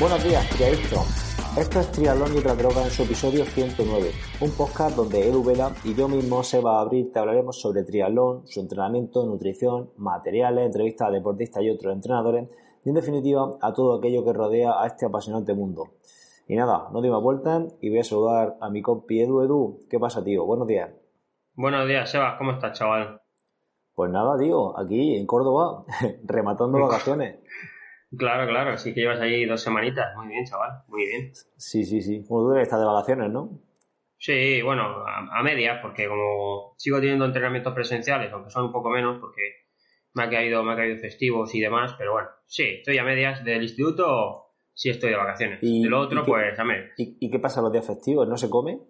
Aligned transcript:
Buenos 0.00 0.22
días, 0.22 0.48
triadictos. 0.50 1.58
Esto 1.58 1.80
es 1.80 1.90
Triatlón 1.90 2.32
y 2.32 2.38
otra 2.38 2.54
droga 2.54 2.84
en 2.84 2.90
su 2.90 3.02
episodio 3.02 3.44
109, 3.44 4.12
un 4.40 4.50
podcast 4.52 4.94
donde 4.94 5.28
Edu 5.28 5.42
Vela 5.42 5.72
y 5.82 5.92
yo 5.92 6.06
mismo, 6.06 6.44
Seba 6.44 6.80
Abril, 6.80 7.10
te 7.12 7.18
hablaremos 7.18 7.60
sobre 7.60 7.82
triatlón, 7.82 8.46
su 8.46 8.60
entrenamiento, 8.60 9.26
nutrición, 9.26 9.90
materiales, 9.96 10.66
entrevistas 10.66 11.08
a 11.08 11.10
deportistas 11.10 11.64
y 11.64 11.70
otros 11.70 11.92
entrenadores 11.92 12.48
y 12.84 12.90
en 12.90 12.94
definitiva 12.94 13.58
a 13.60 13.72
todo 13.72 13.98
aquello 13.98 14.24
que 14.24 14.32
rodea 14.32 14.80
a 14.80 14.86
este 14.86 15.04
apasionante 15.04 15.52
mundo. 15.52 15.88
Y 16.46 16.54
nada, 16.54 16.90
no 16.92 17.00
doy 17.00 17.10
más 17.10 17.20
vueltas 17.22 17.74
y 17.80 17.90
voy 17.90 17.98
a 17.98 18.04
saludar 18.04 18.56
a 18.60 18.70
mi 18.70 18.82
compi 18.82 19.22
Edu 19.22 19.42
Edu. 19.42 19.80
¿Qué 19.90 19.98
pasa, 19.98 20.22
tío? 20.22 20.44
Buenos 20.44 20.68
días. 20.68 20.90
Buenos 21.54 21.88
días, 21.88 22.08
Seba. 22.08 22.38
¿Cómo 22.38 22.52
estás, 22.52 22.78
chaval? 22.78 23.20
Pues 23.96 24.12
nada, 24.12 24.38
tío, 24.38 24.78
aquí 24.78 25.16
en 25.16 25.26
Córdoba, 25.26 25.84
rematando 26.24 26.78
vacaciones. 26.78 27.40
Claro, 28.16 28.48
claro, 28.48 28.76
sí 28.78 28.94
que 28.94 29.00
llevas 29.00 29.20
ahí 29.20 29.44
dos 29.44 29.62
semanitas. 29.62 30.16
Muy 30.16 30.28
bien, 30.28 30.44
chaval, 30.44 30.82
muy 30.88 31.06
bien. 31.06 31.32
Sí, 31.56 31.84
sí, 31.84 32.00
sí. 32.00 32.24
Bueno, 32.28 32.46
tú 32.46 32.50
debes 32.50 32.68
estar 32.68 32.78
de 32.78 32.86
vacaciones, 32.86 33.30
¿no? 33.30 33.60
Sí, 34.16 34.62
bueno, 34.62 35.04
a, 35.06 35.42
medias, 35.42 35.78
porque 35.80 36.08
como 36.08 36.74
sigo 36.76 36.98
teniendo 36.98 37.24
entrenamientos 37.24 37.72
presenciales, 37.72 38.32
aunque 38.32 38.50
son 38.50 38.64
un 38.64 38.72
poco 38.72 38.90
menos, 38.90 39.18
porque 39.20 39.42
me 40.14 40.24
ha 40.24 40.30
caído, 40.30 40.64
me 40.64 40.72
ha 40.72 40.76
caído 40.76 40.96
festivos 40.96 41.54
y 41.54 41.60
demás, 41.60 41.94
pero 41.96 42.14
bueno, 42.14 42.28
sí, 42.46 42.64
estoy 42.78 42.98
a 42.98 43.04
medias 43.04 43.44
del 43.44 43.62
instituto, 43.62 44.54
sí 44.74 44.90
estoy 44.90 45.10
de 45.10 45.16
vacaciones. 45.16 45.60
Y, 45.62 45.84
lo 45.84 46.00
otro, 46.00 46.24
pues 46.24 46.58
a 46.58 46.64
medias. 46.64 46.90
¿y, 46.96 47.30
qué 47.30 47.38
pasa 47.38 47.62
los 47.62 47.70
días 47.70 47.86
festivos? 47.86 48.26
¿No 48.26 48.36
se 48.36 48.50
come? 48.50 48.80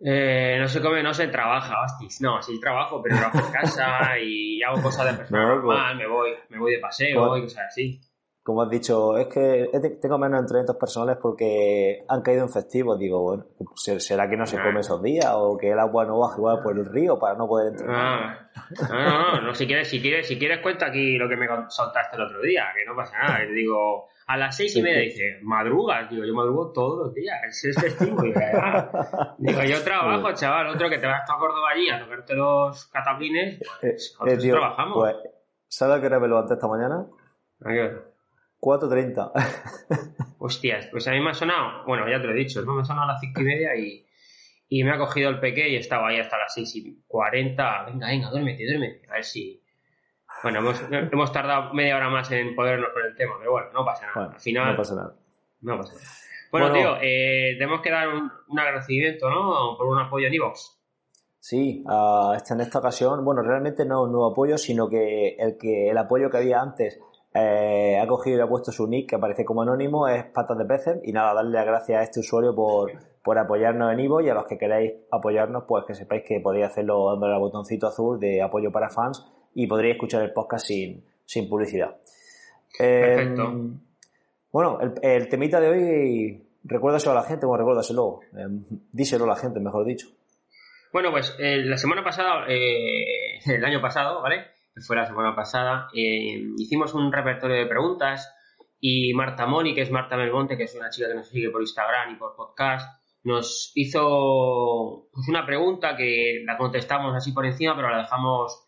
Eh, 0.00 0.56
no 0.58 0.68
se 0.68 0.80
come, 0.80 1.02
no 1.02 1.14
se 1.14 1.28
trabaja, 1.28 1.82
hostis. 1.82 2.20
No, 2.20 2.42
sí 2.42 2.60
trabajo, 2.60 3.02
pero 3.02 3.16
trabajo 3.16 3.46
en 3.46 3.52
casa 3.52 4.18
y 4.18 4.62
hago 4.62 4.82
cosas 4.82 5.06
de 5.06 5.14
persona 5.18 5.46
normal, 5.46 5.96
me 5.96 6.06
voy, 6.06 6.30
me 6.48 6.58
voy 6.58 6.72
de 6.72 6.78
paseo 6.78 7.36
y 7.36 7.42
cosas 7.42 7.66
así. 7.68 8.00
Como 8.44 8.60
has 8.60 8.68
dicho, 8.68 9.16
es 9.16 9.28
que 9.28 9.70
tengo 10.02 10.18
menos 10.18 10.38
entrenamientos 10.38 10.76
personales 10.76 11.16
porque 11.16 12.04
han 12.06 12.20
caído 12.20 12.42
en 12.42 12.50
festivos. 12.50 12.98
Digo, 12.98 13.22
bueno, 13.22 13.46
¿será 13.74 14.28
que 14.28 14.36
no 14.36 14.44
se 14.44 14.60
come 14.60 14.80
esos 14.80 15.02
días? 15.02 15.32
¿O 15.32 15.56
que 15.56 15.70
el 15.70 15.78
agua 15.78 16.04
no 16.04 16.18
baja 16.18 16.36
igual 16.36 16.62
por 16.62 16.78
el 16.78 16.84
río 16.84 17.18
para 17.18 17.38
no 17.38 17.48
poder 17.48 17.68
entrenar? 17.72 17.96
Ah, 17.96 18.48
no, 18.90 19.32
no, 19.36 19.40
no, 19.40 19.54
si 19.54 19.66
quieres, 19.66 19.88
si 19.88 19.98
quieres, 19.98 20.28
si 20.28 20.38
quieres 20.38 20.60
cuenta 20.60 20.88
aquí 20.88 21.16
lo 21.16 21.26
que 21.26 21.38
me 21.38 21.48
contaste 21.48 22.16
el 22.16 22.20
otro 22.22 22.42
día, 22.42 22.64
que 22.76 22.84
no 22.84 22.94
pasa 22.94 23.16
nada. 23.16 23.46
digo, 23.46 24.08
a 24.26 24.36
las 24.36 24.54
seis 24.54 24.76
y 24.76 24.82
media 24.82 25.00
dice, 25.00 25.38
madrugas, 25.40 26.10
digo, 26.10 26.26
yo 26.26 26.34
madrugo 26.34 26.70
todos 26.70 27.06
los 27.06 27.14
días, 27.14 27.40
es 27.64 27.80
festivo. 27.80 28.20
Digo, 28.20 28.40
digo, 29.38 29.62
yo 29.62 29.82
trabajo, 29.82 30.34
chaval, 30.34 30.66
otro 30.66 30.90
que 30.90 30.98
te 30.98 31.06
vas 31.06 31.22
a 31.22 31.38
Córdoba 31.38 31.70
allí 31.72 31.88
a 31.88 31.98
tocarte 31.98 32.34
los 32.34 32.84
cataplines, 32.88 33.58
pues 33.80 34.18
eh, 34.26 34.34
eh 34.34 34.50
trabajamos. 34.50 34.98
Pues, 34.98 35.16
¿Sabes 35.66 35.96
a 35.96 36.00
qué 36.02 36.08
hora 36.08 36.20
me 36.20 36.28
levanté 36.28 36.52
esta 36.52 36.68
mañana? 36.68 37.06
¿A 37.64 37.72
qué 37.72 37.80
hora? 37.80 38.13
4.30. 38.64 40.36
Hostias, 40.38 40.86
pues 40.86 41.06
a 41.06 41.10
mí 41.10 41.20
me 41.20 41.30
ha 41.30 41.34
sonado, 41.34 41.84
bueno, 41.86 42.08
ya 42.08 42.18
te 42.18 42.26
lo 42.26 42.32
he 42.32 42.36
dicho, 42.36 42.62
¿no? 42.62 42.74
me 42.74 42.82
ha 42.82 42.84
sonado 42.84 43.10
a 43.10 43.12
las 43.12 43.20
cinco 43.20 43.42
y 43.42 43.44
media 43.44 43.76
y, 43.76 44.06
y 44.68 44.84
me 44.84 44.92
ha 44.92 44.98
cogido 44.98 45.28
el 45.28 45.38
peque 45.38 45.68
y 45.68 45.76
estaba 45.76 46.08
ahí 46.08 46.18
hasta 46.18 46.38
las 46.38 46.54
seis 46.54 46.74
y 46.76 47.04
cuarenta. 47.06 47.84
Venga, 47.84 48.06
venga, 48.06 48.30
duérmete, 48.30 48.64
duérmete. 48.66 49.06
A 49.10 49.14
ver 49.14 49.24
si, 49.24 49.62
bueno, 50.42 50.60
hemos, 51.12 51.32
tardado 51.32 51.74
media 51.74 51.96
hora 51.96 52.08
más 52.08 52.30
en 52.32 52.54
podernos 52.54 52.90
con 52.94 53.04
el 53.04 53.14
tema, 53.14 53.34
pero 53.38 53.52
bueno, 53.52 53.68
no 53.72 53.84
pasa 53.84 54.06
nada. 54.06 54.32
Al 54.32 54.40
final. 54.40 54.72
No 54.72 54.76
pasa 54.76 54.94
nada. 54.94 55.14
No 55.60 55.76
pasa 55.78 55.94
nada. 55.94 56.06
Bueno, 56.50 56.72
tío, 56.72 56.96
eh, 57.02 57.56
tenemos 57.58 57.82
que 57.82 57.90
dar 57.90 58.08
un, 58.08 58.58
agradecimiento, 58.58 59.28
¿no? 59.28 59.76
Por 59.76 59.88
un 59.88 59.98
apoyo 59.98 60.28
en 60.28 60.34
Evox. 60.34 60.80
Sí, 61.38 61.84
en 61.84 62.60
esta 62.60 62.78
ocasión, 62.78 63.24
bueno, 63.24 63.42
realmente 63.42 63.84
no 63.84 64.04
un 64.04 64.12
nuevo 64.12 64.30
apoyo, 64.30 64.56
sino 64.56 64.88
que 64.88 65.36
el, 65.38 65.58
que 65.58 65.90
el 65.90 65.98
apoyo 65.98 66.30
que 66.30 66.38
había 66.38 66.60
antes 66.60 66.98
eh, 67.34 67.98
ha 68.00 68.06
cogido 68.06 68.38
y 68.38 68.40
ha 68.40 68.46
puesto 68.46 68.70
su 68.70 68.86
nick 68.86 69.10
que 69.10 69.16
aparece 69.16 69.44
como 69.44 69.62
anónimo, 69.62 70.06
es 70.06 70.24
Patas 70.26 70.56
de 70.56 70.64
Peces. 70.64 71.00
Y 71.02 71.12
nada, 71.12 71.34
darle 71.34 71.52
las 71.52 71.66
gracias 71.66 72.00
a 72.00 72.02
este 72.04 72.20
usuario 72.20 72.54
por, 72.54 72.92
por 73.22 73.38
apoyarnos 73.38 73.92
en 73.92 74.00
Ivo 74.00 74.20
y 74.20 74.28
a 74.28 74.34
los 74.34 74.46
que 74.46 74.56
queráis 74.56 74.92
apoyarnos, 75.10 75.64
pues 75.66 75.84
que 75.86 75.94
sepáis 75.94 76.22
que 76.26 76.40
podéis 76.40 76.66
hacerlo 76.66 77.10
dándole 77.10 77.34
al 77.34 77.40
botoncito 77.40 77.88
azul 77.88 78.20
de 78.20 78.40
apoyo 78.40 78.70
para 78.70 78.88
fans 78.88 79.26
y 79.54 79.66
podréis 79.66 79.94
escuchar 79.94 80.22
el 80.22 80.32
podcast 80.32 80.66
sin, 80.66 81.04
sin 81.24 81.48
publicidad. 81.48 81.96
Perfecto. 82.78 83.42
Em, 83.42 83.80
bueno, 84.52 84.78
el, 85.02 85.28
temita 85.28 85.58
de 85.58 85.68
hoy, 85.68 86.46
recuérdaselo 86.62 87.12
a 87.12 87.22
la 87.22 87.26
gente, 87.26 87.46
bueno, 87.46 87.62
recuérdaselo, 87.62 88.20
eh, 88.36 88.46
díselo 88.92 89.24
a 89.24 89.28
la 89.28 89.36
gente, 89.36 89.58
mejor 89.58 89.84
dicho. 89.84 90.06
Bueno, 90.92 91.10
pues 91.10 91.34
eh, 91.40 91.56
la 91.64 91.76
semana 91.76 92.04
pasada, 92.04 92.46
eh, 92.48 93.40
el 93.46 93.64
año 93.64 93.80
pasado, 93.80 94.22
¿vale? 94.22 94.53
Que 94.74 94.80
fue 94.80 94.96
la 94.96 95.06
semana 95.06 95.36
pasada, 95.36 95.88
eh, 95.94 96.42
hicimos 96.58 96.94
un 96.94 97.12
repertorio 97.12 97.56
de 97.56 97.66
preguntas 97.66 98.34
y 98.80 99.14
Marta 99.14 99.46
Moni, 99.46 99.74
que 99.74 99.82
es 99.82 99.90
Marta 99.90 100.16
Melmonte, 100.16 100.56
que 100.56 100.64
es 100.64 100.74
una 100.74 100.90
chica 100.90 101.08
que 101.08 101.14
nos 101.14 101.28
sigue 101.28 101.50
por 101.50 101.62
Instagram 101.62 102.12
y 102.12 102.16
por 102.16 102.34
podcast, 102.34 103.00
nos 103.24 103.72
hizo 103.74 105.08
pues, 105.12 105.28
una 105.28 105.46
pregunta 105.46 105.96
que 105.96 106.42
la 106.44 106.58
contestamos 106.58 107.14
así 107.14 107.32
por 107.32 107.46
encima, 107.46 107.74
pero 107.74 107.88
la 107.88 107.98
dejamos 107.98 108.64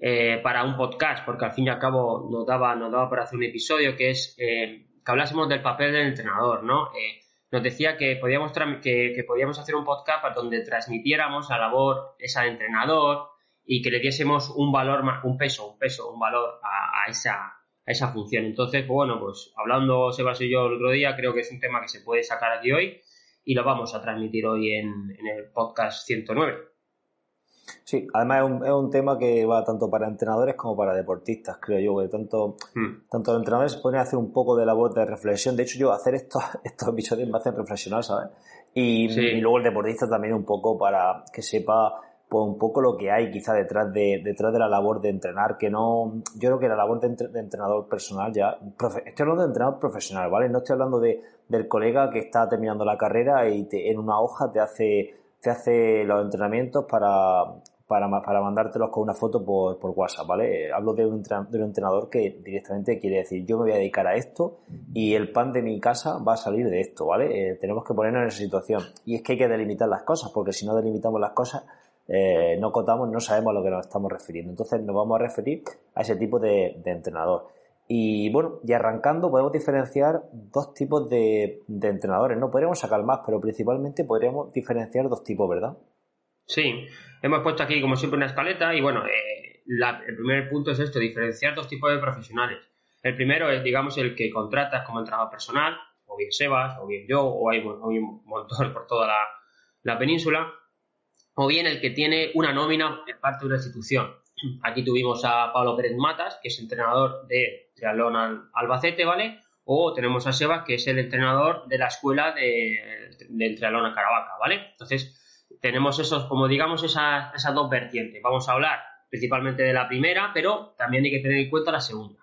eh, 0.00 0.38
para 0.42 0.62
un 0.62 0.76
podcast, 0.76 1.24
porque 1.24 1.44
al 1.44 1.52
fin 1.52 1.66
y 1.66 1.70
al 1.70 1.80
cabo 1.80 2.28
nos 2.30 2.46
daba, 2.46 2.76
nos 2.76 2.92
daba 2.92 3.10
para 3.10 3.24
hacer 3.24 3.36
un 3.36 3.44
episodio 3.44 3.96
que 3.96 4.10
es 4.10 4.36
eh, 4.38 4.86
que 5.04 5.10
hablásemos 5.10 5.48
del 5.48 5.60
papel 5.60 5.92
del 5.92 6.06
entrenador, 6.06 6.62
¿no? 6.62 6.92
Eh, 6.94 7.20
nos 7.50 7.62
decía 7.62 7.96
que 7.96 8.14
podíamos, 8.16 8.52
que, 8.80 9.24
podíamos 9.26 9.58
hacer 9.58 9.74
un 9.74 9.84
podcast 9.84 10.36
donde 10.36 10.62
transmitiéramos 10.62 11.48
la 11.50 11.58
labor 11.58 12.14
esa 12.18 12.42
de 12.42 12.50
entrenador 12.50 13.30
y 13.70 13.82
que 13.82 13.90
le 13.90 14.00
diésemos 14.00 14.50
un 14.56 14.72
valor, 14.72 15.04
un 15.24 15.36
peso, 15.36 15.72
un 15.72 15.78
peso, 15.78 16.10
un 16.10 16.18
valor 16.18 16.58
a, 16.62 17.10
esa, 17.10 17.34
a 17.34 17.90
esa 17.90 18.08
función. 18.08 18.46
Entonces, 18.46 18.80
pues 18.86 18.94
bueno, 18.94 19.20
pues 19.20 19.52
hablando 19.56 20.10
Sebas 20.10 20.40
y 20.40 20.50
yo 20.50 20.66
el 20.68 20.76
otro 20.76 20.90
día, 20.90 21.14
creo 21.14 21.34
que 21.34 21.40
es 21.40 21.52
un 21.52 21.60
tema 21.60 21.82
que 21.82 21.88
se 21.88 22.00
puede 22.00 22.22
sacar 22.22 22.50
aquí 22.50 22.72
hoy 22.72 22.98
y 23.44 23.54
lo 23.54 23.64
vamos 23.64 23.94
a 23.94 24.00
transmitir 24.00 24.46
hoy 24.46 24.72
en, 24.72 25.14
en 25.18 25.26
el 25.26 25.50
podcast 25.52 26.06
109. 26.06 26.56
Sí, 27.84 28.06
además 28.14 28.38
es 28.38 28.50
un, 28.50 28.64
es 28.64 28.72
un, 28.72 28.90
tema 28.90 29.18
que 29.18 29.44
va 29.44 29.62
tanto 29.62 29.90
para 29.90 30.08
entrenadores 30.08 30.54
como 30.54 30.74
para 30.74 30.94
deportistas, 30.94 31.58
creo 31.60 31.78
yo, 31.78 32.02
que 32.02 32.08
tanto, 32.08 32.56
hmm. 32.74 33.08
tanto 33.10 33.32
los 33.32 33.40
entrenadores 33.40 33.72
se 33.72 33.80
pueden 33.80 34.00
hacer 34.00 34.18
un 34.18 34.32
poco 34.32 34.56
de 34.56 34.64
labor 34.64 34.94
de 34.94 35.04
reflexión. 35.04 35.56
De 35.56 35.64
hecho, 35.64 35.78
yo 35.78 35.92
hacer 35.92 36.14
estos, 36.14 36.42
estos 36.64 36.88
episodios 36.88 37.28
me 37.28 37.36
hacen 37.36 37.54
reflexionar, 37.54 38.02
¿sabes? 38.02 38.30
Y, 38.72 39.08
luego 39.40 39.58
el 39.58 39.64
deportista 39.64 40.08
también 40.08 40.32
un 40.32 40.46
poco 40.46 40.78
para 40.78 41.24
que 41.30 41.42
sepa 41.42 42.00
pues 42.28 42.44
un 42.44 42.58
poco 42.58 42.80
lo 42.80 42.96
que 42.96 43.10
hay 43.10 43.30
quizá 43.30 43.54
detrás 43.54 43.92
de, 43.92 44.20
detrás 44.22 44.52
de 44.52 44.58
la 44.58 44.68
labor 44.68 45.00
de 45.00 45.08
entrenar, 45.08 45.56
que 45.56 45.70
no, 45.70 46.22
yo 46.34 46.48
creo 46.50 46.58
que 46.58 46.68
la 46.68 46.76
labor 46.76 47.00
de, 47.00 47.08
entrenador 47.40 47.88
personal 47.88 48.32
ya, 48.32 48.58
estoy 49.06 49.22
hablando 49.22 49.42
de 49.42 49.48
entrenador 49.48 49.78
profesional, 49.78 50.30
¿vale? 50.30 50.48
No 50.48 50.58
estoy 50.58 50.74
hablando 50.74 51.00
de, 51.00 51.22
del 51.48 51.68
colega 51.68 52.10
que 52.10 52.18
está 52.18 52.48
terminando 52.48 52.84
la 52.84 52.98
carrera 52.98 53.48
y 53.48 53.66
en 53.70 53.98
una 53.98 54.20
hoja 54.20 54.52
te 54.52 54.60
hace 54.60 55.14
te 55.40 55.50
hace 55.50 56.04
los 56.04 56.24
entrenamientos 56.24 56.84
para, 56.86 57.44
para, 57.86 58.08
para 58.22 58.40
mandártelos 58.40 58.90
con 58.90 59.04
una 59.04 59.14
foto 59.14 59.44
por, 59.44 59.78
por 59.78 59.92
WhatsApp, 59.92 60.26
¿vale? 60.26 60.72
Hablo 60.72 60.94
de 60.94 61.06
un, 61.06 61.22
de 61.22 61.58
un 61.58 61.64
entrenador 61.64 62.10
que 62.10 62.40
directamente 62.44 62.98
quiere 62.98 63.18
decir, 63.18 63.44
yo 63.46 63.56
me 63.58 63.64
voy 63.64 63.72
a 63.72 63.76
dedicar 63.76 64.06
a 64.06 64.14
esto 64.14 64.58
y 64.92 65.14
el 65.14 65.32
pan 65.32 65.52
de 65.52 65.62
mi 65.62 65.78
casa 65.80 66.18
va 66.18 66.34
a 66.34 66.36
salir 66.36 66.68
de 66.68 66.80
esto, 66.80 67.06
¿vale? 67.06 67.50
Eh, 67.50 67.54
tenemos 67.56 67.84
que 67.84 67.94
ponernos 67.94 68.22
en 68.22 68.28
esa 68.28 68.38
situación. 68.38 68.82
Y 69.04 69.14
es 69.14 69.22
que 69.22 69.32
hay 69.32 69.38
que 69.38 69.48
delimitar 69.48 69.88
las 69.88 70.02
cosas, 70.02 70.30
porque 70.32 70.52
si 70.52 70.66
no 70.66 70.74
delimitamos 70.74 71.20
las 71.20 71.32
cosas, 71.32 71.64
eh, 72.08 72.56
no 72.58 72.72
cotamos, 72.72 73.10
no 73.10 73.20
sabemos 73.20 73.50
a 73.50 73.58
lo 73.58 73.62
que 73.62 73.70
nos 73.70 73.86
estamos 73.86 74.10
refiriendo. 74.10 74.50
Entonces 74.50 74.80
nos 74.82 74.96
vamos 74.96 75.20
a 75.20 75.22
referir 75.22 75.62
a 75.94 76.00
ese 76.00 76.16
tipo 76.16 76.38
de, 76.40 76.80
entrenador. 76.86 77.48
Y 77.86 78.30
bueno, 78.30 78.60
y 78.66 78.72
arrancando 78.72 79.30
podemos 79.30 79.52
diferenciar 79.52 80.22
dos 80.32 80.74
tipos 80.74 81.08
de, 81.08 81.62
entrenadores, 81.68 82.38
¿no? 82.38 82.50
Podríamos 82.50 82.78
sacar 82.78 83.02
más, 83.02 83.20
pero 83.24 83.40
principalmente 83.40 84.04
podríamos 84.04 84.52
diferenciar 84.52 85.08
dos 85.08 85.22
tipos, 85.22 85.48
¿verdad? 85.48 85.76
Sí, 86.46 86.86
hemos 87.22 87.40
puesto 87.40 87.62
aquí 87.62 87.80
como 87.80 87.96
siempre 87.96 88.16
una 88.16 88.26
escaleta 88.26 88.74
y 88.74 88.80
bueno, 88.80 89.04
eh, 89.06 89.62
el 89.66 90.16
primer 90.16 90.48
punto 90.48 90.70
es 90.70 90.80
esto, 90.80 90.98
diferenciar 90.98 91.54
dos 91.54 91.68
tipos 91.68 91.90
de 91.90 91.98
profesionales. 91.98 92.58
El 93.02 93.14
primero 93.16 93.50
es, 93.50 93.62
digamos, 93.62 93.96
el 93.98 94.14
que 94.14 94.30
contratas 94.30 94.84
como 94.86 95.00
entrenador 95.00 95.30
personal, 95.30 95.76
o 96.06 96.16
bien 96.16 96.32
Sebas, 96.32 96.78
o 96.80 96.86
bien 96.86 97.06
yo, 97.06 97.22
o 97.22 97.50
hay, 97.50 97.60
un 97.60 98.22
montón 98.24 98.72
por 98.72 98.86
toda 98.86 99.06
la, 99.06 99.18
la 99.82 99.98
península, 99.98 100.52
o 101.40 101.46
bien 101.46 101.68
el 101.68 101.80
que 101.80 101.90
tiene 101.90 102.32
una 102.34 102.52
nómina 102.52 103.04
en 103.06 103.20
parte 103.20 103.40
de 103.40 103.46
una 103.46 103.56
institución. 103.56 104.10
Aquí 104.64 104.84
tuvimos 104.84 105.24
a 105.24 105.52
Pablo 105.52 105.76
Pérez 105.76 105.96
Matas, 105.96 106.36
que 106.42 106.48
es 106.48 106.58
entrenador 106.58 107.28
de 107.28 107.70
Triatlón 107.76 108.50
Albacete, 108.52 109.04
¿vale? 109.04 109.38
O 109.64 109.92
tenemos 109.92 110.26
a 110.26 110.32
Sebas, 110.32 110.64
que 110.64 110.74
es 110.74 110.86
el 110.88 110.98
entrenador 110.98 111.68
de 111.68 111.78
la 111.78 111.86
escuela 111.86 112.32
de, 112.32 112.80
de 113.28 113.54
Triatlón 113.54 113.86
a 113.86 113.94
Caravaca, 113.94 114.32
¿vale? 114.40 114.70
Entonces, 114.72 115.46
tenemos 115.60 116.00
esos, 116.00 116.24
como 116.24 116.48
digamos, 116.48 116.82
esas, 116.82 117.32
esas 117.32 117.54
dos 117.54 117.70
vertientes. 117.70 118.20
Vamos 118.20 118.48
a 118.48 118.54
hablar 118.54 118.80
principalmente 119.08 119.62
de 119.62 119.72
la 119.72 119.86
primera, 119.86 120.32
pero 120.34 120.74
también 120.76 121.04
hay 121.04 121.12
que 121.12 121.20
tener 121.20 121.38
en 121.38 121.50
cuenta 121.50 121.70
la 121.70 121.80
segunda. 121.80 122.20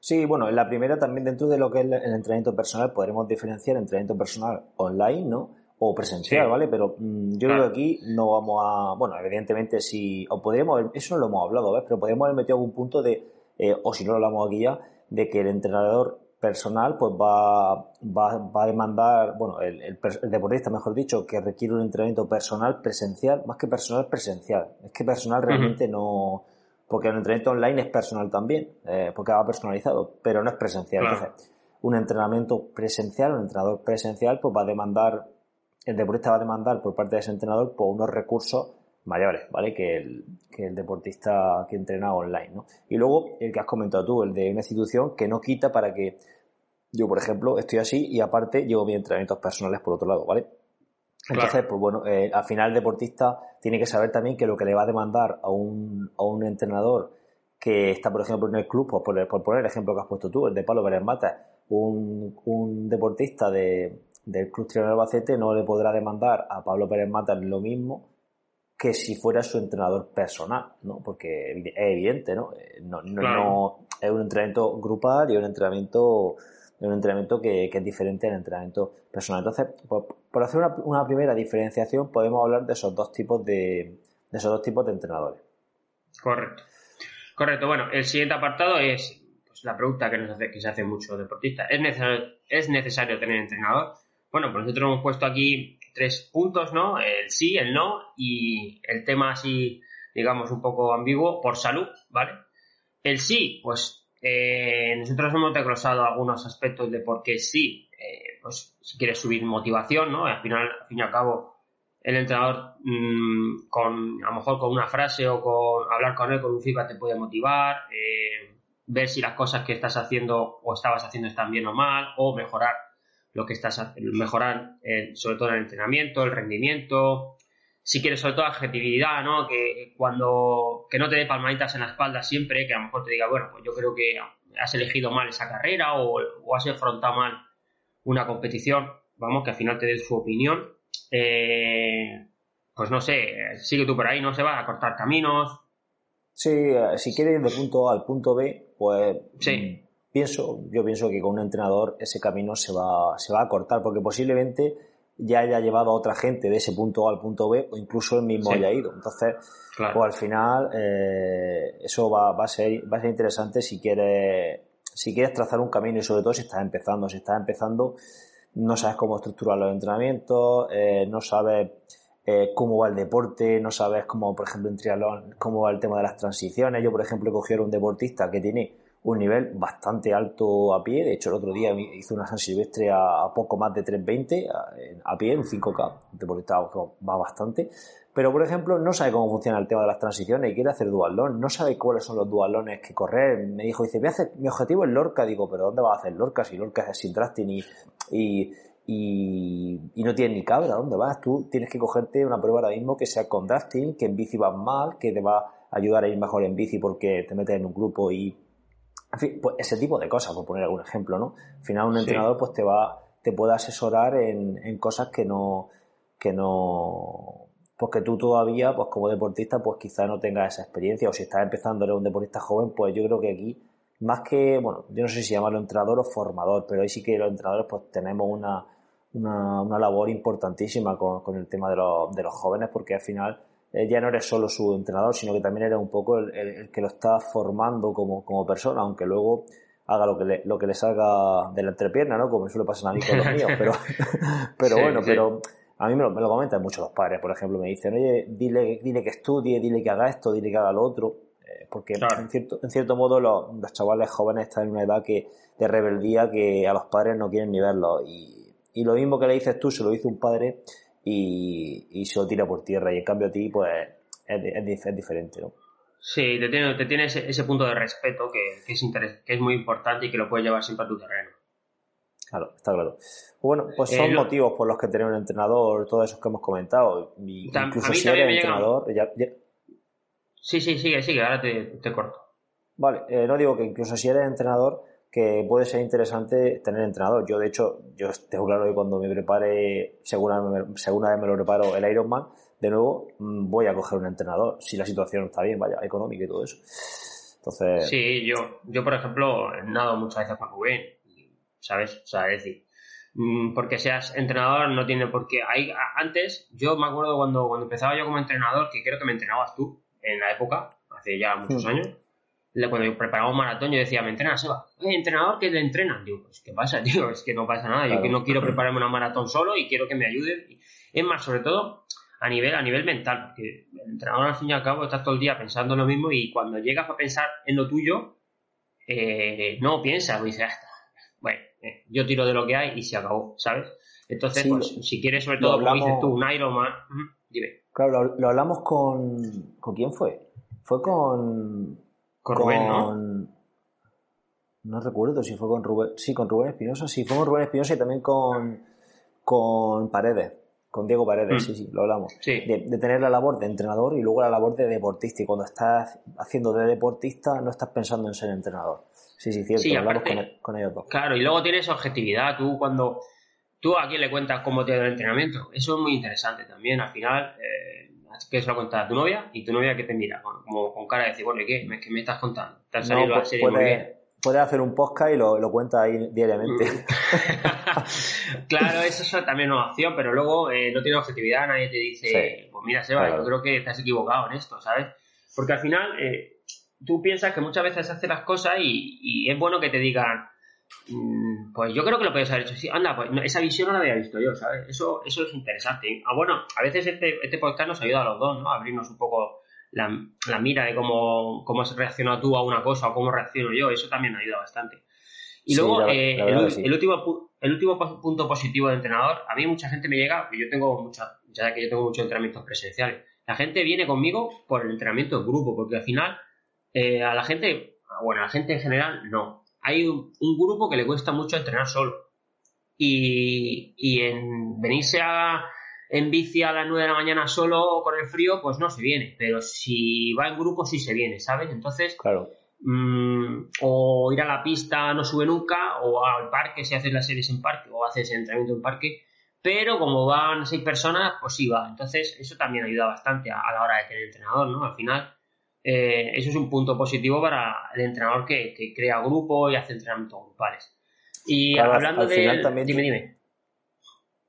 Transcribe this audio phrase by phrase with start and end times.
[0.00, 3.28] Sí, bueno, en la primera también dentro de lo que es el entrenamiento personal podremos
[3.28, 5.54] diferenciar entrenamiento personal online, ¿no?
[5.78, 6.68] O presencial, ¿vale?
[6.68, 11.14] Pero mm, yo creo que aquí no vamos a, bueno, evidentemente si, o podríamos eso
[11.14, 11.84] no lo hemos hablado, ¿ves?
[11.84, 13.26] Pero podríamos haber metido algún punto de,
[13.58, 14.78] eh, o si no lo hablamos aquí ya,
[15.10, 19.98] de que el entrenador personal, pues va, va, a demandar, bueno, el,
[20.30, 24.68] deportista, mejor dicho, que requiere un entrenamiento personal presencial, más que personal presencial.
[24.84, 26.44] Es que personal realmente no,
[26.86, 31.04] porque el entrenamiento online es personal también, eh, porque va personalizado, pero no es presencial.
[31.04, 31.50] Entonces,
[31.82, 35.26] un entrenamiento presencial, un entrenador presencial, pues va a demandar,
[35.88, 38.74] el deportista va a demandar por parte de ese entrenador por unos recursos
[39.06, 39.72] mayores, ¿vale?
[39.72, 40.24] Que el,
[40.54, 42.66] que el deportista que entrena online, ¿no?
[42.90, 45.94] Y luego el que has comentado tú, el de una institución que no quita para
[45.94, 46.18] que
[46.92, 50.46] yo, por ejemplo, estoy así y aparte llevo mis entrenamientos personales por otro lado, ¿vale?
[51.30, 54.66] Entonces, pues bueno, eh, al final el deportista tiene que saber también que lo que
[54.66, 57.14] le va a demandar a un, a un entrenador
[57.58, 60.06] que está, por ejemplo, en el club, pues por, por poner el ejemplo que has
[60.06, 65.38] puesto tú, el de Pablo Pérez Mata, un, un deportista de, del Club Triángulo Albacete
[65.38, 68.10] no le podrá demandar a Pablo Pérez Mata lo mismo
[68.78, 71.00] que si fuera su entrenador personal, ¿no?
[71.02, 72.52] Porque es evidente, ¿no?
[72.52, 76.36] Eh, no, no, es un entrenamiento grupal y un entrenamiento
[76.80, 79.40] un entrenamiento que, es diferente al entrenamiento personal.
[79.40, 83.98] Entonces, por, hacer una, primera diferenciación, podemos hablar de esos dos tipos de,
[84.30, 85.42] esos dos tipos de entrenadores.
[86.22, 86.62] Correcto.
[87.34, 87.66] Correcto.
[87.66, 91.16] Bueno, el siguiente apartado es pues, la pregunta que nos hace, que se hace mucho
[91.16, 91.64] deportista.
[91.64, 93.94] ¿Es necesario, ¿Es necesario tener entrenador?
[94.30, 96.98] Bueno, pues nosotros hemos puesto aquí tres puntos, ¿no?
[96.98, 99.80] El sí, el no y el tema así,
[100.14, 102.32] digamos, un poco ambiguo por salud, ¿vale?
[103.02, 108.76] El sí, pues eh, nosotros hemos desglosado algunos aspectos de por qué sí, eh, pues
[108.80, 110.26] si quieres subir motivación, ¿no?
[110.26, 111.56] Al final, al fin y al cabo,
[112.00, 116.40] el entrenador mm, con, a lo mejor con una frase o con hablar con él,
[116.40, 120.74] con un feedback te puede motivar, eh, ver si las cosas que estás haciendo o
[120.74, 122.74] estabas haciendo están bien o mal, o mejorar
[123.38, 127.36] lo que estás mejorar eh, sobre todo el entrenamiento, el rendimiento,
[127.82, 129.46] si quieres sobre todo objetividad, ¿no?
[129.46, 133.04] Que cuando que no te dé palmaditas en la espalda siempre, que a lo mejor
[133.04, 134.18] te diga, bueno, pues yo creo que
[134.60, 136.18] has elegido mal esa carrera o,
[136.54, 137.32] has afrontado mal
[138.02, 140.74] una competición, vamos, que al final te dé su opinión.
[141.12, 142.26] Eh,
[142.74, 145.60] pues no sé, sigue tú por ahí, no se va a cortar caminos.
[146.34, 149.87] Sí, eh, si quieres ir de punto A al punto B, pues sí.
[150.10, 153.82] Pienso, yo pienso que con un entrenador ese camino se va, se va a cortar,
[153.82, 154.76] porque posiblemente
[155.18, 158.18] ya haya llevado a otra gente de ese punto A al punto B o incluso
[158.18, 158.92] él mismo haya ido.
[158.94, 159.34] Entonces,
[159.76, 164.60] pues al final eh, eso va, va, a ser, va a ser interesante si quieres,
[164.82, 167.08] si quieres trazar un camino y sobre todo si estás empezando.
[167.08, 167.96] Si estás empezando,
[168.54, 171.70] no sabes cómo estructurar los entrenamientos, eh, no sabes
[172.24, 175.80] eh, cómo va el deporte, no sabes cómo, por ejemplo, en triatlón, cómo va el
[175.80, 176.82] tema de las transiciones.
[176.82, 181.04] Yo, por ejemplo, cogí a un deportista que tiene un nivel bastante alto a pie.
[181.04, 184.48] De hecho, el otro día hizo una San Silvestre a, poco más de 320
[185.04, 187.70] a, pie, en 5K, deportista va bastante.
[188.12, 190.90] Pero, por ejemplo, no sabe cómo funciona el tema de las transiciones y quiere hacer
[190.90, 191.40] dualón.
[191.40, 193.46] No sabe cuáles son los dualones que correr.
[193.46, 195.24] Me dijo, dice, voy a hacer, mi objetivo es Lorca.
[195.24, 196.42] Digo, ¿pero dónde vas a hacer Lorca?
[196.42, 197.64] Si Lorca es sin trasting y,
[198.10, 200.74] y, y, no tiene ni cabra.
[200.74, 201.20] ¿Dónde vas?
[201.20, 204.36] Tú tienes que cogerte una prueba ahora mismo que sea con drafting, que en bici
[204.36, 207.54] vas mal, que te va a ayudar a ir mejor en bici porque te metes
[207.54, 208.36] en un grupo y
[209.12, 211.34] en fin, pues ese tipo de cosas, por poner algún ejemplo, ¿no?
[211.58, 215.70] Al final un entrenador pues te va, te puede asesorar en, en cosas que no,
[216.18, 217.48] que no,
[217.78, 221.22] pues que tú todavía, pues como deportista, pues quizá no tengas esa experiencia, o si
[221.22, 223.62] estás empezando, eres un deportista joven, pues yo creo que aquí,
[224.00, 227.16] más que, bueno, yo no sé si llamarlo entrenador o formador, pero ahí sí que
[227.16, 228.66] los entrenadores pues tenemos una,
[229.14, 233.00] una, una labor importantísima con, con el tema de los, de los jóvenes, porque al
[233.00, 233.40] final
[233.72, 236.80] eh, ya no eres solo su entrenador, sino que también eres un poco el, que
[236.80, 239.44] lo está formando como, como, persona, aunque luego
[239.86, 242.30] haga lo que le, lo que le salga de la entrepierna, ¿no?
[242.30, 243.72] Como suele pasar a mí con los míos, pero,
[244.58, 245.40] pero bueno, pero
[245.78, 248.26] a mí me lo, me lo, comentan mucho los padres, por ejemplo, me dicen, oye,
[248.28, 251.94] dile, dile que estudie, dile que haga esto, dile que haga lo otro, eh, porque
[251.94, 255.68] en, cierto, en cierto modo los, los, chavales jóvenes están en una edad que de
[255.68, 259.34] rebeldía que a los padres no quieren ni verlo, y, y lo mismo que le
[259.34, 260.62] dices tú, se lo dice un padre
[261.10, 262.92] y, se lo tira por tierra.
[262.92, 263.70] Y en cambio a ti, pues,
[264.26, 265.52] es, es, diferente, ¿no?
[266.00, 268.82] Sí, te tiene, te tiene ese, punto de respeto que, es
[269.24, 271.30] que es muy importante y que lo puedes llevar siempre a tu terreno.
[272.30, 272.98] Claro, está claro.
[273.40, 276.42] Bueno, pues son eh, motivos por los que tener un entrenador, todos esos que hemos
[276.42, 277.14] comentado.
[277.18, 278.86] incluso si eres entrenador,
[280.40, 282.18] Sí, sí, sigue, sigue, ahora te, corto.
[282.76, 287.24] Vale, eh, no digo que incluso si eres entrenador, que puede ser interesante tener entrenador.
[287.26, 291.34] Yo, de hecho, yo tengo claro que cuando me prepare, segunda, segunda vez me lo
[291.34, 292.28] preparo el Ironman,
[292.60, 296.24] de nuevo mm, voy a coger un entrenador, si la situación está bien, vaya, económica
[296.24, 296.56] y todo eso.
[297.38, 297.88] Entonces...
[297.88, 300.82] Sí, yo, yo por ejemplo, he nadado muchas veces con Rubén,
[301.58, 302.02] ¿sabes?
[302.04, 302.66] O sea, es decir,
[303.14, 305.40] mm, porque seas entrenador no tiene por qué.
[305.48, 309.12] Hay, antes, yo me acuerdo cuando, cuando empezaba yo como entrenador, que creo que me
[309.12, 311.88] entrenabas tú en la época, hace ya muchos años
[312.70, 314.64] cuando preparaba un maratón, yo decía, ¿me entrena Seba?
[314.80, 316.02] ¿El entrenador que le entrena?
[316.04, 317.10] Digo, pues, ¿qué pasa, tío?
[317.10, 317.88] Es que no pasa nada.
[317.88, 320.58] Yo que no quiero prepararme una maratón solo y quiero que me ayuden.
[320.92, 321.86] Es más, sobre todo,
[322.20, 325.14] a nivel, a nivel mental, porque el entrenador al fin y al cabo está todo
[325.14, 328.18] el día pensando en lo mismo y cuando llegas a pensar en lo tuyo,
[328.86, 330.52] eh, no piensas, pues dices,
[331.20, 333.68] bueno, eh, yo tiro de lo que hay y se acabó, ¿sabes?
[334.08, 336.72] Entonces, pues, si quieres, sobre todo, como dices tú, un Ironman,
[337.28, 337.64] dime.
[337.72, 339.56] Claro, lo, hablamos con.
[339.60, 340.18] ¿Con quién fue?
[340.62, 341.78] Fue con.
[342.28, 342.94] Con Rubén, ¿no?
[344.64, 345.92] No recuerdo si fue con Rubén.
[345.96, 348.66] Sí, con Rubén Espinosa, sí, fue con Rubén Espinosa y también con.
[349.24, 350.34] Con Paredes.
[350.70, 351.46] Con Diego Paredes, mm.
[351.46, 352.12] sí, sí, lo hablamos.
[352.22, 355.22] De, tener la labor de entrenador y luego la labor de deportista.
[355.22, 358.84] Y cuando estás haciendo de deportista, no estás pensando en ser entrenador.
[358.92, 360.02] Sí, sí, cierto, hablamos
[360.42, 360.84] con, ellos dos.
[360.90, 362.36] Claro, y luego tienes objetividad.
[362.36, 363.00] Tú, cuando.
[363.60, 365.48] Tú a quién le cuentas cómo te da el entrenamiento.
[365.52, 366.78] Eso es muy interesante también.
[366.80, 367.90] Al final, eh,
[368.30, 370.86] que se lo cuentas a tu novia y tu novia que te mira, como con
[370.86, 371.68] cara de decir, bueno, ¿y qué?
[371.80, 372.58] ¿Qué me estás contando?
[372.70, 373.92] ¿Te has salido la serie puede, muy bien?
[374.20, 376.64] Puedes hacer un podcast y lo, lo cuentas ahí diariamente.
[378.48, 382.48] claro, eso es también una opción, pero luego eh, no tiene objetividad, nadie te dice,
[382.50, 384.86] pues mira, Seba, yo creo que has equivocado en esto, ¿sabes?
[385.36, 386.42] Porque al final eh,
[386.84, 390.18] tú piensas que muchas veces haces las cosas y, y es bueno que te digan,
[390.18, 390.37] mm,
[391.54, 392.68] pues yo creo que lo puedes haber hecho así.
[392.68, 394.68] Anda, pues esa visión no la había visto yo, ¿sabes?
[394.68, 396.02] Eso, eso es interesante.
[396.06, 398.50] Ah, bueno, a veces este, este podcast nos ayuda a los dos, ¿no?
[398.50, 399.88] A abrirnos un poco la,
[400.40, 403.88] mira de cómo, cómo has reaccionado tú a una cosa o cómo reacciono yo, eso
[403.88, 404.78] también ayuda bastante.
[405.44, 409.88] Y luego, eh, el, último, el último punto positivo del entrenador, a mí mucha gente
[409.88, 413.86] me llega, yo tengo mucha, ya que yo tengo muchos entrenamientos presenciales, la gente viene
[413.86, 416.18] conmigo por el entrenamiento en grupo, porque al final
[416.72, 419.37] eh, a la gente, bueno, a la gente en general no.
[419.60, 421.94] Hay un, grupo que le cuesta mucho entrenar solo.
[422.76, 425.44] Y, y en venirse a,
[425.90, 428.82] en bici a las 9 de la mañana solo con el frío, pues no se
[428.82, 429.16] viene.
[429.18, 431.50] Pero si va en grupo, sí se viene, ¿sabes?
[431.50, 432.28] Entonces, claro.
[432.60, 437.06] Mm, o ir a la pista no sube nunca, o al parque si haces las
[437.06, 439.02] series en parque, o haces entrenamiento en parque.
[439.40, 441.68] Pero como van seis personas, pues sí va.
[441.68, 444.64] Entonces, eso también ayuda bastante a, la hora de tener entrenador, ¿no?
[444.64, 445.14] Al final,
[445.70, 450.18] eh, eso es un punto positivo para el entrenador que, crea grupo y hace entrenamientos
[450.24, 450.74] grupales.
[451.26, 452.42] Y hablando de.
[452.64, 453.18] Dime, dime.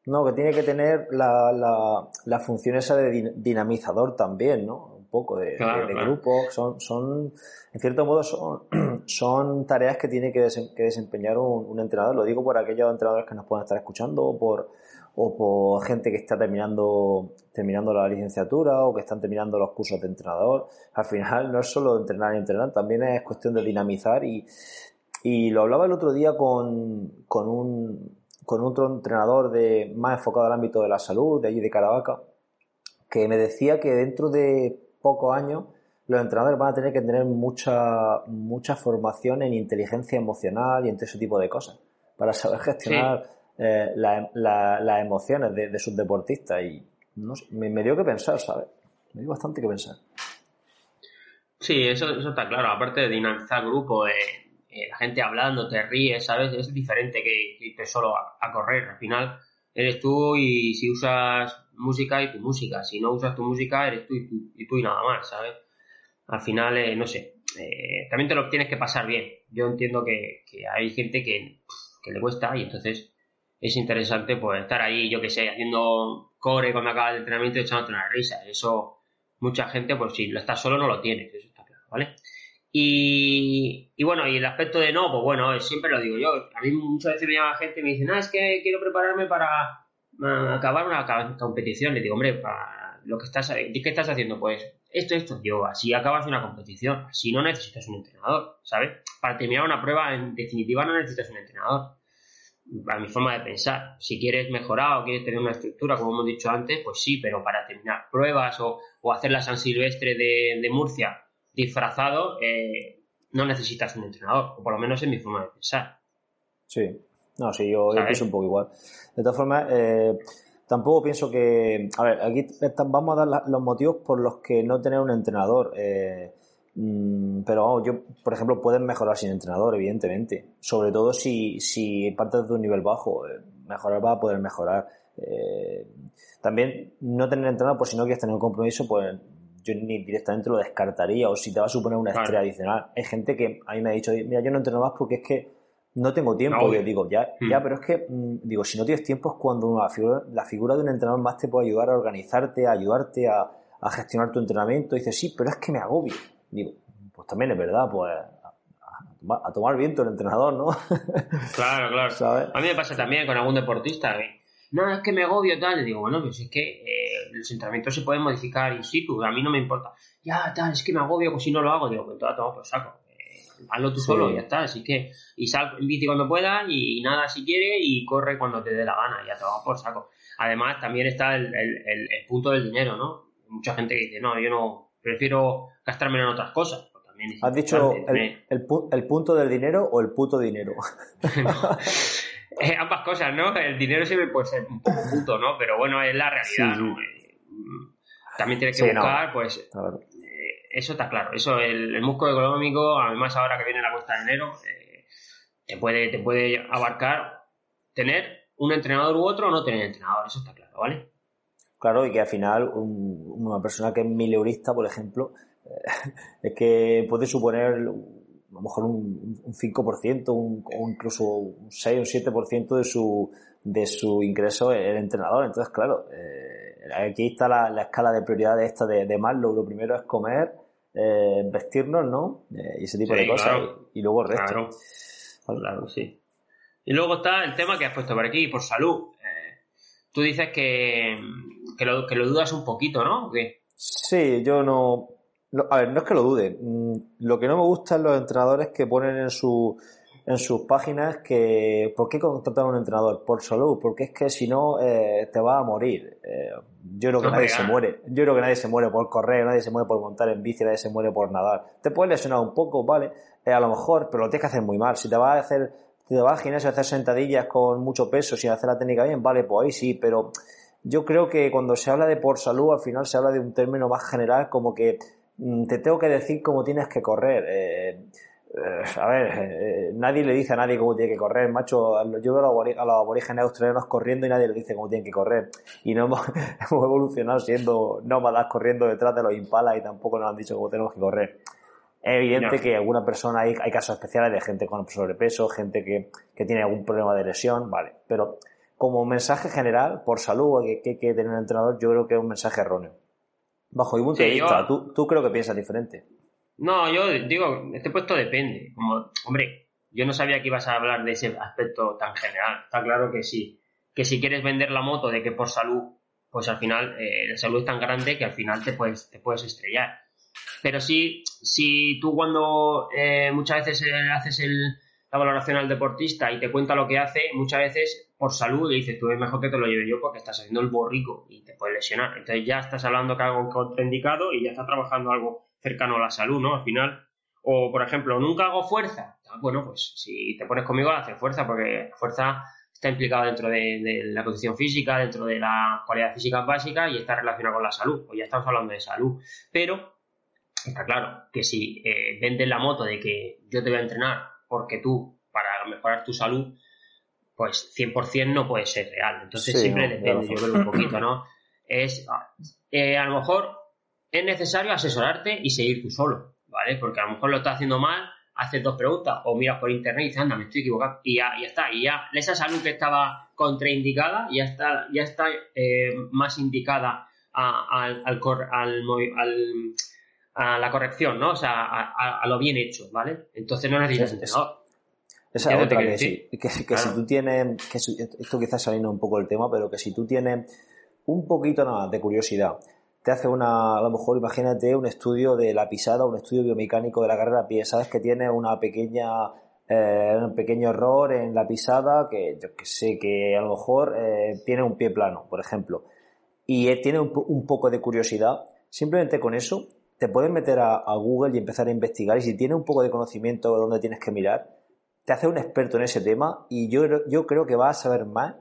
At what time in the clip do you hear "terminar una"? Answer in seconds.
99.38-99.82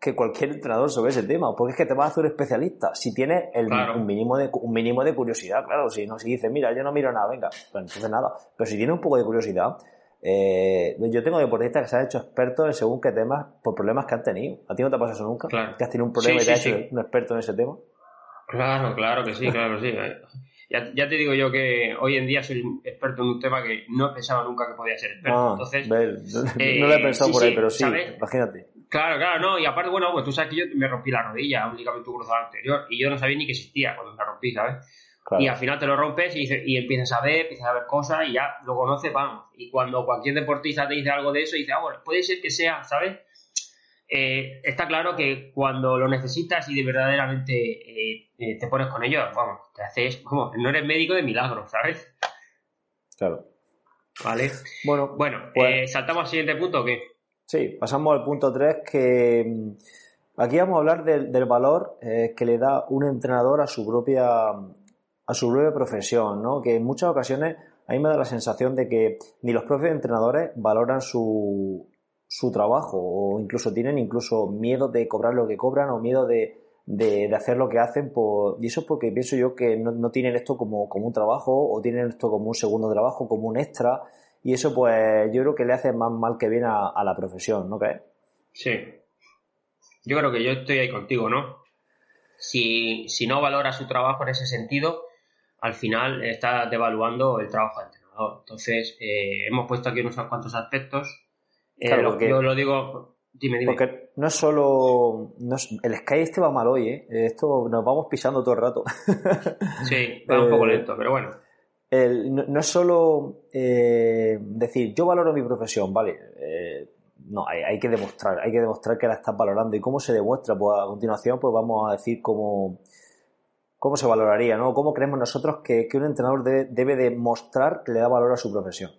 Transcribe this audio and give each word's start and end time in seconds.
que 0.00 0.14
cualquier 0.14 0.50
entrenador 0.50 0.90
sobre 0.90 1.10
ese 1.10 1.22
tema, 1.22 1.54
porque 1.56 1.72
es 1.72 1.76
que 1.76 1.86
te 1.86 1.94
vas 1.94 2.06
a 2.06 2.10
hacer 2.10 2.24
un 2.24 2.30
especialista 2.30 2.94
si 2.94 3.14
tienes 3.14 3.44
el, 3.54 3.68
un, 3.72 4.04
mínimo 4.04 4.36
de, 4.36 4.50
un 4.52 4.72
mínimo 4.72 5.04
de 5.04 5.14
curiosidad, 5.14 5.64
claro, 5.64 5.88
si 5.88 6.06
no, 6.06 6.18
si 6.18 6.30
dices, 6.30 6.50
mira, 6.50 6.74
yo 6.76 6.82
no 6.82 6.92
miro 6.92 7.12
nada, 7.12 7.28
venga, 7.28 7.48
pues 7.48 7.82
entonces 7.82 8.10
nada, 8.10 8.34
pero 8.56 8.68
si 8.68 8.76
tienes 8.76 8.94
un 8.94 9.00
poco 9.00 9.16
de 9.16 9.24
curiosidad, 9.24 9.78
eh, 10.20 10.96
yo 10.98 11.22
tengo 11.22 11.38
deportistas 11.38 11.82
que 11.82 11.88
se 11.88 11.96
han 11.96 12.04
hecho 12.06 12.18
expertos 12.18 12.66
en 12.66 12.74
según 12.74 13.00
qué 13.00 13.12
temas 13.12 13.46
por 13.62 13.74
problemas 13.74 14.06
que 14.06 14.14
han 14.14 14.22
tenido. 14.24 14.58
¿A 14.68 14.74
ti 14.74 14.82
no 14.82 14.90
te 14.90 14.98
pasa 14.98 15.12
eso 15.12 15.24
nunca? 15.24 15.46
¿Que 15.48 15.84
has 15.84 15.90
tenido 15.90 16.06
un 16.06 16.12
problema 16.12 16.42
y 16.42 16.44
te 16.44 16.52
has 16.52 16.66
hecho 16.66 16.88
un 16.90 16.98
experto 16.98 17.34
en 17.34 17.40
ese 17.40 17.54
tema? 17.54 17.76
Claro, 18.48 18.94
claro 18.94 19.24
que 19.24 19.34
sí, 19.34 19.48
claro 19.52 19.80
que 19.80 19.92
sí. 19.92 19.96
Ya, 20.68 20.90
ya, 20.94 21.08
te 21.08 21.14
digo 21.14 21.32
yo 21.32 21.50
que 21.50 21.94
hoy 22.00 22.16
en 22.16 22.26
día 22.26 22.42
soy 22.42 22.62
experto 22.82 23.22
en 23.22 23.28
un 23.28 23.40
tema 23.40 23.62
que 23.62 23.84
no 23.88 24.12
pensaba 24.12 24.42
nunca 24.42 24.66
que 24.66 24.74
podía 24.74 24.98
ser 24.98 25.12
experto. 25.12 25.38
Ah, 25.38 25.50
Entonces, 25.52 25.88
no, 25.88 26.86
lo 26.88 26.94
he 26.94 27.02
pensado 27.02 27.30
por 27.30 27.42
ahí, 27.44 27.54
pero 27.54 27.70
sí, 27.70 27.84
imagínate. 27.84 28.66
Claro, 28.88 29.16
claro, 29.16 29.40
no, 29.40 29.58
y 29.58 29.66
aparte, 29.66 29.90
bueno, 29.90 30.10
pues 30.12 30.24
tú 30.24 30.32
sabes 30.32 30.50
que 30.50 30.56
yo 30.56 30.64
me 30.74 30.88
rompí 30.88 31.10
la 31.10 31.22
rodilla, 31.22 31.68
un 31.68 31.76
ligamento 31.76 32.12
cruzado 32.12 32.44
anterior, 32.44 32.86
y 32.88 33.00
yo 33.00 33.10
no 33.10 33.18
sabía 33.18 33.36
ni 33.36 33.46
que 33.46 33.52
existía 33.52 33.94
cuando 33.94 34.14
me 34.14 34.24
rompí, 34.24 34.52
¿sabes? 34.52 34.76
Y 35.38 35.48
al 35.48 35.56
final 35.56 35.78
te 35.78 35.86
lo 35.86 35.96
rompes 35.96 36.36
y, 36.36 36.46
y, 36.66 36.76
empiezas 36.76 37.12
a 37.12 37.20
ver, 37.20 37.42
empiezas 37.42 37.66
a 37.66 37.72
ver 37.72 37.86
cosas 37.86 38.28
y 38.28 38.34
ya 38.34 38.58
lo 38.64 38.76
conoces, 38.76 39.12
vamos. 39.12 39.46
Y 39.56 39.70
cuando 39.70 40.04
cualquier 40.04 40.36
deportista 40.36 40.86
te 40.86 40.94
dice 40.94 41.10
algo 41.10 41.32
de 41.32 41.42
eso, 41.42 41.56
dice, 41.56 41.72
ah, 41.72 41.80
bueno, 41.80 41.98
puede 42.04 42.22
ser 42.22 42.40
que 42.40 42.50
sea, 42.50 42.84
¿sabes? 42.84 43.18
Eh, 44.08 44.60
está 44.62 44.86
claro 44.86 45.16
que 45.16 45.50
cuando 45.52 45.98
lo 45.98 46.06
necesitas 46.06 46.68
y 46.68 46.76
de 46.76 46.84
verdaderamente 46.84 47.54
eh, 47.54 48.30
eh, 48.38 48.58
te 48.58 48.68
pones 48.68 48.86
con 48.86 49.02
ellos, 49.02 49.24
vamos, 49.34 49.60
te 49.74 49.82
haces, 49.82 50.16
como, 50.24 50.52
no 50.56 50.68
eres 50.68 50.86
médico 50.86 51.14
de 51.14 51.22
milagro, 51.22 51.66
¿sabes? 51.66 52.14
Claro. 53.18 53.44
Vale. 54.24 54.50
Bueno, 54.84 55.14
bueno 55.16 55.50
pues, 55.54 55.92
¿saltamos 55.92 56.22
al 56.24 56.28
siguiente 56.28 56.56
punto 56.56 56.80
o 56.80 56.84
qué? 56.84 57.00
Sí, 57.46 57.76
pasamos 57.78 58.18
al 58.18 58.24
punto 58.24 58.52
3 58.52 58.76
que 58.90 59.44
mm, 59.46 60.40
aquí 60.40 60.58
vamos 60.58 60.76
a 60.76 60.78
hablar 60.78 61.04
del, 61.04 61.44
valor 61.44 61.98
que 62.00 62.44
le 62.46 62.58
da 62.58 62.86
un 62.88 63.04
entrenador 63.04 63.60
a 63.60 63.66
su 63.66 63.86
propia 63.86 64.50
a 65.28 65.34
su 65.34 65.50
propia 65.50 65.74
profesión, 65.74 66.42
¿no? 66.42 66.62
Que 66.62 66.76
en 66.76 66.84
muchas 66.84 67.10
ocasiones 67.10 67.56
a 67.86 67.92
mí 67.92 67.98
me 67.98 68.08
da 68.08 68.16
la 68.16 68.24
sensación 68.24 68.74
de 68.74 68.88
que 68.88 69.18
ni 69.42 69.52
los 69.52 69.64
propios 69.64 69.90
entrenadores 69.90 70.50
valoran 70.56 71.00
su, 71.00 71.88
su 72.28 72.50
trabajo 72.50 72.98
o 72.98 73.40
incluso 73.40 73.72
tienen 73.72 73.98
incluso 73.98 74.48
miedo 74.48 74.88
de 74.88 75.06
cobrar 75.06 75.34
lo 75.34 75.46
que 75.46 75.56
cobran 75.56 75.90
o 75.90 76.00
miedo 76.00 76.26
de, 76.26 76.60
de, 76.86 77.32
hacer 77.34 77.56
lo 77.56 77.68
que 77.68 77.78
hacen 77.78 78.12
por, 78.12 78.58
y 78.60 78.66
eso 78.66 78.80
es 78.80 78.86
porque 78.86 79.12
pienso 79.12 79.36
yo 79.36 79.54
que 79.54 79.76
no, 79.76 80.10
tienen 80.10 80.34
esto 80.34 80.56
como, 80.56 80.88
como 80.88 81.06
un 81.06 81.12
trabajo 81.12 81.70
o 81.70 81.80
tienen 81.80 82.08
esto 82.08 82.30
como 82.30 82.46
un 82.46 82.54
segundo 82.54 82.90
trabajo, 82.90 83.28
como 83.28 83.48
un 83.48 83.58
extra 83.58 84.02
y 84.42 84.54
eso 84.54 84.74
pues 84.74 85.30
yo 85.32 85.42
creo 85.42 85.54
que 85.54 85.64
le 85.64 85.72
hace 85.72 85.92
más 85.92 86.10
mal 86.10 86.36
que 86.38 86.48
bien 86.48 86.64
a, 86.64 87.02
la 87.04 87.16
profesión, 87.16 87.68
¿no 87.68 87.78
crees? 87.78 88.02
Sí. 88.52 88.70
Yo 90.04 90.16
creo 90.18 90.30
que 90.30 90.42
yo 90.42 90.52
estoy 90.52 90.78
ahí 90.78 90.90
contigo, 90.90 91.28
¿no? 91.28 91.64
Si, 92.38 93.08
si 93.08 93.26
no 93.26 93.40
valora 93.40 93.72
su 93.72 93.88
trabajo 93.88 94.22
en 94.22 94.28
ese 94.28 94.46
sentido, 94.46 95.02
al 95.60 95.74
final 95.74 96.22
está 96.24 96.66
devaluando 96.66 97.40
el 97.40 97.48
trabajo 97.48 97.80
del 97.80 97.88
entrenador. 97.88 98.38
Entonces, 98.40 98.96
eh, 99.00 99.46
hemos 99.48 99.66
puesto 99.66 99.88
aquí 99.88 100.00
unos 100.00 100.14
cuantos 100.14 100.54
aspectos 100.54 101.25
eh, 101.78 102.28
yo 102.28 102.42
lo 102.42 102.54
digo, 102.54 103.16
dime, 103.32 103.58
dime. 103.58 103.72
Porque 103.72 104.10
no 104.16 104.26
es 104.26 104.34
solo. 104.34 105.34
el 105.82 105.94
Sky 105.96 106.20
este 106.20 106.40
va 106.40 106.50
mal 106.50 106.66
hoy, 106.68 106.88
¿eh? 106.88 107.06
Esto 107.08 107.68
nos 107.68 107.84
vamos 107.84 108.06
pisando 108.10 108.42
todo 108.42 108.54
el 108.54 108.60
rato. 108.60 108.84
sí, 109.84 110.24
va 110.30 110.42
un 110.42 110.50
poco 110.50 110.64
eh, 110.66 110.68
lento, 110.68 110.94
pero 110.96 111.10
bueno. 111.10 111.30
no, 112.48 112.60
es 112.60 112.66
solo 112.66 113.42
eh, 113.52 114.38
decir, 114.40 114.94
yo 114.94 115.06
valoro 115.06 115.32
mi 115.32 115.42
profesión, 115.42 115.92
vale. 115.92 116.18
no, 117.28 117.46
hay, 117.46 117.78
que 117.78 117.88
demostrar, 117.88 118.40
hay 118.40 118.50
que 118.50 118.60
demostrar 118.60 118.96
que 118.96 119.06
la 119.06 119.14
estás 119.14 119.36
valorando. 119.36 119.76
¿Y 119.76 119.80
cómo 119.80 120.00
se 120.00 120.14
demuestra? 120.14 120.56
Pues 120.56 120.80
a 120.80 120.86
continuación, 120.86 121.38
pues 121.38 121.52
vamos 121.52 121.90
a 121.90 121.92
decir 121.92 122.22
cómo, 122.22 122.80
cómo 123.78 123.96
se 123.96 124.06
valoraría, 124.06 124.56
¿no? 124.56 124.72
¿Cómo 124.72 124.94
creemos 124.94 125.18
nosotros 125.18 125.58
que, 125.62 125.88
un 125.92 126.06
entrenador 126.06 126.42
debe, 126.42 126.64
debe 126.70 126.96
demostrar 126.96 127.82
que 127.84 127.92
le 127.92 128.00
da 128.00 128.08
valor 128.08 128.32
a 128.32 128.36
su 128.38 128.50
profesión? 128.50 128.92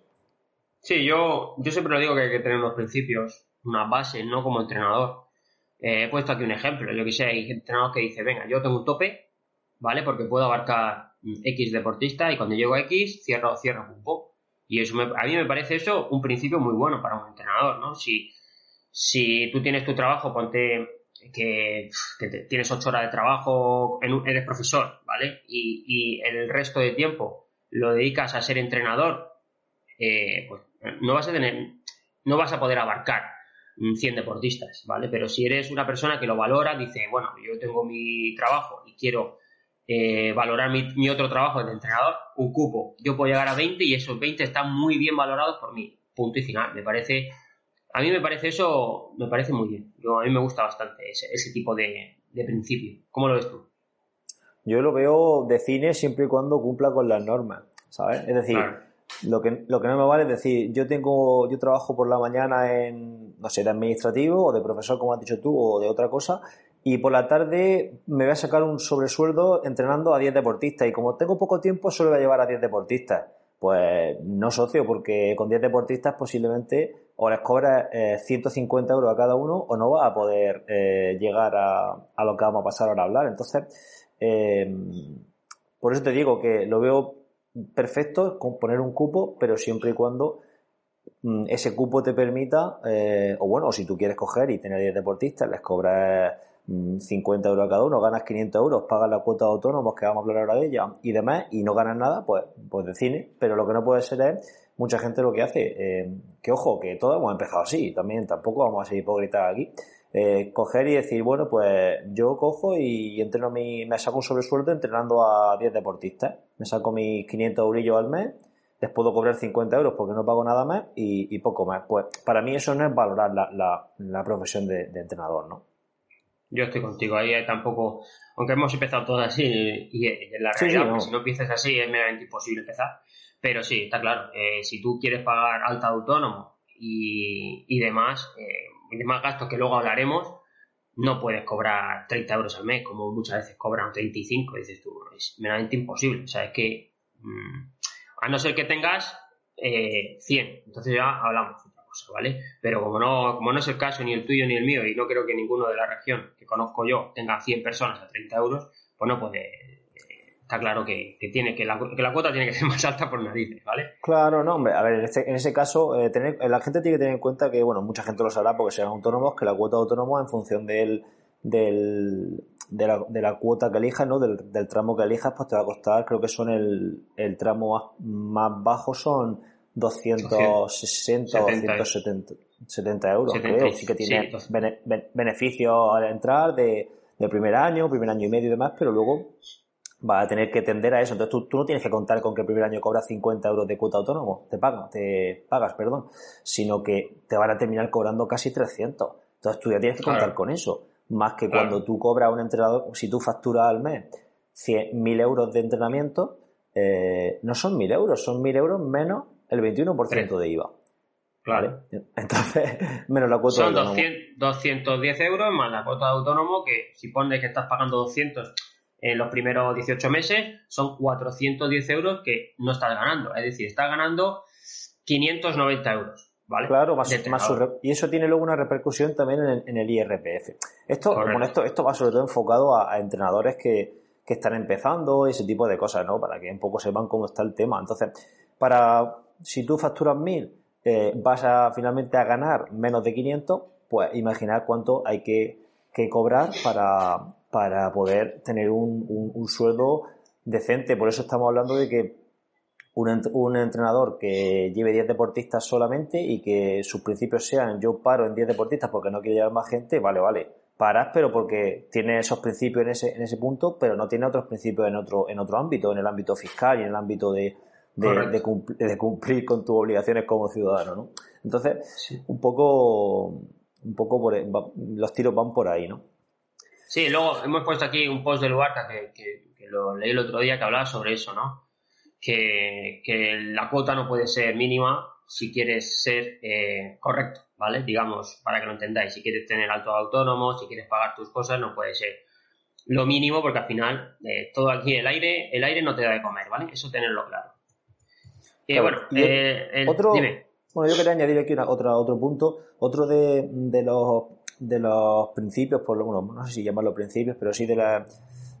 Sí, 0.80 1.04
yo, 1.04 1.54
yo 1.58 1.72
siempre 1.72 1.92
lo 1.94 2.00
digo 2.00 2.14
que 2.14 2.22
hay 2.22 2.30
que 2.30 2.40
tener 2.40 2.58
unos 2.58 2.74
principios, 2.74 3.46
una 3.64 3.84
base, 3.84 4.24
no 4.24 4.42
como 4.42 4.60
entrenador. 4.60 5.28
Eh, 5.80 6.04
he 6.04 6.08
puesto 6.08 6.32
aquí 6.32 6.44
un 6.44 6.50
ejemplo, 6.50 6.92
yo 6.92 7.04
que 7.04 7.12
sé, 7.12 7.24
hay 7.24 7.50
entrenadores 7.50 7.94
que 7.94 8.00
dice, 8.00 8.22
venga, 8.22 8.48
yo 8.48 8.62
tengo 8.62 8.78
un 8.78 8.84
tope, 8.84 9.32
¿vale? 9.78 10.02
Porque 10.02 10.24
puedo 10.24 10.44
abarcar 10.44 11.12
X 11.22 11.72
deportista 11.72 12.32
y 12.32 12.36
cuando 12.36 12.54
llego 12.54 12.74
a 12.74 12.80
X 12.80 13.24
cierro, 13.24 13.56
cierro 13.56 13.86
un 13.94 14.02
poco. 14.02 14.36
Y 14.66 14.80
eso 14.80 15.00
a 15.00 15.24
mí 15.24 15.36
me 15.36 15.46
parece 15.46 15.76
eso 15.76 16.08
un 16.10 16.20
principio 16.20 16.58
muy 16.58 16.74
bueno 16.74 17.00
para 17.02 17.20
un 17.20 17.28
entrenador, 17.28 17.78
¿no? 17.80 17.94
Si, 17.94 18.30
si 18.90 19.50
tú 19.50 19.62
tienes 19.62 19.84
tu 19.84 19.94
trabajo, 19.94 20.32
ponte 20.32 20.88
que, 21.32 21.90
tienes 22.48 22.70
ocho 22.70 22.88
horas 22.90 23.02
de 23.02 23.10
trabajo, 23.10 23.98
eres 24.26 24.44
profesor, 24.44 25.00
¿vale? 25.06 25.42
Y, 25.48 25.84
y 25.86 26.20
el 26.22 26.48
resto 26.48 26.80
de 26.80 26.92
tiempo 26.92 27.48
lo 27.70 27.94
dedicas 27.94 28.34
a 28.34 28.40
ser 28.40 28.58
entrenador, 28.58 29.27
eh, 29.98 30.46
pues 30.48 30.62
no 31.00 31.14
vas 31.14 31.28
a 31.28 31.32
tener, 31.32 31.72
no 32.24 32.36
vas 32.36 32.52
a 32.52 32.60
poder 32.60 32.78
abarcar 32.78 33.22
100 33.94 34.16
deportistas, 34.16 34.84
¿vale? 34.86 35.08
Pero 35.08 35.28
si 35.28 35.46
eres 35.46 35.70
una 35.70 35.86
persona 35.86 36.18
que 36.18 36.26
lo 36.26 36.36
valora, 36.36 36.76
dice, 36.76 37.06
bueno, 37.10 37.30
yo 37.44 37.58
tengo 37.58 37.84
mi 37.84 38.34
trabajo 38.34 38.82
y 38.86 38.94
quiero 38.94 39.38
eh, 39.86 40.32
valorar 40.32 40.70
mi, 40.70 41.08
otro 41.08 41.28
trabajo 41.28 41.64
de 41.64 41.72
entrenador, 41.72 42.14
un 42.36 42.52
cupo, 42.52 42.96
yo 42.98 43.16
puedo 43.16 43.32
llegar 43.32 43.48
a 43.48 43.54
20 43.54 43.84
y 43.84 43.94
esos 43.94 44.18
20 44.18 44.44
están 44.44 44.72
muy 44.74 44.98
bien 44.98 45.16
valorados 45.16 45.56
por 45.58 45.72
mí, 45.74 45.98
punto 46.14 46.38
y 46.38 46.42
final. 46.42 46.74
Me 46.74 46.82
parece, 46.82 47.30
a 47.92 48.00
mí 48.00 48.10
me 48.10 48.20
parece 48.20 48.48
eso, 48.48 49.14
me 49.16 49.28
parece 49.28 49.52
muy 49.52 49.68
bien. 49.68 49.94
Yo, 49.98 50.20
a 50.20 50.24
mí 50.24 50.30
me 50.30 50.40
gusta 50.40 50.64
bastante 50.64 51.10
ese, 51.10 51.52
tipo 51.52 51.74
de, 51.74 52.16
principio. 52.32 53.02
¿Cómo 53.10 53.28
lo 53.28 53.34
ves 53.34 53.48
tú? 53.48 53.68
Yo 54.64 54.82
lo 54.82 54.92
veo 54.92 55.46
de 55.48 55.58
cine 55.58 55.94
siempre 55.94 56.26
y 56.26 56.28
cuando 56.28 56.60
cumpla 56.60 56.92
con 56.92 57.08
las 57.08 57.24
normas, 57.24 57.64
¿sabes? 57.88 58.20
Es 58.28 58.34
decir, 58.34 58.58
lo 59.22 59.40
que, 59.40 59.64
lo 59.66 59.80
que 59.80 59.88
no 59.88 59.96
me 59.96 60.04
vale 60.04 60.22
es 60.24 60.28
decir, 60.28 60.72
yo 60.72 60.86
tengo, 60.86 61.48
yo 61.50 61.58
trabajo 61.58 61.96
por 61.96 62.08
la 62.08 62.18
mañana 62.18 62.72
en, 62.72 63.38
no 63.38 63.48
sé, 63.48 63.64
de 63.64 63.70
administrativo 63.70 64.46
o 64.46 64.52
de 64.52 64.60
profesor, 64.60 64.98
como 64.98 65.12
has 65.12 65.20
dicho 65.20 65.40
tú, 65.40 65.56
o 65.58 65.80
de 65.80 65.88
otra 65.88 66.08
cosa, 66.08 66.40
y 66.84 66.98
por 66.98 67.12
la 67.12 67.26
tarde 67.26 68.00
me 68.06 68.24
voy 68.24 68.32
a 68.32 68.36
sacar 68.36 68.62
un 68.62 68.78
sobresueldo 68.78 69.64
entrenando 69.64 70.14
a 70.14 70.18
10 70.18 70.34
deportistas, 70.34 70.88
y 70.88 70.92
como 70.92 71.16
tengo 71.16 71.38
poco 71.38 71.60
tiempo, 71.60 71.90
solo 71.90 72.10
voy 72.10 72.18
a 72.18 72.20
llevar 72.20 72.40
a 72.40 72.46
10 72.46 72.60
deportistas. 72.60 73.26
Pues 73.58 74.16
no 74.22 74.52
socio, 74.52 74.86
porque 74.86 75.34
con 75.36 75.48
10 75.48 75.60
deportistas 75.60 76.14
posiblemente 76.16 77.10
o 77.16 77.28
les 77.28 77.40
cobras 77.40 77.88
150 78.24 78.94
euros 78.94 79.12
a 79.12 79.16
cada 79.16 79.34
uno 79.34 79.56
o 79.56 79.76
no 79.76 79.90
va 79.90 80.06
a 80.06 80.14
poder 80.14 80.64
eh, 80.68 81.18
llegar 81.18 81.56
a, 81.56 81.90
a, 82.14 82.24
lo 82.24 82.36
que 82.36 82.44
vamos 82.44 82.60
a 82.60 82.64
pasar 82.64 82.88
ahora 82.88 83.02
a 83.02 83.06
hablar. 83.06 83.26
Entonces, 83.26 83.64
eh, 84.20 84.72
por 85.80 85.92
eso 85.92 86.04
te 86.04 86.12
digo 86.12 86.40
que 86.40 86.66
lo 86.66 86.78
veo 86.78 87.17
perfecto 87.74 88.38
con 88.38 88.58
poner 88.58 88.80
un 88.80 88.92
cupo, 88.92 89.36
pero 89.38 89.56
siempre 89.56 89.90
y 89.90 89.92
cuando 89.92 90.40
mm, 91.22 91.46
ese 91.48 91.74
cupo 91.74 92.02
te 92.02 92.14
permita, 92.14 92.80
eh, 92.84 93.36
o 93.38 93.48
bueno, 93.48 93.72
si 93.72 93.84
tú 93.84 93.96
quieres 93.96 94.16
coger 94.16 94.50
y 94.50 94.58
tener 94.58 94.80
10 94.80 94.94
deportistas, 94.94 95.48
les 95.48 95.60
cobras 95.60 96.34
50 96.66 97.48
mm, 97.48 97.50
euros 97.50 97.66
a 97.66 97.68
cada 97.68 97.84
uno, 97.84 98.00
ganas 98.00 98.22
500 98.24 98.60
euros, 98.60 98.84
pagas 98.88 99.08
la 99.08 99.20
cuota 99.20 99.46
de 99.46 99.50
autónomos, 99.52 99.94
que 99.94 100.06
vamos 100.06 100.22
a 100.22 100.28
hablar 100.28 100.48
ahora 100.48 100.60
de 100.60 100.66
ella, 100.66 100.92
y 101.02 101.12
demás, 101.12 101.46
y 101.50 101.62
no 101.62 101.74
ganas 101.74 101.96
nada, 101.96 102.24
pues, 102.24 102.44
pues 102.68 102.86
de 102.86 102.94
cine. 102.94 103.30
Pero 103.38 103.56
lo 103.56 103.66
que 103.66 103.72
no 103.72 103.84
puede 103.84 104.02
ser 104.02 104.20
es, 104.20 104.68
mucha 104.76 104.98
gente 104.98 105.22
lo 105.22 105.32
que 105.32 105.42
hace, 105.42 105.60
eh, 105.76 106.10
que 106.42 106.52
ojo, 106.52 106.78
que 106.78 106.96
todos 106.96 107.16
hemos 107.16 107.32
empezado 107.32 107.62
así, 107.62 107.92
también 107.92 108.26
tampoco 108.26 108.64
vamos 108.64 108.86
a 108.86 108.88
ser 108.88 108.98
hipócritas 108.98 109.52
aquí, 109.52 109.72
eh, 110.12 110.52
coger 110.54 110.88
y 110.88 110.94
decir, 110.94 111.22
bueno, 111.22 111.48
pues 111.50 112.00
yo 112.12 112.36
cojo 112.36 112.76
y 112.78 113.20
entreno 113.20 113.50
mi, 113.50 113.84
me 113.84 113.98
saco 113.98 114.16
un 114.18 114.22
sobresueldo 114.22 114.72
entrenando 114.72 115.22
a 115.22 115.56
10 115.58 115.72
deportistas. 115.72 116.36
Me 116.56 116.66
saco 116.66 116.92
mis 116.92 117.26
500 117.26 117.62
eurillos 117.62 117.98
al 117.98 118.08
mes, 118.08 118.34
les 118.80 118.90
puedo 118.90 119.12
cobrar 119.12 119.34
50 119.34 119.76
euros 119.76 119.94
porque 119.96 120.14
no 120.14 120.24
pago 120.24 120.44
nada 120.44 120.64
más 120.64 120.84
y, 120.94 121.38
poco 121.40 121.66
más. 121.66 121.82
Pues 121.86 122.06
para 122.24 122.40
mí 122.42 122.54
eso 122.54 122.74
no 122.74 122.86
es 122.86 122.94
valorar 122.94 123.32
la, 123.32 124.24
profesión 124.24 124.66
de, 124.66 124.84
entrenador, 124.94 125.48
¿no? 125.48 125.64
Yo 126.50 126.64
estoy 126.64 126.80
contigo, 126.80 127.16
ahí 127.16 127.44
tampoco, 127.44 128.02
aunque 128.36 128.54
hemos 128.54 128.72
empezado 128.72 129.04
todos 129.04 129.26
así 129.26 129.44
y, 129.44 130.06
en 130.06 130.42
la 130.42 130.52
realidad, 130.52 130.98
si 130.98 131.10
no 131.10 131.18
empiezas 131.18 131.50
así 131.50 131.78
es 131.78 131.90
meramente 131.90 132.24
imposible 132.24 132.62
empezar. 132.62 133.00
Pero 133.40 133.62
sí, 133.62 133.82
está 133.84 134.00
claro, 134.00 134.32
eh, 134.32 134.64
si 134.64 134.80
tú 134.80 134.98
quieres 134.98 135.22
pagar 135.22 135.60
alta 135.66 135.88
autónomo 135.88 136.56
y, 136.74 137.66
y 137.68 137.78
demás, 137.78 138.34
eh, 138.38 138.68
y 138.90 138.96
demás 138.96 139.22
gastos 139.22 139.48
que 139.48 139.56
luego 139.56 139.76
hablaremos, 139.76 140.34
no 140.96 141.20
puedes 141.20 141.44
cobrar 141.44 142.06
30 142.08 142.34
euros 142.34 142.56
al 142.56 142.64
mes, 142.64 142.82
como 142.84 143.12
muchas 143.12 143.38
veces 143.38 143.56
cobran 143.56 143.92
35, 143.92 144.56
dices 144.56 144.82
tú, 144.82 144.92
es 145.16 145.36
meramente 145.38 145.76
imposible. 145.76 146.24
O 146.24 146.26
sea, 146.26 146.44
es 146.44 146.52
que, 146.52 146.94
mm, 147.20 147.70
a 148.22 148.28
no 148.28 148.38
ser 148.38 148.54
que 148.54 148.64
tengas 148.64 149.16
eh, 149.56 150.16
100, 150.20 150.64
entonces 150.66 150.94
ya 150.94 151.20
hablamos 151.20 151.62
de 151.62 151.70
otra 151.70 151.84
cosa, 151.86 152.12
¿vale? 152.12 152.40
Pero 152.60 152.82
como 152.82 152.98
no, 152.98 153.36
como 153.36 153.52
no 153.52 153.58
es 153.60 153.68
el 153.68 153.78
caso 153.78 154.02
ni 154.02 154.12
el 154.12 154.26
tuyo 154.26 154.46
ni 154.46 154.56
el 154.56 154.64
mío, 154.64 154.86
y 154.86 154.94
no 154.94 155.06
creo 155.06 155.24
que 155.24 155.34
ninguno 155.34 155.68
de 155.68 155.76
la 155.76 155.86
región 155.86 156.34
que 156.36 156.46
conozco 156.46 156.86
yo 156.86 157.12
tenga 157.14 157.40
100 157.40 157.62
personas 157.62 158.00
a 158.00 158.08
30 158.08 158.36
euros, 158.36 158.70
pues 158.96 159.08
no 159.08 159.20
puede 159.20 159.77
está 160.48 160.58
claro 160.58 160.82
que, 160.82 161.18
tiene 161.30 161.54
que 161.54 161.66
la, 161.66 161.78
que 161.94 162.00
la, 162.00 162.10
cuota 162.10 162.32
tiene 162.32 162.46
que 162.46 162.54
ser 162.54 162.66
más 162.68 162.82
alta 162.82 163.10
por 163.10 163.22
narices, 163.22 163.62
¿vale? 163.64 163.82
Claro, 164.00 164.42
no, 164.42 164.54
hombre, 164.54 164.72
a 164.72 164.82
ver, 164.82 164.94
en, 164.94 165.04
este, 165.04 165.28
en 165.28 165.36
ese 165.36 165.52
caso, 165.52 166.00
eh, 166.00 166.08
tener, 166.08 166.38
la 166.40 166.60
gente 166.60 166.80
tiene 166.80 166.96
que 166.96 167.00
tener 167.00 167.12
en 167.14 167.20
cuenta 167.20 167.50
que, 167.50 167.62
bueno, 167.62 167.82
mucha 167.82 168.02
gente 168.02 168.22
lo 168.22 168.30
sabrá 168.30 168.56
porque 168.56 168.74
sean 168.74 168.88
autónomos, 168.88 169.34
que 169.36 169.44
la 169.44 169.52
cuota 169.54 169.76
de 169.76 169.82
autónomo 169.82 170.18
en 170.18 170.26
función 170.26 170.64
del, 170.64 171.04
del, 171.42 172.42
de, 172.70 172.86
la, 172.86 173.04
de 173.10 173.20
la 173.20 173.38
cuota 173.38 173.70
que 173.70 173.76
elijas, 173.76 174.08
¿no? 174.08 174.18
Del, 174.18 174.50
del, 174.50 174.66
tramo 174.68 174.96
que 174.96 175.02
elijas, 175.02 175.34
pues 175.36 175.50
te 175.50 175.56
va 175.56 175.62
a 175.62 175.66
costar, 175.66 176.06
creo 176.06 176.18
que 176.18 176.28
son 176.28 176.48
el, 176.48 177.02
el 177.16 177.36
tramo 177.36 177.94
más, 177.98 178.50
bajo 178.56 178.94
son 178.94 179.42
260 179.74 181.44
o 181.44 181.46
270 181.76 183.12
euros, 183.12 183.34
creo. 183.38 183.70
Sí 183.70 183.84
que 183.84 183.94
tiene 183.94 184.30
beneficios 185.12 185.90
al 185.94 186.04
entrar 186.04 186.54
de, 186.54 186.88
de 187.18 187.28
primer 187.28 187.54
año, 187.54 187.90
primer 187.90 188.08
año 188.08 188.26
y 188.26 188.30
medio 188.30 188.46
y 188.46 188.50
demás, 188.50 188.72
pero 188.78 188.92
luego 188.92 189.36
va 190.08 190.20
a 190.20 190.28
tener 190.28 190.50
que 190.50 190.62
tender 190.62 190.94
a 190.94 191.00
eso. 191.00 191.14
Entonces 191.14 191.30
tú, 191.30 191.46
tú, 191.46 191.58
no 191.58 191.64
tienes 191.64 191.82
que 191.82 191.90
contar 191.90 192.20
con 192.20 192.34
que 192.34 192.42
el 192.42 192.46
primer 192.46 192.64
año 192.64 192.80
cobras 192.80 193.06
50 193.06 193.48
euros 193.48 193.66
de 193.66 193.76
cuota 193.76 193.98
autónomo, 193.98 194.46
te 194.50 194.58
pagan, 194.58 194.90
te 194.90 195.44
pagas, 195.48 195.74
perdón, 195.74 196.06
sino 196.42 196.82
que 196.82 197.22
te 197.28 197.36
van 197.36 197.50
a 197.50 197.58
terminar 197.58 197.90
cobrando 197.90 198.26
casi 198.28 198.52
300. 198.52 199.10
Entonces 199.36 199.60
tú 199.60 199.70
ya 199.70 199.80
tienes 199.80 199.98
que 199.98 200.04
contar 200.04 200.34
con 200.34 200.50
eso. 200.50 200.86
Más 201.10 201.34
que 201.34 201.48
cuando 201.48 201.82
tú 201.82 201.98
cobras 201.98 202.28
a 202.28 202.32
un 202.32 202.40
entrenador, 202.40 202.84
si 202.92 203.08
tú 203.08 203.18
facturas 203.18 203.66
al 203.66 203.80
mes 203.80 204.04
100.000 204.54 205.20
euros 205.20 205.52
de 205.52 205.60
entrenamiento, 205.60 206.38
eh, 206.74 207.38
no 207.42 207.54
son 207.54 207.78
1.000 207.78 207.92
euros, 207.92 208.22
son 208.22 208.42
1.000 208.42 208.56
euros 208.56 208.80
menos 208.80 209.24
el 209.48 209.60
21% 209.60 210.38
de 210.38 210.48
IVA. 210.48 210.70
Claro. 211.42 211.80
Entonces, 212.14 212.78
menos 213.08 213.30
la 213.30 213.38
cuota 213.38 213.62
de 213.62 213.68
autónomo. 213.68 213.94
Son 213.94 214.04
210 214.36 215.20
euros 215.20 215.48
más 215.50 215.72
la 215.72 215.82
cuota 215.82 216.06
de 216.06 216.12
autónomo, 216.12 216.62
que 216.62 216.90
si 216.94 217.08
pones 217.08 217.40
que 217.40 217.46
estás 217.46 217.66
pagando 217.68 217.96
200 217.98 218.54
en 219.00 219.18
los 219.18 219.28
primeros 219.28 219.74
18 219.74 220.10
meses, 220.10 220.60
son 220.68 220.96
410 220.96 221.90
euros 221.90 222.20
que 222.24 222.54
no 222.58 222.72
estás 222.72 222.94
ganando. 222.94 223.34
Es 223.34 223.44
decir, 223.44 223.66
estás 223.66 223.88
ganando 223.90 224.42
590 225.04 225.92
euros. 225.92 226.32
¿Vale? 226.46 226.66
Claro, 226.66 226.96
más, 226.96 227.12
y 227.82 227.90
eso 227.90 228.08
tiene 228.08 228.26
luego 228.26 228.42
una 228.42 228.56
repercusión 228.56 229.14
también 229.14 229.62
en 229.66 229.76
el, 229.76 229.90
IRPF. 229.90 230.56
Esto, 230.88 231.22
esto, 231.42 231.62
esto 231.62 231.84
va 231.84 231.92
sobre 231.92 232.12
todo 232.12 232.22
enfocado 232.22 232.74
a, 232.74 232.98
entrenadores 232.98 233.56
que, 233.56 233.92
que, 234.24 234.32
están 234.32 234.54
empezando, 234.54 235.26
ese 235.26 235.44
tipo 235.44 235.68
de 235.68 235.76
cosas, 235.76 236.06
¿no? 236.06 236.18
Para 236.18 236.40
que 236.40 236.50
un 236.50 236.58
poco 236.58 236.80
sepan 236.80 237.06
cómo 237.06 237.26
está 237.26 237.42
el 237.42 237.54
tema. 237.54 237.78
Entonces, 237.78 238.12
para 238.58 239.16
si 239.42 239.66
tú 239.66 239.76
facturas 239.76 240.16
1000 240.16 240.52
eh, 240.84 241.12
vas 241.16 241.44
a 241.44 241.70
finalmente 241.74 242.16
a 242.16 242.24
ganar 242.24 242.72
menos 242.72 243.04
de 243.04 243.12
500, 243.12 243.62
pues 243.88 244.14
imaginar 244.14 244.64
cuánto 244.66 245.02
hay 245.06 245.22
que, 245.22 245.66
cobrar 246.10 246.50
para, 246.62 247.34
para, 247.50 247.92
poder 247.92 248.42
tener 248.44 248.70
un, 248.70 249.04
un, 249.08 249.48
sueldo 249.48 250.04
decente. 250.44 250.96
Por 250.96 251.08
eso 251.08 251.22
estamos 251.22 251.48
hablando 251.48 251.76
de 251.76 251.88
que 251.88 252.16
un, 252.94 253.22
un, 253.32 253.56
entrenador 253.56 254.18
que 254.18 254.72
lleve 254.74 254.92
10 254.92 255.08
deportistas 255.08 255.64
solamente 255.64 256.20
y 256.20 256.40
que 256.40 256.82
sus 256.82 257.02
principios 257.02 257.46
sean 257.46 257.80
yo 257.80 257.98
paro 257.98 258.26
en 258.26 258.34
10 258.34 258.48
deportistas 258.48 258.90
porque 258.90 259.10
no 259.10 259.20
quiero 259.20 259.36
llevar 259.36 259.52
más 259.52 259.68
gente, 259.68 259.98
vale, 259.98 260.20
vale. 260.20 260.48
Paras, 260.76 261.08
pero 261.12 261.32
porque 261.32 261.88
tiene 261.90 262.20
esos 262.20 262.38
principios 262.38 262.84
en 262.84 262.90
ese, 262.90 263.16
en 263.16 263.22
ese 263.22 263.36
punto, 263.36 263.76
pero 263.80 263.96
no 263.96 264.06
tiene 264.06 264.26
otros 264.26 264.46
principios 264.46 264.86
en 264.86 264.94
otro, 264.94 265.28
en 265.28 265.40
otro 265.40 265.58
ámbito, 265.58 265.90
en 265.90 265.98
el 265.98 266.06
ámbito 266.06 266.36
fiscal 266.36 266.78
y 266.78 266.82
en 266.82 266.90
el 266.90 266.94
ámbito 266.94 267.32
de, 267.32 267.56
de, 267.96 268.98
cumplir, 268.98 269.44
con 269.44 269.64
tus 269.64 269.76
obligaciones 269.76 270.24
como 270.24 270.48
ciudadano, 270.48 270.94
¿no? 270.94 271.08
Entonces, 271.42 272.22
un 272.28 272.40
poco, 272.40 273.26
un 273.84 273.94
poco 273.96 274.20
por, 274.20 274.36
e, 274.36 274.46
los 274.76 275.12
tiros 275.12 275.34
van 275.34 275.52
por 275.52 275.68
ahí, 275.68 275.88
¿no? 275.88 276.02
Sí, 276.88 277.08
luego 277.08 277.44
hemos 277.44 277.62
puesto 277.64 277.84
aquí 277.84 278.08
un 278.08 278.24
post 278.24 278.42
de 278.42 278.48
Luarca 278.48 278.88
que, 278.88 279.12
que, 279.14 279.66
lo 279.68 279.94
leí 279.96 280.10
el 280.10 280.18
otro 280.18 280.40
día 280.40 280.56
que 280.56 280.64
hablaba 280.64 280.86
sobre 280.86 281.12
eso, 281.12 281.34
¿no? 281.34 281.68
Que, 282.20 283.02
la 283.52 283.68
cuota 283.68 283.94
no 283.94 284.08
puede 284.08 284.26
ser 284.26 284.56
mínima 284.56 285.06
si 285.28 285.52
quieres 285.52 286.02
ser 286.02 286.38
eh, 286.42 286.96
correcto, 286.98 287.42
¿vale? 287.58 287.82
Digamos, 287.82 288.40
para 288.42 288.60
que 288.60 288.66
lo 288.66 288.72
entendáis, 288.72 289.12
si 289.12 289.22
quieres 289.22 289.46
tener 289.46 289.70
alto 289.70 289.90
autónomo, 289.90 290.56
si 290.56 290.66
quieres 290.66 290.88
pagar 290.88 291.14
tus 291.14 291.30
cosas, 291.30 291.60
no 291.60 291.74
puede 291.74 291.94
ser 291.94 292.20
lo 292.86 293.04
mínimo 293.04 293.42
porque 293.42 293.58
al 293.58 293.66
final 293.66 294.16
eh, 294.24 294.50
todo 294.54 294.70
aquí 294.70 294.96
el 294.96 295.06
aire, 295.06 295.54
el 295.54 295.62
aire 295.62 295.82
no 295.82 295.94
te 295.94 296.02
da 296.02 296.12
de 296.12 296.22
comer, 296.22 296.48
¿vale? 296.48 296.72
Eso 296.72 296.90
tenerlo 296.90 297.26
claro 297.26 297.58
bueno, 298.76 298.98
eh, 299.12 299.86
otro, 299.88 300.12
bueno, 300.74 300.90
yo 300.90 300.96
quería 300.96 301.12
añadir 301.12 301.38
aquí 301.38 301.54
otra, 301.54 301.96
otro 301.96 302.18
punto. 302.20 302.58
Otro 302.78 303.06
de, 303.06 303.82
los, 303.82 304.24
de 304.58 304.78
los 304.78 305.28
principios, 305.30 305.82
por 305.82 305.96
lo, 305.96 306.04
bueno, 306.04 306.32
no 306.34 306.46
sé 306.46 306.54
si 306.54 306.62
llamarlo 306.64 306.94
principios, 306.94 307.36
pero 307.38 307.52
sí 307.52 307.66
de, 307.66 307.76
la, 307.76 308.06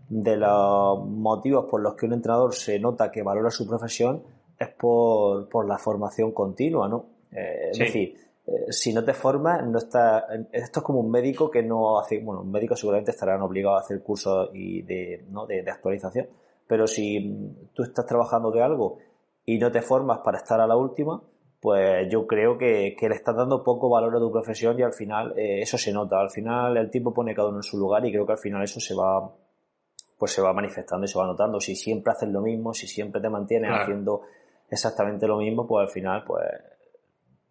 de 0.08 0.36
los 0.36 1.04
motivos 1.06 1.66
por 1.66 1.80
los 1.80 1.94
que 1.94 2.06
un 2.06 2.12
entrenador 2.12 2.54
se 2.54 2.78
nota 2.78 3.10
que 3.10 3.22
valora 3.22 3.50
su 3.50 3.66
profesión 3.66 4.22
es 4.58 4.68
por, 4.68 5.48
por 5.48 5.66
la 5.66 5.78
formación 5.78 6.32
continua, 6.32 6.88
¿no? 6.88 7.06
Eh, 7.32 7.70
es 7.72 7.78
decir, 7.78 8.16
eh, 8.46 8.66
si 8.70 8.92
no 8.92 9.04
te 9.04 9.12
formas, 9.12 9.64
no 9.66 9.78
está, 9.78 10.26
esto 10.52 10.80
es 10.80 10.84
como 10.84 11.00
un 11.00 11.10
médico 11.10 11.50
que 11.50 11.62
no 11.62 11.98
hace, 11.98 12.20
bueno, 12.20 12.42
un 12.42 12.50
médico 12.50 12.74
seguramente 12.74 13.10
estarán 13.10 13.42
obligados 13.42 13.82
a 13.82 13.84
hacer 13.84 14.02
cursos 14.02 14.50
y 14.54 14.82
de, 14.82 15.26
¿no? 15.30 15.46
de, 15.46 15.62
de 15.62 15.70
actualización, 15.70 16.26
pero 16.66 16.86
si 16.86 17.54
tú 17.72 17.82
estás 17.82 18.06
trabajando 18.06 18.50
de 18.50 18.62
algo 18.62 18.98
y 19.44 19.58
no 19.58 19.70
te 19.70 19.82
formas 19.82 20.20
para 20.20 20.38
estar 20.38 20.60
a 20.60 20.66
la 20.66 20.76
última, 20.76 21.22
pues 21.60 22.08
yo 22.10 22.26
creo 22.26 22.56
que, 22.56 22.96
le 23.00 23.14
estás 23.14 23.36
dando 23.36 23.64
poco 23.64 23.88
valor 23.88 24.14
a 24.14 24.18
tu 24.18 24.30
profesión 24.30 24.78
y 24.78 24.82
al 24.82 24.92
final 24.92 25.34
eh, 25.36 25.60
eso 25.60 25.76
se 25.76 25.92
nota. 25.92 26.20
Al 26.20 26.30
final 26.30 26.76
el 26.76 26.90
tipo 26.90 27.12
pone 27.12 27.34
cada 27.34 27.48
uno 27.48 27.58
en 27.58 27.62
su 27.64 27.78
lugar 27.78 28.04
y 28.06 28.12
creo 28.12 28.26
que 28.26 28.32
al 28.32 28.38
final 28.38 28.62
eso 28.62 28.80
se 28.80 28.94
va 28.94 29.30
pues 30.18 30.32
se 30.32 30.42
va 30.42 30.52
manifestando 30.52 31.04
y 31.04 31.08
se 31.08 31.18
va 31.18 31.26
notando. 31.26 31.60
Si 31.60 31.76
siempre 31.76 32.12
haces 32.12 32.28
lo 32.28 32.40
mismo, 32.40 32.74
si 32.74 32.88
siempre 32.88 33.20
te 33.20 33.28
mantienes 33.28 33.70
haciendo 33.72 34.22
exactamente 34.68 35.28
lo 35.28 35.38
mismo, 35.38 35.66
pues 35.66 35.86
al 35.86 35.92
final 35.92 36.24
pues 36.24 36.44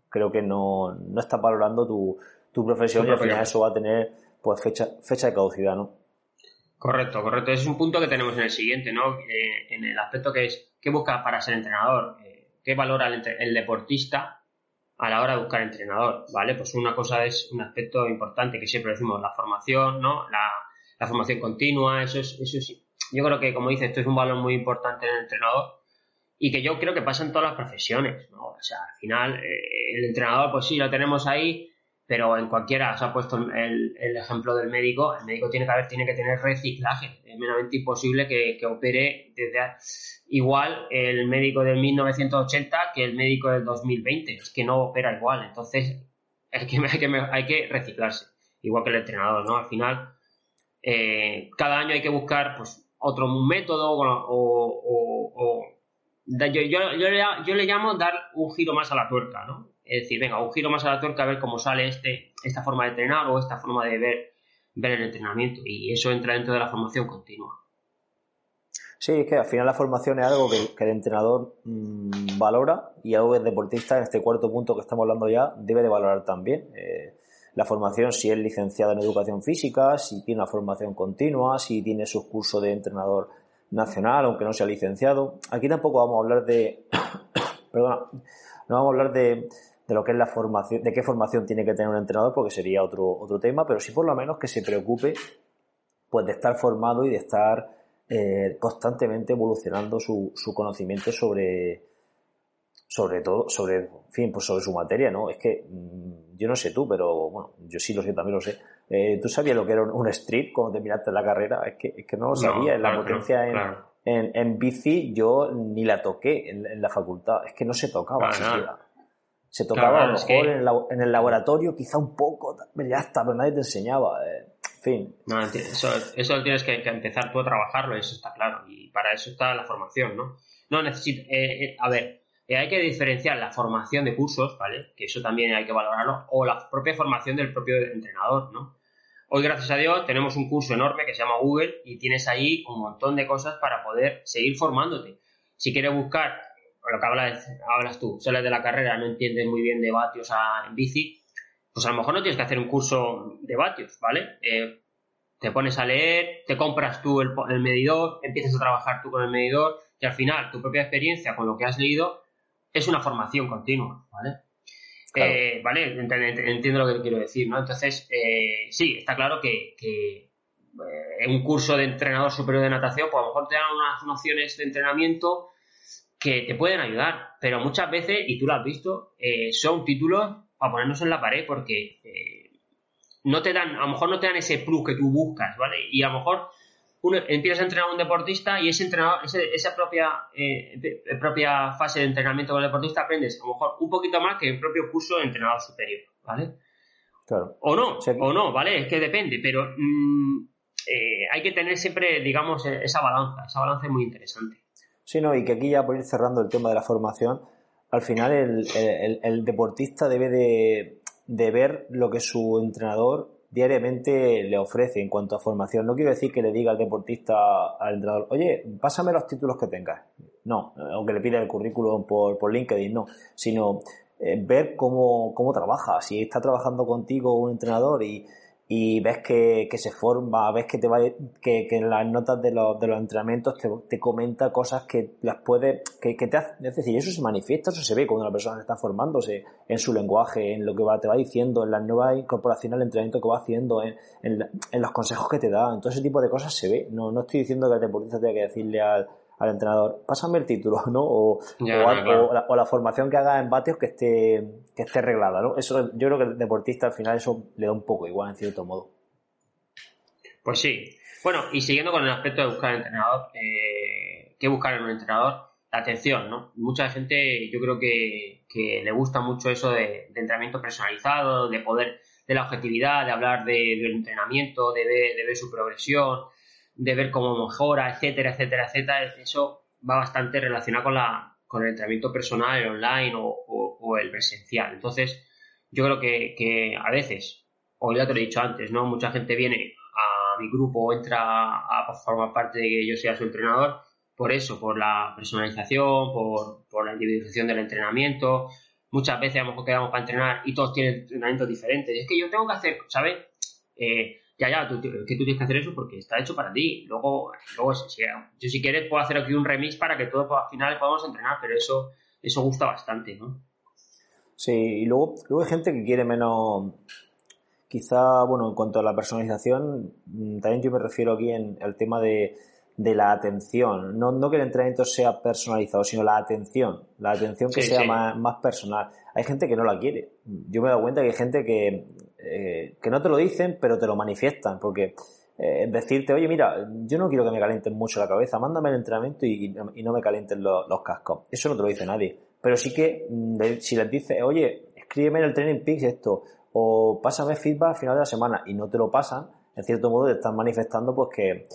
creo 0.09 0.31
que 0.31 0.41
no, 0.41 0.93
no 0.93 1.19
estás 1.19 1.41
valorando 1.41 1.87
tu, 1.87 2.17
tu 2.51 2.65
profesión 2.65 3.07
y 3.07 3.11
al 3.11 3.19
final 3.19 3.41
eso 3.41 3.61
va 3.61 3.69
a 3.69 3.73
tener 3.73 4.11
pues 4.41 4.61
fecha, 4.61 4.87
fecha 5.01 5.27
de 5.27 5.33
caducidad, 5.33 5.75
¿no? 5.75 5.91
Correcto, 6.77 7.23
correcto. 7.23 7.51
Es 7.51 7.65
un 7.65 7.77
punto 7.77 7.99
que 7.99 8.07
tenemos 8.07 8.33
en 8.37 8.43
el 8.43 8.49
siguiente, 8.49 8.93
¿no? 8.93 9.17
Eh, 9.17 9.73
en 9.73 9.83
el 9.83 9.97
aspecto 9.97 10.31
que 10.31 10.45
es 10.45 10.67
¿Qué 10.87 10.91
busca 10.91 11.23
para 11.23 11.41
ser 11.41 11.55
entrenador? 11.55 12.17
¿Qué 12.67 12.75
valora 12.75 13.07
el, 13.07 13.53
deportista 13.53 14.43
a 14.97 15.09
la 15.09 15.21
hora 15.21 15.37
de 15.37 15.39
buscar 15.39 15.61
entrenador? 15.61 16.25
¿Vale? 16.33 16.53
Pues 16.53 16.75
una 16.75 16.93
cosa 16.93 17.23
es 17.23 17.49
un 17.53 17.61
aspecto 17.61 18.05
importante 18.09 18.59
que 18.59 18.67
siempre 18.67 18.91
decimos, 18.91 19.21
la 19.21 19.31
formación, 19.33 20.01
¿no? 20.01 20.27
La, 20.29 21.07
formación 21.07 21.39
continua, 21.39 22.03
eso 22.03 22.19
es, 22.19 22.37
eso 22.41 22.59
sí. 22.59 22.85
Yo 23.13 23.23
creo 23.23 23.39
que, 23.39 23.53
como 23.53 23.69
dice, 23.69 23.85
esto 23.85 24.01
es 24.01 24.05
un 24.05 24.15
valor 24.15 24.35
muy 24.35 24.53
importante 24.53 25.05
en 25.05 25.15
el 25.15 25.21
entrenador 25.21 25.79
y 26.37 26.51
que 26.51 26.61
yo 26.61 26.77
creo 26.77 26.93
que 26.93 27.01
pasa 27.03 27.23
en 27.23 27.31
todas 27.31 27.51
las 27.51 27.55
profesiones, 27.55 28.29
¿no? 28.31 28.47
O 28.47 28.61
sea, 28.61 28.79
al 28.79 28.99
final, 28.99 29.35
eh, 29.35 29.95
el 29.95 30.03
entrenador, 30.03 30.51
pues 30.51 30.65
sí, 30.65 30.75
lo 30.75 30.89
tenemos 30.89 31.25
ahí, 31.25 31.71
pero 32.07 32.37
en 32.37 32.47
cualquiera, 32.47 32.97
se 32.97 33.03
ha 33.03 33.11
puesto 33.11 33.35
el, 33.37 33.95
ejemplo 34.15 34.55
del 34.55 34.69
médico, 34.69 35.13
el 35.13 35.25
médico 35.25 35.49
tiene 35.49 35.65
que 35.65 35.71
haber, 35.73 35.87
tiene 35.89 36.05
que 36.05 36.13
tener 36.13 36.39
reciclaje, 36.39 37.19
es 37.25 37.37
meramente 37.37 37.75
imposible 37.75 38.27
que, 38.27 38.65
opere 38.65 39.33
desde 39.35 39.59
igual 40.29 40.87
el 40.89 41.27
médico 41.27 41.63
del 41.63 41.79
1980 41.81 42.77
que 42.95 43.03
el 43.03 43.13
médico 43.13 43.49
del 43.49 43.65
2020, 43.65 44.35
es 44.35 44.49
que 44.53 44.63
no 44.63 44.77
opera 44.83 45.17
igual, 45.17 45.43
entonces 45.43 46.01
hay 46.49 46.65
que, 46.65 46.77
hay 47.29 47.45
que, 47.45 47.67
reciclarse, 47.67 48.27
igual 48.61 48.85
que 48.85 48.91
el 48.91 48.95
entrenador, 48.95 49.45
¿no? 49.45 49.57
Al 49.57 49.67
final, 49.67 50.13
eh, 50.81 51.49
cada 51.57 51.79
año 51.79 51.93
hay 51.93 52.01
que 52.01 52.07
buscar 52.07 52.55
pues 52.55 52.89
otro 52.99 53.27
método 53.27 53.91
o, 53.91 55.61
yo, 56.25 56.61
yo 56.61 57.55
le 57.55 57.65
llamo 57.65 57.95
dar 57.95 58.13
un 58.33 58.53
giro 58.55 58.73
más 58.73 58.91
a 58.93 58.95
la 58.95 59.09
tuerca, 59.09 59.45
¿no? 59.45 59.76
Es 59.89 60.03
decir, 60.03 60.19
venga, 60.19 60.41
un 60.43 60.51
giro 60.51 60.69
más 60.69 60.85
a 60.85 60.91
la 60.93 60.99
tuerca 60.99 61.23
a 61.23 61.25
ver 61.25 61.39
cómo 61.39 61.57
sale 61.59 61.87
este, 61.87 62.33
esta 62.43 62.63
forma 62.63 62.83
de 62.85 62.89
entrenar 62.91 63.27
o 63.27 63.39
esta 63.39 63.57
forma 63.57 63.85
de 63.85 63.97
ver, 63.97 64.33
ver 64.75 64.91
el 64.93 65.03
entrenamiento. 65.03 65.61
Y 65.65 65.91
eso 65.91 66.11
entra 66.11 66.33
dentro 66.33 66.53
de 66.53 66.59
la 66.59 66.67
formación 66.67 67.07
continua. 67.07 67.53
Sí, 68.99 69.13
es 69.13 69.27
que 69.27 69.35
al 69.35 69.45
final 69.45 69.65
la 69.65 69.73
formación 69.73 70.19
es 70.19 70.25
algo 70.25 70.49
que, 70.49 70.83
el 70.83 70.89
entrenador 70.89 71.55
mm, 71.63 72.37
valora 72.37 72.93
y 73.03 73.13
algo 73.13 73.31
que 73.31 73.37
el 73.37 73.43
deportista, 73.43 73.97
en 73.97 74.03
este 74.03 74.21
cuarto 74.21 74.51
punto 74.51 74.73
que 74.75 74.81
estamos 74.81 75.03
hablando 75.03 75.29
ya, 75.29 75.53
debe 75.57 75.83
de 75.83 75.89
valorar 75.89 76.25
también. 76.25 76.69
Eh, 76.75 77.15
la 77.53 77.65
formación, 77.65 78.11
si 78.11 78.29
es 78.29 78.37
licenciado 78.37 78.91
en 78.91 78.99
educación 78.99 79.41
física, 79.41 79.97
si 79.97 80.23
tiene 80.23 80.41
una 80.41 80.49
formación 80.49 80.93
continua, 80.93 81.57
si 81.59 81.81
tiene 81.81 82.05
sus 82.05 82.25
cursos 82.25 82.61
de 82.61 82.71
entrenador 82.71 83.29
nacional, 83.71 84.25
aunque 84.25 84.45
no 84.45 84.53
sea 84.53 84.65
licenciado. 84.67 85.39
Aquí 85.51 85.67
tampoco 85.67 85.99
vamos 85.99 86.15
a 86.15 86.19
hablar 86.19 86.45
de. 86.45 86.87
perdona, 87.71 87.99
no 88.69 88.75
vamos 88.75 88.85
a 88.85 88.89
hablar 88.89 89.13
de, 89.13 89.49
de 89.87 89.95
lo 89.95 90.03
que 90.03 90.11
es 90.11 90.17
la 90.17 90.27
formación, 90.27 90.83
de 90.83 90.91
qué 90.91 91.01
formación 91.01 91.45
tiene 91.45 91.63
que 91.63 91.73
tener 91.73 91.89
un 91.89 91.97
entrenador, 91.97 92.33
porque 92.33 92.51
sería 92.51 92.83
otro, 92.83 93.09
otro 93.09 93.39
tema, 93.39 93.65
pero 93.65 93.79
sí 93.79 93.91
por 93.91 94.05
lo 94.05 94.15
menos 94.15 94.37
que 94.37 94.47
se 94.47 94.61
preocupe 94.61 95.13
pues 96.09 96.25
de 96.25 96.33
estar 96.33 96.57
formado 96.57 97.05
y 97.05 97.09
de 97.09 97.17
estar 97.17 97.69
eh, 98.09 98.57
constantemente 98.59 99.33
evolucionando 99.33 99.99
su, 99.99 100.31
su, 100.35 100.53
conocimiento 100.53 101.11
sobre 101.11 101.83
sobre 102.89 103.19
todo, 103.19 103.49
sobre, 103.49 103.89
fin, 104.11 104.31
pues 104.31 104.45
sobre 104.45 104.63
su 104.63 104.73
materia, 104.73 105.11
¿no? 105.11 105.29
Es 105.29 105.37
que 105.37 105.65
mm, 105.69 106.37
yo 106.37 106.47
no 106.47 106.55
sé 106.55 106.71
tú, 106.71 106.87
pero 106.87 107.29
bueno, 107.29 107.51
yo 107.67 107.79
sí 107.79 107.93
lo 107.93 108.01
sé, 108.01 108.13
también 108.13 108.35
lo 108.35 108.41
sé. 108.41 108.57
Eh, 108.89 109.19
¿Tú 109.21 109.27
sabías 109.27 109.57
lo 109.57 109.65
que 109.65 109.73
era 109.73 109.83
un, 109.83 110.07
street 110.07 110.53
cuando 110.53 110.73
terminaste 110.73 111.11
la 111.11 111.23
carrera? 111.23 111.61
Es 111.65 111.75
que, 111.75 111.93
es 111.97 112.07
que 112.07 112.15
no 112.15 112.29
lo 112.29 112.35
sabía. 112.35 112.75
en 112.75 112.81
la 112.81 112.95
potencia 112.95 113.45
en, 114.05 114.31
en, 114.33 114.57
bici 114.57 115.13
yo 115.13 115.51
ni 115.51 115.83
la 115.83 116.01
toqué 116.01 116.49
en, 116.49 116.81
la 116.81 116.87
facultad. 116.87 117.45
Es 117.45 117.53
que 117.53 117.65
no 117.65 117.73
se 117.73 117.89
tocaba 117.89 118.31
siquiera. 118.31 118.86
Se 119.49 119.65
tocaba 119.65 120.03
a 120.03 120.07
lo 120.07 120.13
mejor 120.13 120.47
en, 120.91 121.01
el 121.01 121.11
laboratorio, 121.11 121.75
quizá 121.75 121.97
un 121.97 122.15
poco, 122.15 122.57
ya 122.75 122.97
está, 122.97 123.23
pero 123.23 123.35
nadie 123.35 123.53
te 123.53 123.59
enseñaba. 123.59 124.19
Eh, 124.25 124.53
en 124.77 124.81
fin. 124.81 125.15
No, 125.25 125.39
eso, 125.39 125.89
eso 126.15 126.43
tienes 126.43 126.63
que, 126.63 126.75
empezar 126.75 127.31
tú 127.31 127.39
a 127.39 127.45
trabajarlo, 127.45 127.95
eso 127.95 128.15
está 128.15 128.33
claro. 128.33 128.63
Y 128.67 128.89
para 128.89 129.13
eso 129.13 129.31
está 129.31 129.55
la 129.55 129.65
formación, 129.65 130.15
¿no? 130.15 130.37
No 130.69 130.83
necesito. 130.83 131.21
Eh, 131.29 131.63
eh, 131.63 131.77
a 131.79 131.89
ver, 131.89 132.23
hay 132.49 132.69
que 132.69 132.79
diferenciar 132.79 133.37
la 133.37 133.51
formación 133.51 134.05
de 134.05 134.15
cursos, 134.15 134.57
¿vale? 134.57 134.93
Que 134.95 135.05
eso 135.05 135.21
también 135.21 135.53
hay 135.53 135.65
que 135.65 135.73
valorarlo, 135.73 136.25
o 136.29 136.45
la 136.45 136.69
propia 136.69 136.93
formación 136.93 137.35
del 137.35 137.53
propio 137.53 137.77
entrenador, 137.77 138.53
¿no? 138.53 138.77
Hoy, 139.29 139.43
gracias 139.43 139.69
a 139.71 139.75
Dios, 139.75 140.05
tenemos 140.05 140.37
un 140.37 140.49
curso 140.49 140.73
enorme 140.73 141.05
que 141.05 141.13
se 141.13 141.21
llama 141.21 141.39
Google 141.41 141.81
y 141.83 141.99
tienes 141.99 142.29
ahí 142.29 142.63
un 142.65 142.79
montón 142.79 143.17
de 143.17 143.27
cosas 143.27 143.55
para 143.59 143.83
poder 143.83 144.21
seguir 144.23 144.55
formándote. 144.55 145.19
Si 145.57 145.73
quieres 145.73 145.93
buscar 145.93 146.39
lo 146.93 146.99
que 146.99 147.05
hablas, 147.05 147.49
hablas 147.67 147.99
tú, 147.99 148.17
sales 148.19 148.43
de 148.43 148.49
la 148.49 148.61
carrera, 148.61 148.97
no 148.97 149.05
entiendes 149.05 149.45
muy 149.45 149.61
bien 149.61 149.81
de 149.81 149.91
vatios 149.91 150.29
en 150.67 150.75
bici, 150.75 151.21
pues 151.73 151.85
a 151.85 151.91
lo 151.91 151.97
mejor 151.97 152.13
no 152.13 152.21
tienes 152.21 152.37
que 152.37 152.43
hacer 152.43 152.59
un 152.59 152.67
curso 152.67 153.37
de 153.41 153.55
vatios, 153.55 153.97
¿vale? 154.01 154.37
Eh, 154.41 154.81
te 155.39 155.51
pones 155.51 155.77
a 155.77 155.85
leer, 155.85 156.43
te 156.47 156.57
compras 156.57 157.01
tú 157.01 157.21
el, 157.21 157.59
medidor, 157.59 158.19
empiezas 158.23 158.55
a 158.55 158.59
trabajar 158.59 159.01
tú 159.01 159.11
con 159.11 159.23
el 159.23 159.29
medidor 159.29 159.79
y 159.99 160.05
al 160.05 160.13
final 160.13 160.49
tu 160.51 160.61
propia 160.61 160.81
experiencia 160.81 161.35
con 161.35 161.45
lo 161.45 161.57
que 161.57 161.65
has 161.65 161.77
leído 161.77 162.23
es 162.73 162.87
una 162.87 163.01
formación 163.01 163.47
continua, 163.47 164.07
¿vale? 164.11 164.37
Eh, 165.15 165.61
vale, 165.63 165.99
entiendo 165.99 166.79
lo 166.79 166.93
que 166.93 167.01
quiero 167.01 167.17
decir, 167.17 167.47
¿no? 167.47 167.57
Entonces, 167.57 168.07
eh, 168.11 168.67
sí, 168.71 168.97
está 168.99 169.15
claro 169.15 169.39
que, 169.41 169.75
que 169.77 170.31
en 171.19 171.31
un 171.31 171.43
curso 171.43 171.75
de 171.75 171.85
entrenador 171.85 172.31
superior 172.31 172.63
de 172.63 172.69
natación, 172.69 173.09
pues 173.11 173.19
a 173.19 173.25
lo 173.25 173.33
mejor 173.33 173.47
te 173.47 173.55
dan 173.55 173.75
unas 173.75 174.03
nociones 174.03 174.57
de 174.57 174.63
entrenamiento 174.63 175.49
que 176.19 176.41
te 176.41 176.55
pueden 176.55 176.79
ayudar, 176.79 177.35
pero 177.39 177.59
muchas 177.59 177.89
veces, 177.91 178.19
y 178.27 178.39
tú 178.39 178.47
lo 178.47 178.53
has 178.53 178.63
visto, 178.63 179.13
eh, 179.19 179.51
son 179.53 179.85
títulos 179.85 180.37
para 180.57 180.71
ponernos 180.71 181.01
en 181.01 181.09
la 181.09 181.21
pared 181.21 181.45
porque 181.45 181.99
no 183.27 183.41
te 183.41 183.53
dan, 183.53 183.75
a 183.75 183.81
lo 183.81 183.89
mejor 183.89 184.09
no 184.09 184.19
te 184.19 184.27
dan 184.27 184.37
ese 184.37 184.59
plus 184.59 184.85
que 184.85 184.95
tú 184.95 185.11
buscas, 185.11 185.57
¿vale? 185.57 185.75
Y 185.91 186.01
a 186.01 186.07
lo 186.07 186.19
mejor 186.19 186.47
uno, 187.01 187.17
empiezas 187.27 187.59
a 187.59 187.63
entrenar 187.63 187.89
a 187.89 187.91
un 187.91 187.97
deportista 187.97 188.59
y 188.61 188.69
ese 188.69 188.85
entrenador, 188.85 189.19
esa 189.53 189.75
propia, 189.75 190.09
eh, 190.33 191.03
propia 191.19 191.73
fase 191.73 191.99
de 191.99 192.05
entrenamiento 192.05 192.53
con 192.53 192.63
el 192.63 192.69
deportista 192.69 193.01
aprendes 193.01 193.39
a 193.41 193.45
lo 193.45 193.53
mejor 193.53 193.75
un 193.81 193.89
poquito 193.89 194.21
más 194.21 194.39
que 194.39 194.47
el 194.47 194.59
propio 194.59 194.89
curso 194.89 195.17
de 195.17 195.25
entrenador 195.25 195.59
superior, 195.59 196.01
¿vale? 196.23 196.53
Claro. 197.25 197.57
O 197.59 197.75
no, 197.75 197.97
o 197.97 198.33
no, 198.33 198.53
¿vale? 198.53 198.79
Es 198.79 198.87
que 198.87 198.99
depende, 198.99 199.39
pero 199.43 199.75
mm, 199.77 200.47
eh, 200.87 201.27
hay 201.29 201.43
que 201.43 201.51
tener 201.51 201.77
siempre, 201.77 202.21
digamos, 202.21 202.65
esa 202.65 203.01
balanza, 203.01 203.43
esa 203.45 203.59
balanza 203.59 203.87
es 203.87 203.91
muy 203.91 204.03
interesante. 204.03 204.66
Sí, 205.07 205.21
no, 205.21 205.33
y 205.33 205.45
que 205.45 205.53
aquí 205.53 205.69
ya 205.69 205.85
por 205.85 205.95
ir 205.95 206.03
cerrando 206.03 206.41
el 206.41 206.49
tema 206.49 206.67
de 206.67 206.75
la 206.75 206.81
formación, 206.81 207.39
al 207.91 208.01
final 208.01 208.33
el 208.33 209.45
deportista 209.45 210.09
debe 210.09 210.27
de, 210.27 210.99
de 211.27 211.51
ver 211.51 211.87
lo 211.91 212.09
que 212.09 212.19
su 212.19 212.59
entrenador 212.61 213.29
diariamente 213.49 214.43
le 214.43 214.57
ofrece 214.57 215.01
en 215.01 215.07
cuanto 215.07 215.37
a 215.37 215.39
formación. 215.39 215.85
No 215.85 215.95
quiero 215.95 216.09
decir 216.09 216.33
que 216.33 216.41
le 216.41 216.51
diga 216.51 216.71
al 216.71 216.77
deportista, 216.77 217.77
al 217.79 217.95
entrenador, 217.95 218.27
oye, 218.31 218.65
pásame 218.81 219.13
los 219.13 219.25
títulos 219.27 219.55
que 219.57 219.67
tengas. 219.67 220.01
No, 220.43 220.73
aunque 220.75 221.13
le 221.13 221.21
pida 221.21 221.41
el 221.41 221.47
currículum 221.47 222.05
por, 222.05 222.37
por 222.37 222.51
LinkedIn, 222.51 222.93
no, 222.93 223.05
sino 223.33 223.79
eh, 224.19 224.37
ver 224.45 224.75
cómo, 224.75 225.33
cómo 225.33 225.53
trabaja. 225.53 226.01
Si 226.01 226.21
está 226.21 226.41
trabajando 226.41 226.85
contigo 226.85 227.39
un 227.39 227.51
entrenador 227.51 228.03
y, 228.03 228.27
y 228.69 228.99
ves 228.99 229.19
que, 229.19 229.69
se 229.77 229.91
forma, 229.91 230.51
ves 230.51 230.65
que 230.65 230.77
te 230.77 230.89
va 230.89 230.99
que, 231.41 231.67
en 231.71 231.89
las 231.89 232.05
notas 232.05 232.41
de 232.41 232.51
los, 232.51 232.77
de 232.79 232.87
los 232.87 232.99
entrenamientos 232.99 233.55
te, 233.87 233.99
comenta 233.99 234.51
cosas 234.51 234.83
que 234.83 235.15
las 235.21 235.37
puede, 235.37 235.83
que, 236.01 236.15
te 236.15 236.37
hace, 236.37 236.67
es 236.67 236.75
decir, 236.75 236.97
eso 236.97 237.09
se 237.09 237.21
manifiesta, 237.21 237.71
eso 237.71 237.81
se 237.81 237.95
ve 237.95 238.05
cuando 238.05 238.25
la 238.25 238.31
persona 238.31 238.59
está 238.59 238.75
formándose 238.75 239.45
en 239.69 239.79
su 239.79 239.93
lenguaje, 239.93 240.53
en 240.53 240.65
lo 240.65 240.75
que 240.75 240.83
va, 240.83 240.99
te 240.99 241.07
va 241.07 241.15
diciendo, 241.15 241.63
en 241.63 241.71
las 241.71 241.83
nuevas 241.83 242.17
incorporaciones 242.17 242.75
al 242.75 242.83
entrenamiento 242.83 243.21
que 243.21 243.29
va 243.29 243.37
haciendo, 243.37 243.81
en, 243.81 243.95
en, 244.21 244.81
los 244.81 244.91
consejos 244.91 245.29
que 245.29 245.39
te 245.39 245.49
da, 245.49 245.73
en 245.73 245.79
todo 245.79 245.89
ese 245.89 246.01
tipo 246.01 246.21
de 246.21 246.29
cosas 246.29 246.53
se 246.53 246.69
ve. 246.69 246.89
No, 246.91 247.11
no 247.11 247.21
estoy 247.21 247.41
diciendo 247.41 247.69
que 247.69 247.75
el 247.75 247.81
deportista 247.81 248.19
tenga 248.19 248.33
que 248.33 248.41
decirle 248.41 248.81
al, 248.81 249.07
al 249.39 249.49
entrenador, 249.49 250.03
pásame 250.07 250.39
el 250.39 250.45
título, 250.45 250.83
¿no? 250.91 251.01
O, 251.03 251.39
o, 251.59 252.55
la, 252.55 252.65
formación 252.65 253.09
que 253.09 253.17
haga 253.17 253.39
en 253.39 253.49
vatios 253.49 253.77
que 253.77 253.87
esté, 253.87 254.43
que 254.75 254.83
esté 254.83 255.01
reglada, 255.01 255.41
¿no? 255.41 255.57
Eso, 255.57 255.91
yo 255.93 256.07
creo 256.07 256.17
que 256.17 256.23
el 256.25 256.37
deportista 256.37 256.87
al 256.87 256.93
final 256.93 257.17
eso 257.17 257.51
le 257.57 257.67
da 257.67 257.71
un 257.71 257.85
poco 257.85 258.07
igual, 258.07 258.29
en 258.29 258.35
cierto 258.35 258.65
modo. 258.65 258.89
Pues 260.43 260.59
sí. 260.59 260.97
Bueno, 261.23 261.43
y 261.51 261.61
siguiendo 261.61 261.91
con 261.91 262.03
el 262.03 262.09
aspecto 262.09 262.41
de 262.41 262.47
buscar 262.47 262.75
entrenador, 262.75 263.27
eh, 263.33 264.35
¿qué 264.39 264.47
buscar 264.47 264.75
en 264.75 264.83
un 264.83 264.91
entrenador? 264.91 265.47
La 265.71 265.79
atención, 265.79 266.29
¿no? 266.29 266.53
Mucha 266.55 266.89
gente, 266.89 267.49
yo 267.51 267.59
creo 267.59 267.77
que, 267.77 268.45
que 268.49 268.81
le 268.83 268.91
gusta 268.91 269.19
mucho 269.19 269.49
eso 269.49 269.71
de, 269.71 270.07
entrenamiento 270.15 270.61
personalizado, 270.61 271.49
de 271.49 271.59
poder, 271.59 271.99
de 272.25 272.33
la 272.33 272.43
objetividad, 272.43 273.05
de 273.05 273.11
hablar 273.11 273.45
de, 273.45 273.53
del 273.53 273.91
entrenamiento, 273.91 274.71
de 274.71 274.85
ver, 274.85 275.15
de 275.15 275.25
ver 275.25 275.35
su 275.35 275.51
progresión, 275.51 276.21
de 276.77 276.95
ver 276.95 277.11
cómo 277.11 277.47
mejora, 277.47 277.89
etcétera, 277.89 278.31
etcétera, 278.31 278.65
etcétera, 278.65 279.13
eso 279.17 279.65
va 279.87 279.97
bastante 279.97 280.39
relacionado 280.39 280.85
con, 280.85 280.93
la, 280.93 281.37
con 281.45 281.63
el 281.63 281.69
entrenamiento 281.69 282.11
personal, 282.13 282.61
el 282.61 282.69
online 282.69 283.13
o, 283.15 283.97
el 283.99 284.11
presencial. 284.11 284.73
Entonces, 284.73 285.25
yo 285.71 285.85
creo 285.85 285.99
que, 285.99 286.77
a 286.77 286.91
veces, 286.91 287.47
o 287.79 287.93
ya 287.93 288.05
te 288.05 288.13
lo 288.13 288.19
he 288.19 288.23
dicho 288.23 288.41
antes, 288.41 288.71
¿no? 288.71 288.85
Mucha 288.85 289.11
gente 289.11 289.35
viene 289.35 289.73
a 289.95 290.39
mi 290.39 290.51
grupo 290.51 290.85
o 290.85 290.93
entra 290.93 291.17
a, 291.19 291.93
formar 292.05 292.33
parte 292.33 292.59
de 292.59 292.67
que 292.67 292.87
yo 292.87 292.95
sea 292.95 293.15
su 293.15 293.23
entrenador 293.23 293.81
por 294.15 294.31
eso, 294.31 294.59
por 294.59 294.77
la 294.77 295.13
personalización, 295.15 296.11
por, 296.11 296.67
por 296.69 296.85
la 296.85 296.93
individualización 296.93 297.47
del 297.47 297.59
entrenamiento. 297.59 298.49
Muchas 298.91 299.19
veces 299.19 299.41
a 299.41 299.43
lo 299.43 299.51
mejor 299.51 299.65
quedamos 299.65 299.91
para 299.91 300.03
entrenar 300.03 300.41
y 300.45 300.53
todos 300.53 300.73
tienen 300.73 301.01
entrenamientos 301.01 301.47
diferentes. 301.47 301.95
es 301.95 302.07
que 302.07 302.19
yo 302.19 302.29
tengo 302.29 302.47
que 302.47 302.53
hacer, 302.53 302.77
¿sabes? 302.87 303.17
Eh, 303.75 304.19
ya, 304.37 304.49
ya, 304.49 304.67
tú, 304.67 304.79
que 304.81 305.15
tú 305.15 305.23
tienes 305.23 305.37
que 305.37 305.43
hacer 305.43 305.57
eso 305.57 305.73
porque 305.73 305.97
está 305.97 306.19
hecho 306.19 306.35
para 306.35 306.53
ti. 306.53 306.85
Luego, 306.87 307.31
luego 307.55 307.73
yo 307.73 308.49
si 308.49 308.61
quieres 308.61 308.87
puedo 308.89 309.01
hacer 309.01 309.17
aquí 309.17 309.33
un 309.33 309.45
remix 309.45 309.75
para 309.75 309.97
que 309.97 310.05
todos 310.05 310.27
al 310.31 310.49
final 310.49 310.77
podamos 310.77 311.05
entrenar, 311.05 311.37
pero 311.41 311.55
eso, 311.55 311.91
eso 312.21 312.41
gusta 312.41 312.67
bastante, 312.67 313.15
¿no? 313.15 313.41
Sí, 314.35 314.53
y 314.53 314.85
luego, 314.85 315.15
luego 315.29 315.43
hay 315.43 315.49
gente 315.49 315.73
que 315.73 315.83
quiere 315.83 316.03
menos, 316.05 316.71
quizá, 317.67 318.23
bueno, 318.23 318.49
en 318.49 318.53
cuanto 318.53 318.79
a 318.79 318.83
la 318.83 318.95
personalización, 318.95 319.93
mm, 320.05 320.39
también 320.39 320.61
yo 320.61 320.69
me 320.69 320.77
refiero 320.77 321.13
aquí 321.13 321.31
en 321.31 321.57
el 321.59 321.75
tema 321.75 321.99
de, 321.99 322.35
de 322.77 322.95
la 322.95 323.11
atención. 323.11 323.97
No, 323.99 324.11
no 324.11 324.29
que 324.29 324.37
el 324.37 324.43
entrenamiento 324.43 324.85
sea 324.85 325.21
personalizado, 325.21 325.83
sino 325.83 326.03
la 326.03 326.17
atención. 326.17 326.83
La 326.99 327.11
atención 327.11 327.51
que 327.51 327.61
sea 327.61 327.83
Más, 327.83 328.15
más, 328.17 328.37
personal. 328.37 328.89
Hay 329.13 329.23
gente 329.23 329.47
que 329.47 329.55
no 329.55 329.63
la 329.63 329.77
quiere. 329.79 330.11
Yo 330.25 330.61
me 330.61 330.67
he 330.67 330.71
dado 330.71 330.83
cuenta 330.83 331.01
que 331.01 331.07
hay 331.07 331.15
gente 331.15 331.43
que 331.43 331.87
eh, 332.29 332.77
que 332.81 332.89
no 332.89 333.01
te 333.01 333.09
lo 333.09 333.17
dicen, 333.17 333.57
pero 333.61 333.77
te 333.77 333.85
lo 333.85 333.95
manifiestan, 333.95 334.59
porque 334.59 334.95
eh, 335.37 335.67
decirte, 335.69 336.13
oye, 336.13 336.27
mira, 336.27 336.67
yo 336.85 336.97
no 336.97 337.07
quiero 337.09 337.23
que 337.23 337.31
me 337.31 337.39
calienten 337.39 337.73
mucho 337.73 337.99
la 337.99 338.07
cabeza, 338.07 338.39
mándame 338.39 338.69
el 338.69 338.75
entrenamiento 338.75 339.25
y, 339.25 339.49
no 339.49 339.93
me 339.93 340.01
calienten 340.01 340.41
los, 340.43 340.81
cascos. 340.83 341.25
Eso 341.31 341.49
no 341.49 341.55
te 341.55 341.61
lo 341.61 341.67
dice 341.67 341.85
nadie. 341.85 342.19
Pero 342.41 342.57
sí 342.57 342.73
que 342.73 343.07
mm, 343.09 343.59
si 343.59 343.75
les 343.75 343.89
dices, 343.89 344.17
oye, 344.23 344.69
escríbeme 344.75 345.19
en 345.19 345.25
el 345.25 345.33
Training 345.33 345.63
Peaks 345.63 345.83
esto, 345.83 346.23
o 346.53 346.99
pásame 347.01 347.35
feedback 347.35 347.69
al 347.69 347.75
final 347.75 347.95
de 347.95 347.99
la 347.99 348.05
semana, 348.05 348.43
y 348.45 348.53
no 348.53 348.67
te 348.67 348.77
lo 348.77 348.89
pasan, 348.89 349.27
en 349.55 349.63
cierto 349.63 349.89
modo 349.89 350.07
te 350.07 350.13
están 350.13 350.35
manifestando 350.35 350.95
pues 350.95 351.09
que, 351.15 351.47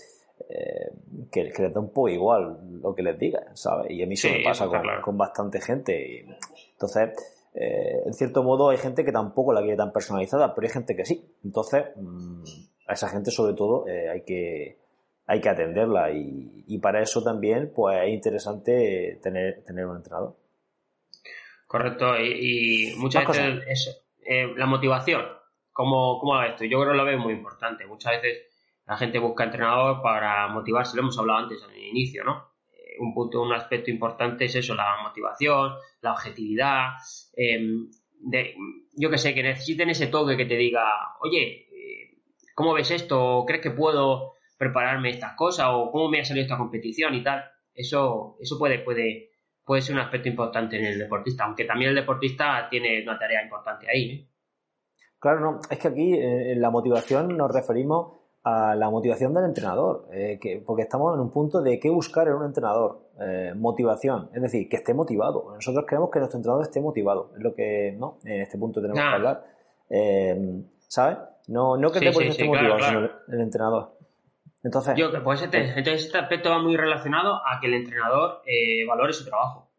eh, 0.49 0.93
que, 1.31 1.45
les 1.45 1.73
da 1.73 1.81
un 1.81 1.93
poco 1.93 2.09
igual 2.09 2.59
lo 2.83 2.95
que 2.95 3.03
les 3.03 3.19
digas, 3.19 3.45
¿sabes? 3.61 3.91
Y 3.91 4.03
a 4.03 4.07
mí 4.07 4.15
eso 4.15 4.29
me 4.29 4.43
pasa 4.43 4.67
con, 4.67 4.83
con, 5.03 5.19
bastante 5.19 5.61
gente. 5.61 5.95
Y, 5.95 6.27
entonces, 6.73 7.11
eh, 7.55 8.03
en 8.07 8.15
cierto 8.15 8.43
modo 8.43 8.71
hay 8.71 8.79
gente 8.79 9.05
que 9.05 9.13
tampoco 9.13 9.53
la 9.53 9.61
quiere 9.61 9.77
tan 9.77 9.93
personalizada, 9.93 10.55
pero 10.55 10.67
hay 10.67 10.73
gente 10.73 10.97
que 10.97 11.05
sí. 11.05 11.37
Entonces, 11.45 11.85
mm, 11.97 12.43
a 12.89 12.93
esa 12.93 13.09
gente 13.09 13.31
sobre 13.31 13.55
todo 13.55 13.87
eh, 13.87 14.09
hay 14.09 14.23
que 14.23 14.79
hay 15.27 15.41
que 15.41 15.49
atenderla 15.49 16.11
y, 16.13 16.79
para 16.79 17.01
eso 17.01 17.23
también 17.23 17.73
pues 17.75 17.97
es 18.03 18.11
interesante 18.13 19.21
tener, 19.23 19.63
tener 19.65 19.87
un 19.87 19.97
entrenador. 19.97 20.37
Correcto, 21.67 22.19
y, 22.19 22.95
muchas 22.99 23.27
veces 23.27 24.05
eh, 24.25 24.53
la 24.57 24.67
motivación, 24.67 25.23
¿cómo, 25.73 26.19
¿cómo 26.19 26.35
va 26.35 26.49
esto? 26.49 26.65
Yo 26.65 26.81
creo 26.81 26.93
que 26.93 26.99
lo 26.99 27.05
veo 27.05 27.19
muy 27.19 27.35
importante. 27.35 27.87
Muchas 27.87 28.21
veces 28.21 28.52
la 28.87 28.97
gente 28.97 29.19
busca 29.19 29.45
entrenador 29.45 30.03
para 30.03 30.49
motivarse, 30.49 30.97
lo 30.97 31.03
hemos 31.03 31.19
hablado 31.19 31.41
antes 31.41 31.63
en 31.63 31.71
el 31.71 31.85
inicio, 31.85 32.25
¿no? 32.25 32.53
un 32.99 33.15
punto, 33.15 33.43
un 33.43 33.53
aspecto 33.53 33.91
importante 33.91 34.45
es 34.45 34.55
eso, 34.55 34.75
la 34.75 34.97
motivación, 35.03 35.73
la 36.01 36.13
objetividad, 36.13 36.91
em, 37.35 37.91
de, 38.21 38.55
yo 38.97 39.11
que 39.11 39.19
sé, 39.19 39.35
que 39.35 39.43
necesiten 39.43 39.91
ese 39.91 40.07
toque 40.07 40.37
que 40.37 40.45
te 40.45 40.57
diga, 40.57 40.85
oye, 41.21 41.67
eh, 41.71 42.19
¿cómo 42.55 42.75
ves 42.75 42.91
esto? 42.91 43.45
¿Crees 43.47 43.63
que 43.63 43.71
puedo 43.71 44.35
prepararme 44.57 45.11
estas 45.11 45.35
cosas? 45.35 45.69
¿O 45.71 45.91
cómo 45.91 46.09
me 46.09 46.21
ha 46.21 46.25
salido 46.25 46.45
esta 46.45 46.59
competición 46.59 47.15
y 47.15 47.23
tal? 47.23 47.45
Eso, 47.75 48.37
eso 48.41 48.59
puede, 48.59 48.79
puede, 48.81 49.31
puede 49.65 49.83
ser 49.83 49.95
un 49.95 50.03
aspecto 50.03 50.29
importante 50.29 50.77
en 50.77 50.85
el 50.85 50.99
deportista, 50.99 51.45
aunque 51.45 51.65
también 51.65 51.91
el 51.91 51.97
deportista 51.97 52.69
tiene 52.71 53.03
una 53.03 53.19
tarea 53.19 53.43
importante 53.43 53.87
ahí. 53.91 54.11
¿eh? 54.11 54.29
Claro, 55.19 55.41
no, 55.41 55.61
es 55.71 55.79
que 55.79 55.89
aquí 55.89 56.15
eh, 56.15 56.53
en 56.53 56.61
la 56.61 56.71
motivación 56.71 57.37
nos 57.37 57.53
referimos 57.53 58.22
a 58.45 58.75
la 58.75 58.91
motivación 58.91 59.33
del 59.35 59.45
entrenador, 59.45 60.09
eh, 60.13 60.39
que, 60.41 60.63
porque 60.65 60.83
estamos 60.83 61.15
en 61.15 61.21
un 61.21 61.31
punto 61.31 61.63
de 61.63 61.79
qué 61.79 61.91
buscar 61.91 62.27
en 62.27 62.35
un 62.35 62.45
entrenador, 62.45 63.11
eh, 63.21 63.53
motivación, 63.55 64.31
es 64.35 64.43
decir, 64.43 64.69
que 64.69 64.77
esté 64.77 64.95
motivado. 64.95 65.53
Nosotros 65.55 65.85
queremos 65.89 66.11
que 66.11 66.19
nuestro 66.19 66.39
entrenador 66.39 66.65
esté 66.65 66.81
motivado, 66.81 67.31
es 67.37 67.43
lo 67.43 67.55
que 67.55 67.95
no 67.97 68.19
en 68.25 68.41
este 68.41 68.59
punto 68.59 68.81
tenemos 68.81 69.01
que 69.01 69.15
hablar, 69.15 69.45
eh, 69.91 70.63
¿sabes? 70.89 71.19
No, 71.49 71.77
no 71.77 71.93
que 71.93 71.99
el 71.99 72.07
deportista 72.07 72.43
esté 72.43 72.45
motivado, 72.47 72.81
sino 72.81 73.11
el, 73.29 73.41
entrenador. 73.41 73.93
Entonces, 74.65 74.95
Yo, 74.97 75.11
pues 75.23 75.43
este, 75.43 75.59
entonces 75.59 76.07
este 76.07 76.19
aspecto 76.19 76.51
va 76.51 76.61
muy 76.61 76.77
relacionado 76.77 77.35
a 77.35 77.59
que 77.61 77.67
el 77.67 77.75
entrenador 77.75 78.43
valore 78.89 79.13
su 79.13 79.25
trabajo 79.25 79.72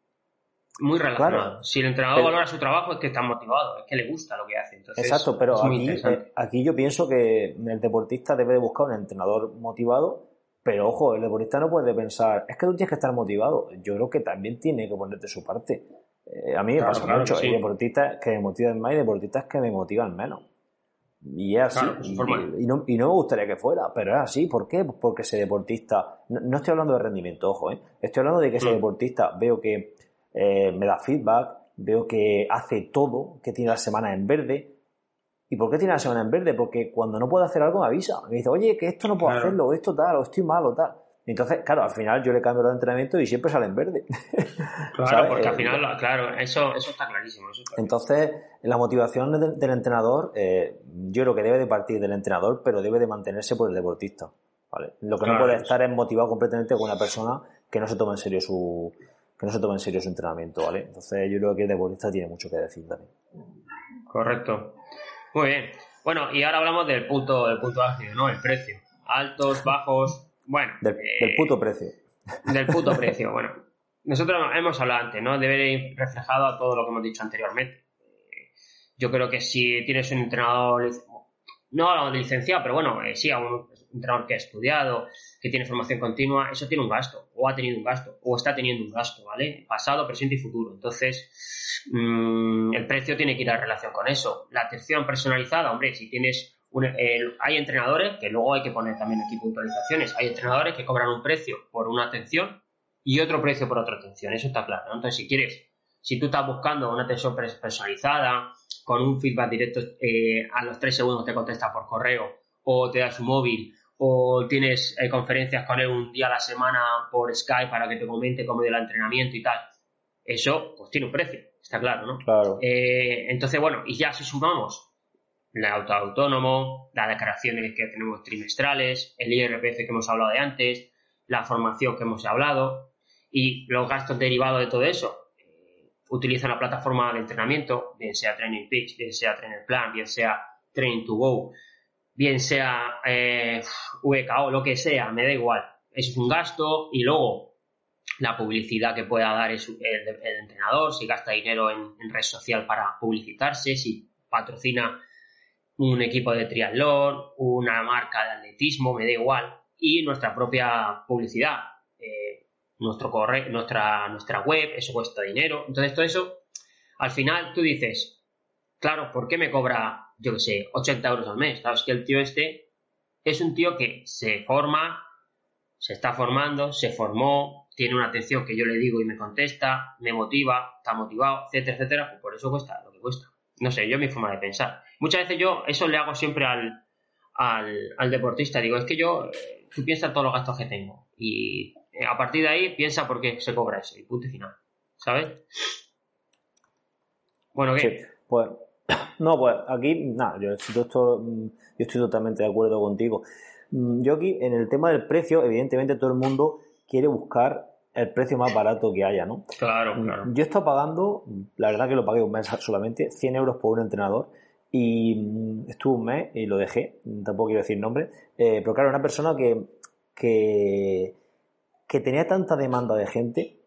muy 0.80 0.99
relacionado. 0.99 1.63
Si 1.63 1.80
el 1.80 1.88
entrenador 1.88 2.24
valora 2.24 2.47
su 2.47 2.57
trabajo 2.57 2.93
es 2.93 2.99
que 2.99 3.07
está 3.07 3.21
motivado, 3.21 3.80
es 3.80 3.86
que 3.88 3.95
le 3.95 4.09
gusta 4.09 4.38
lo 4.38 4.45
que 4.45 4.57
hace. 4.57 4.78
exacto, 4.97 5.38
pero 5.38 5.63
aquí, 5.63 5.89
eh, 5.89 6.32
aquí 6.36 6.63
yo 6.63 6.76
pienso 6.76 7.07
que 7.07 7.51
el 7.51 7.80
deportista 7.80 8.36
debe 8.36 8.53
de 8.53 8.59
buscar 8.59 8.88
un 8.88 8.93
entrenador 8.93 9.53
motivado, 9.53 10.30
pero 10.63 10.89
ojo, 10.89 11.15
el 11.15 11.21
deportista 11.21 11.59
no 11.59 11.69
puede 11.69 11.93
pensar, 11.93 12.45
es 12.47 12.57
que 12.57 12.65
tú 12.65 12.76
tienes 12.76 12.89
que 12.89 12.95
estar 12.95 13.13
motivado. 13.13 13.69
Yo 13.82 13.95
creo 13.95 14.09
que 14.09 14.21
también 14.21 14.59
tiene 14.59 14.89
que 14.89 14.95
ponerte 14.95 15.28
su 15.28 15.43
parte. 15.43 15.86
Eh, 16.26 16.55
a 16.55 16.63
mí 16.63 16.76
me 16.76 16.82
pasa 16.82 17.05
mucho, 17.05 17.38
hay 17.38 17.51
deportistas 17.51 18.17
que 18.21 18.32
me 18.32 18.39
motivan 18.39 18.80
más 18.80 18.93
y 18.93 18.97
deportistas 18.97 19.45
que 19.45 19.59
me 19.59 19.69
motivan 19.69 20.15
menos. 20.15 20.41
Y 21.26 21.55
es 21.55 21.78
así. 21.78 21.86
y, 22.57 22.65
no, 22.65 22.84
me 22.86 23.05
gustaría 23.05 23.47
que 23.47 23.55
fuera, 23.55 23.93
pero 23.93 24.15
es 24.15 24.21
así. 24.24 24.47
¿Por 24.47 24.67
qué? 24.67 24.84
Porque 24.84 25.21
ese 25.21 25.38
deportista. 25.38 26.19
No, 26.30 26.57
estoy 26.57 26.71
hablando 26.71 26.93
de 26.93 26.99
rendimiento, 26.99 27.51
ojo, 27.51 27.71
¿eh? 27.71 27.80
Estoy 28.01 28.21
hablando 28.21 28.41
de 28.41 28.51
que 28.51 28.57
ese 28.57 28.71
mm. 28.71 28.74
deportista 28.74 29.32
veo 29.39 29.61
que 29.61 29.95
eh, 30.34 30.72
me 30.72 30.86
da 30.86 31.00
feedback, 31.00 31.50
veo 31.78 32.08
que 32.08 32.48
hace 32.50 32.90
todo, 32.94 33.40
que 33.44 33.54
tiene 33.54 33.72
la 33.72 33.78
semana 33.78 34.14
en 34.14 34.28
verde. 34.28 34.70
¿Y 35.50 35.56
por 35.56 35.70
qué 35.70 35.78
tiene 35.78 35.94
la 35.94 36.00
semana 36.00 36.22
en 36.22 36.32
verde? 36.32 36.54
Porque 36.54 36.92
cuando 36.92 37.20
no 37.20 37.30
puede 37.30 37.46
hacer 37.46 37.62
algo 37.62 37.82
me 37.82 37.88
avisa. 37.88 38.22
Me 38.30 38.38
dice, 38.38 38.50
oye, 38.50 38.76
que 38.78 38.88
esto 38.88 39.08
no 39.08 39.18
puedo 39.18 39.38
hacerlo, 39.38 39.68
o 39.68 39.74
esto 39.74 39.96
tal, 39.96 40.16
o 40.18 40.24
estoy 40.24 40.44
mal, 40.44 40.66
o 40.66 40.74
tal. 40.74 40.94
Entonces, 41.26 41.62
claro, 41.64 41.84
al 41.84 41.92
final 41.92 42.22
yo 42.22 42.34
le 42.34 42.42
cambio 42.42 42.64
los 42.64 42.74
entrenamientos 42.74 43.22
y 43.22 43.26
siempre 43.26 43.50
sale 43.50 43.68
en 43.68 43.76
verde. 43.76 44.06
Claro, 44.96 45.30
porque 45.30 45.48
al 45.48 45.56
eh, 45.56 45.58
final, 45.58 45.98
claro, 45.98 46.38
eso, 46.38 46.76
eso 46.76 46.92
está 46.92 47.08
clarísimo. 47.08 47.48
entonces, 47.78 48.32
la 48.62 48.78
motivación 48.78 49.58
del, 49.58 49.70
entrenador, 49.72 50.32
eh, 50.36 50.80
yo 51.10 51.24
creo 51.24 51.34
que 51.34 51.42
debe 51.42 51.58
de 51.58 51.66
partir 51.66 52.00
del 52.00 52.12
entrenador, 52.12 52.62
pero 52.64 52.84
debe 52.84 53.00
de 53.00 53.08
mantenerse 53.08 53.56
por 53.56 53.70
el 53.70 53.76
deportista. 53.76 54.30
¿vale? 54.72 54.94
Lo 55.02 55.18
que 55.18 55.26
no 55.26 55.40
puede 55.40 55.56
estar 55.56 55.82
es 55.82 55.90
motivado 55.90 56.30
completamente 56.30 56.76
con 56.76 56.84
una 56.84 56.98
persona 56.98 57.42
que 57.72 57.80
no 57.80 57.88
se 57.88 57.96
toma 57.96 58.14
en 58.14 58.18
serio 58.18 58.40
su 58.40 58.94
que 59.44 59.48
no 59.48 59.52
se 59.52 59.60
toma 59.60 59.74
en 59.74 59.80
serio 59.80 60.00
su 60.00 60.08
entrenamiento, 60.08 60.64
¿vale? 60.64 60.86
Entonces, 60.88 61.30
yo 61.30 61.38
creo 61.38 61.54
que 61.54 61.64
el 61.64 61.68
deportista 61.68 62.10
tiene 62.10 62.30
mucho 62.30 62.50
que 62.50 62.56
decir 62.56 62.88
también. 62.88 63.12
Correcto. 64.08 64.76
Muy 65.34 65.48
bien. 65.50 65.66
Bueno, 66.06 66.34
y 66.34 66.44
ahora 66.44 66.60
hablamos 66.60 66.88
del 66.88 67.06
punto, 67.08 67.48
del 67.48 67.60
punto 67.60 67.82
ácido, 67.82 68.16
¿no? 68.16 68.30
El 68.30 68.39
precio. 68.39 68.78
Altos, 69.06 69.62
bajos, 69.66 70.32
bueno. 70.46 70.72
Del, 70.80 70.96
eh, 70.96 71.36
puto 71.36 71.60
precio. 71.60 71.88
Del 72.46 72.68
puto 72.68 72.91
precio, 72.98 73.34
bueno. 73.34 73.50
Nosotros 74.06 74.38
hemos 74.56 74.80
hablado 74.80 75.08
antes, 75.08 75.22
¿no? 75.22 75.38
Debe 75.38 75.74
ir 75.74 75.98
reflejado 75.98 76.46
a 76.46 76.58
todo 76.58 76.78
lo 76.78 76.86
que 76.86 76.91
hemos 76.91 77.04
dicho 77.04 77.24
anteriormente. 77.24 77.86
Eh, 78.00 78.54
yo 78.98 79.12
creo 79.12 79.30
que 79.30 79.41
si 79.41 79.84
tienes 79.84 80.10
un 80.14 80.20
entrenador, 80.20 80.89
no 81.72 82.12
licenciado, 82.12 82.64
pero 82.64 82.76
bueno, 82.76 83.04
eh, 83.04 83.18
sí, 83.18 83.30
a 83.30 83.39
un 83.39 83.68
entrenador 83.94 84.26
que 84.26 84.36
ha 84.36 84.38
estudiado, 84.38 85.08
que 85.41 85.50
tiene 85.50 85.66
formación 85.66 86.00
continua, 86.00 86.50
eso 86.50 86.66
tiene 86.70 86.84
un 86.84 86.89
gasto, 86.89 87.22
o 87.36 87.50
ha 87.50 87.56
tenido 87.56 87.78
un 87.78 87.84
gasto, 87.84 88.20
o 88.22 88.36
está 88.36 88.56
teniendo 88.56 88.84
un 88.86 88.92
gasto, 88.92 89.24
¿vale? 89.26 89.66
Pasado, 89.68 90.06
presente 90.08 90.36
y 90.36 90.38
futuro. 90.40 90.74
Entonces, 90.74 91.30
mm, 91.92 92.74
el 92.74 92.88
precio 92.88 93.18
tiene 93.18 93.36
que 93.36 93.44
ir 93.44 93.50
a 93.50 93.58
relación 93.58 93.92
con 93.92 94.08
eso. 94.08 94.48
La 94.52 94.62
atención 94.62 95.06
personalizada, 95.06 95.72
hombre, 95.72 95.94
si 95.94 96.10
tienes 96.10 96.60
hay 97.40 97.58
entrenadores, 97.58 98.18
que 98.20 98.30
luego 98.30 98.56
hay 98.56 98.64
que 98.64 98.72
poner 98.72 98.98
también 98.98 99.22
aquí 99.22 99.38
puntualizaciones, 99.38 100.16
hay 100.18 100.30
entrenadores 100.30 100.74
que 100.74 100.86
cobran 100.86 101.10
un 101.10 101.22
precio 101.22 101.58
por 101.72 101.88
una 101.88 102.06
atención 102.08 102.64
y 103.04 103.20
otro 103.20 103.42
precio 103.44 103.68
por 103.68 103.78
otra 103.78 103.98
atención, 103.98 104.34
eso 104.34 104.48
está 104.48 104.66
claro. 104.66 104.86
Entonces, 104.88 105.18
si 105.18 105.28
quieres, 105.28 105.68
si 106.02 106.20
tú 106.20 106.26
estás 106.26 106.48
buscando 106.48 106.92
una 106.92 107.04
atención 107.04 107.36
personalizada, 107.36 108.54
con 108.84 109.02
un 109.02 109.22
feedback 109.22 109.50
directo 109.50 109.80
eh, 110.02 110.48
a 110.54 110.66
los 110.66 110.80
tres 110.80 110.96
segundos 110.96 111.26
te 111.26 111.34
contesta 111.34 111.72
por 111.72 111.88
correo 111.88 112.44
o 112.64 112.92
te 112.92 113.00
da 113.00 113.12
su 113.12 113.24
móvil 113.24 113.74
o 114.06 114.45
tienes 114.49 114.97
eh, 114.99 115.08
conferencias 115.08 115.66
con 115.66 115.80
él 115.80 115.88
un 115.88 116.12
día 116.12 116.28
a 116.28 116.32
la 116.32 116.39
semana 116.39 117.08
por 117.10 117.34
Skype 117.34 117.72
para 117.72 117.88
que 117.88 117.95
te 117.95 118.06
comente 118.06 118.45
cómo 118.45 118.62
el 118.62 118.76
entrenamiento 118.76 119.38
y 119.38 119.41
tal. 119.41 119.58
Eso, 120.26 120.76
pues 120.78 120.89
tiene 120.89 121.08
un 121.08 121.14
precio, 121.14 121.39
está 121.62 121.80
claro, 121.80 122.06
¿no? 122.06 122.18
Claro. 122.18 122.60
Eh, 122.62 123.28
entonces, 123.30 123.62
bueno, 123.62 123.84
y 123.86 123.95
ya 123.95 124.12
si 124.12 124.26
sumamos 124.26 124.93
el 125.54 125.64
auto 125.64 125.93
autónomo, 125.93 126.91
las 126.93 127.08
declaraciones 127.08 127.74
que 127.78 127.88
tenemos 127.88 128.24
trimestrales, 128.24 129.16
el 129.18 129.32
IRPF 129.32 129.78
que 129.78 129.88
hemos 129.88 130.10
hablado 130.10 130.32
de 130.32 130.39
antes, 130.39 130.91
la 131.28 131.45
formación 131.45 131.95
que 131.95 132.04
hemos 132.04 132.26
hablado 132.26 132.91
y 133.32 133.66
los 133.72 133.88
gastos 133.88 134.20
derivados 134.20 134.60
de 134.60 134.68
todo 134.68 134.84
eso. 134.84 135.18
Eh, 135.38 135.93
utiliza 136.10 136.49
la 136.49 136.60
plataforma 136.60 137.14
de 137.14 137.20
entrenamiento, 137.20 137.95
bien 137.97 138.16
sea 138.16 138.36
Training 138.36 138.68
Pitch, 138.68 138.97
bien 138.97 139.14
sea 139.14 139.38
Trainer 139.38 139.66
Plan, 139.66 139.93
bien 139.93 140.08
sea 140.08 140.45
Training 140.74 141.06
to 141.06 141.14
Go, 141.14 141.54
bien 142.14 142.39
sea 142.39 142.99
eh, 143.05 143.61
VKO, 144.03 144.51
lo 144.51 144.64
que 144.64 144.76
sea, 144.76 145.11
me 145.11 145.24
da 145.24 145.32
igual. 145.32 145.61
Es 145.91 146.16
un 146.18 146.28
gasto 146.28 146.89
y 146.91 147.03
luego 147.03 147.53
la 148.20 148.38
publicidad 148.38 148.95
que 148.95 149.05
pueda 149.05 149.34
dar 149.34 149.51
el, 149.51 149.59
entrenador, 150.41 150.93
si 150.93 151.07
gasta 151.07 151.32
dinero 151.32 151.72
en, 151.72 151.95
en 151.99 152.14
red 152.14 152.22
social 152.22 152.66
para 152.66 152.97
publicitarse, 152.99 153.76
si 153.76 154.11
patrocina 154.30 154.99
un 155.78 156.01
equipo 156.01 156.34
de 156.34 156.45
triatlón, 156.45 157.22
una 157.38 157.82
marca 157.84 158.24
de 158.24 158.32
atletismo, 158.32 158.93
me 158.93 159.05
da 159.05 159.11
igual, 159.11 159.59
y 159.78 160.03
nuestra 160.03 160.34
propia 160.36 161.03
publicidad, 161.07 161.57
eh, 161.99 162.47
nuestro 162.80 163.09
correo, 163.09 163.49
nuestra, 163.49 164.07
nuestra 164.09 164.41
web, 164.41 164.70
eso 164.76 164.93
cuesta 164.93 165.24
dinero. 165.24 165.66
Entonces, 165.68 165.93
todo 165.93 166.05
eso, 166.05 166.38
al 166.99 167.11
final 167.11 167.53
tú 167.53 167.61
dices, 167.61 168.24
claro, 168.80 169.11
¿por 169.11 169.28
qué 169.28 169.38
me 169.38 169.51
cobra, 169.51 170.12
yo 170.24 170.34
qué 170.34 170.39
sé, 170.39 170.69
80 170.74 171.09
euros 171.09 171.28
al 171.28 171.38
mes? 171.38 171.61
Sabes 171.61 171.84
que 171.84 171.91
el 171.91 172.05
tío 172.05 172.19
este 172.19 172.71
es 173.24 173.41
un 173.41 173.53
tío 173.53 173.78
que 173.78 174.03
se 174.05 174.43
forma, 174.43 175.03
se 175.78 175.93
está 175.93 176.13
formando, 176.13 176.71
se 176.71 176.91
formó, 176.91 177.69
tiene 177.76 177.95
una 177.95 178.07
atención 178.07 178.45
que 178.45 178.57
yo 178.57 178.65
le 178.65 178.78
digo 178.78 179.01
y 179.01 179.05
me 179.05 179.17
contesta, 179.17 179.95
me 179.99 180.13
motiva, 180.13 180.76
está 180.78 180.93
motivado, 180.93 181.45
etcétera, 181.45 181.78
etcétera, 181.78 182.09
pues 182.09 182.21
por 182.21 182.36
eso 182.36 182.49
cuesta 182.49 182.82
lo 182.84 182.91
que 182.91 182.99
cuesta. 182.99 183.28
No 183.59 183.71
sé, 183.71 183.88
yo 183.88 183.97
mi 183.99 184.07
forma 184.07 184.32
de 184.32 184.38
pensar. 184.38 184.84
Muchas 184.99 185.21
veces 185.24 185.38
yo 185.38 185.63
eso 185.67 185.88
le 185.88 185.97
hago 185.97 186.15
siempre 186.15 186.45
al, 186.45 186.86
al, 187.36 188.11
deportista. 188.11 188.61
Digo, 188.61 188.78
es 188.78 188.86
que 188.86 188.97
yo, 188.97 189.26
eh, 189.26 189.67
tú 189.74 189.84
piensas 189.84 190.11
todos 190.11 190.26
los 190.26 190.34
gastos 190.34 190.57
que 190.57 190.65
tengo. 190.65 191.07
Y 191.17 191.76
eh, 191.91 192.05
a 192.05 192.17
partir 192.17 192.43
de 192.43 192.49
ahí 192.49 192.76
piensa 192.76 193.07
por 193.07 193.21
qué 193.21 193.39
se 193.39 193.53
cobra 193.53 193.80
eso. 193.80 193.97
Y 193.97 194.03
punto 194.03 194.28
final. 194.30 194.55
¿Sabes? 194.95 195.28
Bueno, 197.53 197.76
¿qué? 197.76 198.07
pues, 198.28 198.49
no, 199.20 199.38
pues 199.38 199.56
aquí, 199.68 200.06
nada, 200.16 200.38
yo, 200.39 200.54
esto, 200.54 201.24
yo 201.24 201.52
estoy 201.78 202.02
totalmente 202.02 202.44
de 202.44 202.50
acuerdo 202.50 202.80
contigo. 202.80 203.24
Mm, 203.72 204.02
yo 204.02 204.14
aquí, 204.14 204.38
en 204.41 204.54
el 204.54 204.70
tema 204.70 204.91
del 204.91 205.08
precio, 205.08 205.44
evidentemente 205.44 205.96
todo 205.96 206.12
el 206.12 206.18
mundo 206.18 206.60
quiere 206.88 207.08
buscar 207.08 207.74
el 207.94 208.12
precio 208.12 208.38
más 208.38 208.54
barato 208.54 208.91
que 208.91 209.04
haya, 209.04 209.26
¿no? 209.26 209.46
Claro, 209.58 209.96
mm, 209.96 210.04
claro. 210.04 210.24
Yo 210.34 210.44
he 210.44 210.48
estado 210.48 210.66
pagando, 210.66 211.26
la 211.58 211.72
verdad 211.72 211.88
que 211.88 211.96
lo 211.96 212.06
pagué 212.06 212.22
un 212.22 212.32
mes 212.32 212.48
solamente, 212.60 213.12
100 213.12 213.36
euros 213.36 213.58
por 213.58 213.78
un 213.78 213.86
entrenador 213.86 214.30
y 214.72 215.16
mm, 215.16 215.70
estuve 215.70 215.96
un 215.96 216.06
mes 216.06 216.32
y 216.34 216.46
lo 216.46 216.58
dejé, 216.58 217.02
tampoco 217.24 217.48
quiero 217.48 217.62
decir 217.62 217.78
nombre, 217.78 218.10
eh, 218.38 218.62
pero 218.62 218.74
claro, 218.74 218.89
una 218.89 219.02
persona 219.02 219.36
que, 219.36 219.64
que, 220.16 221.16
que, 221.88 222.00
tenía 222.00 222.28
tanta 222.28 222.56
demanda 222.56 222.96
de 222.96 223.06
gente 223.06 223.60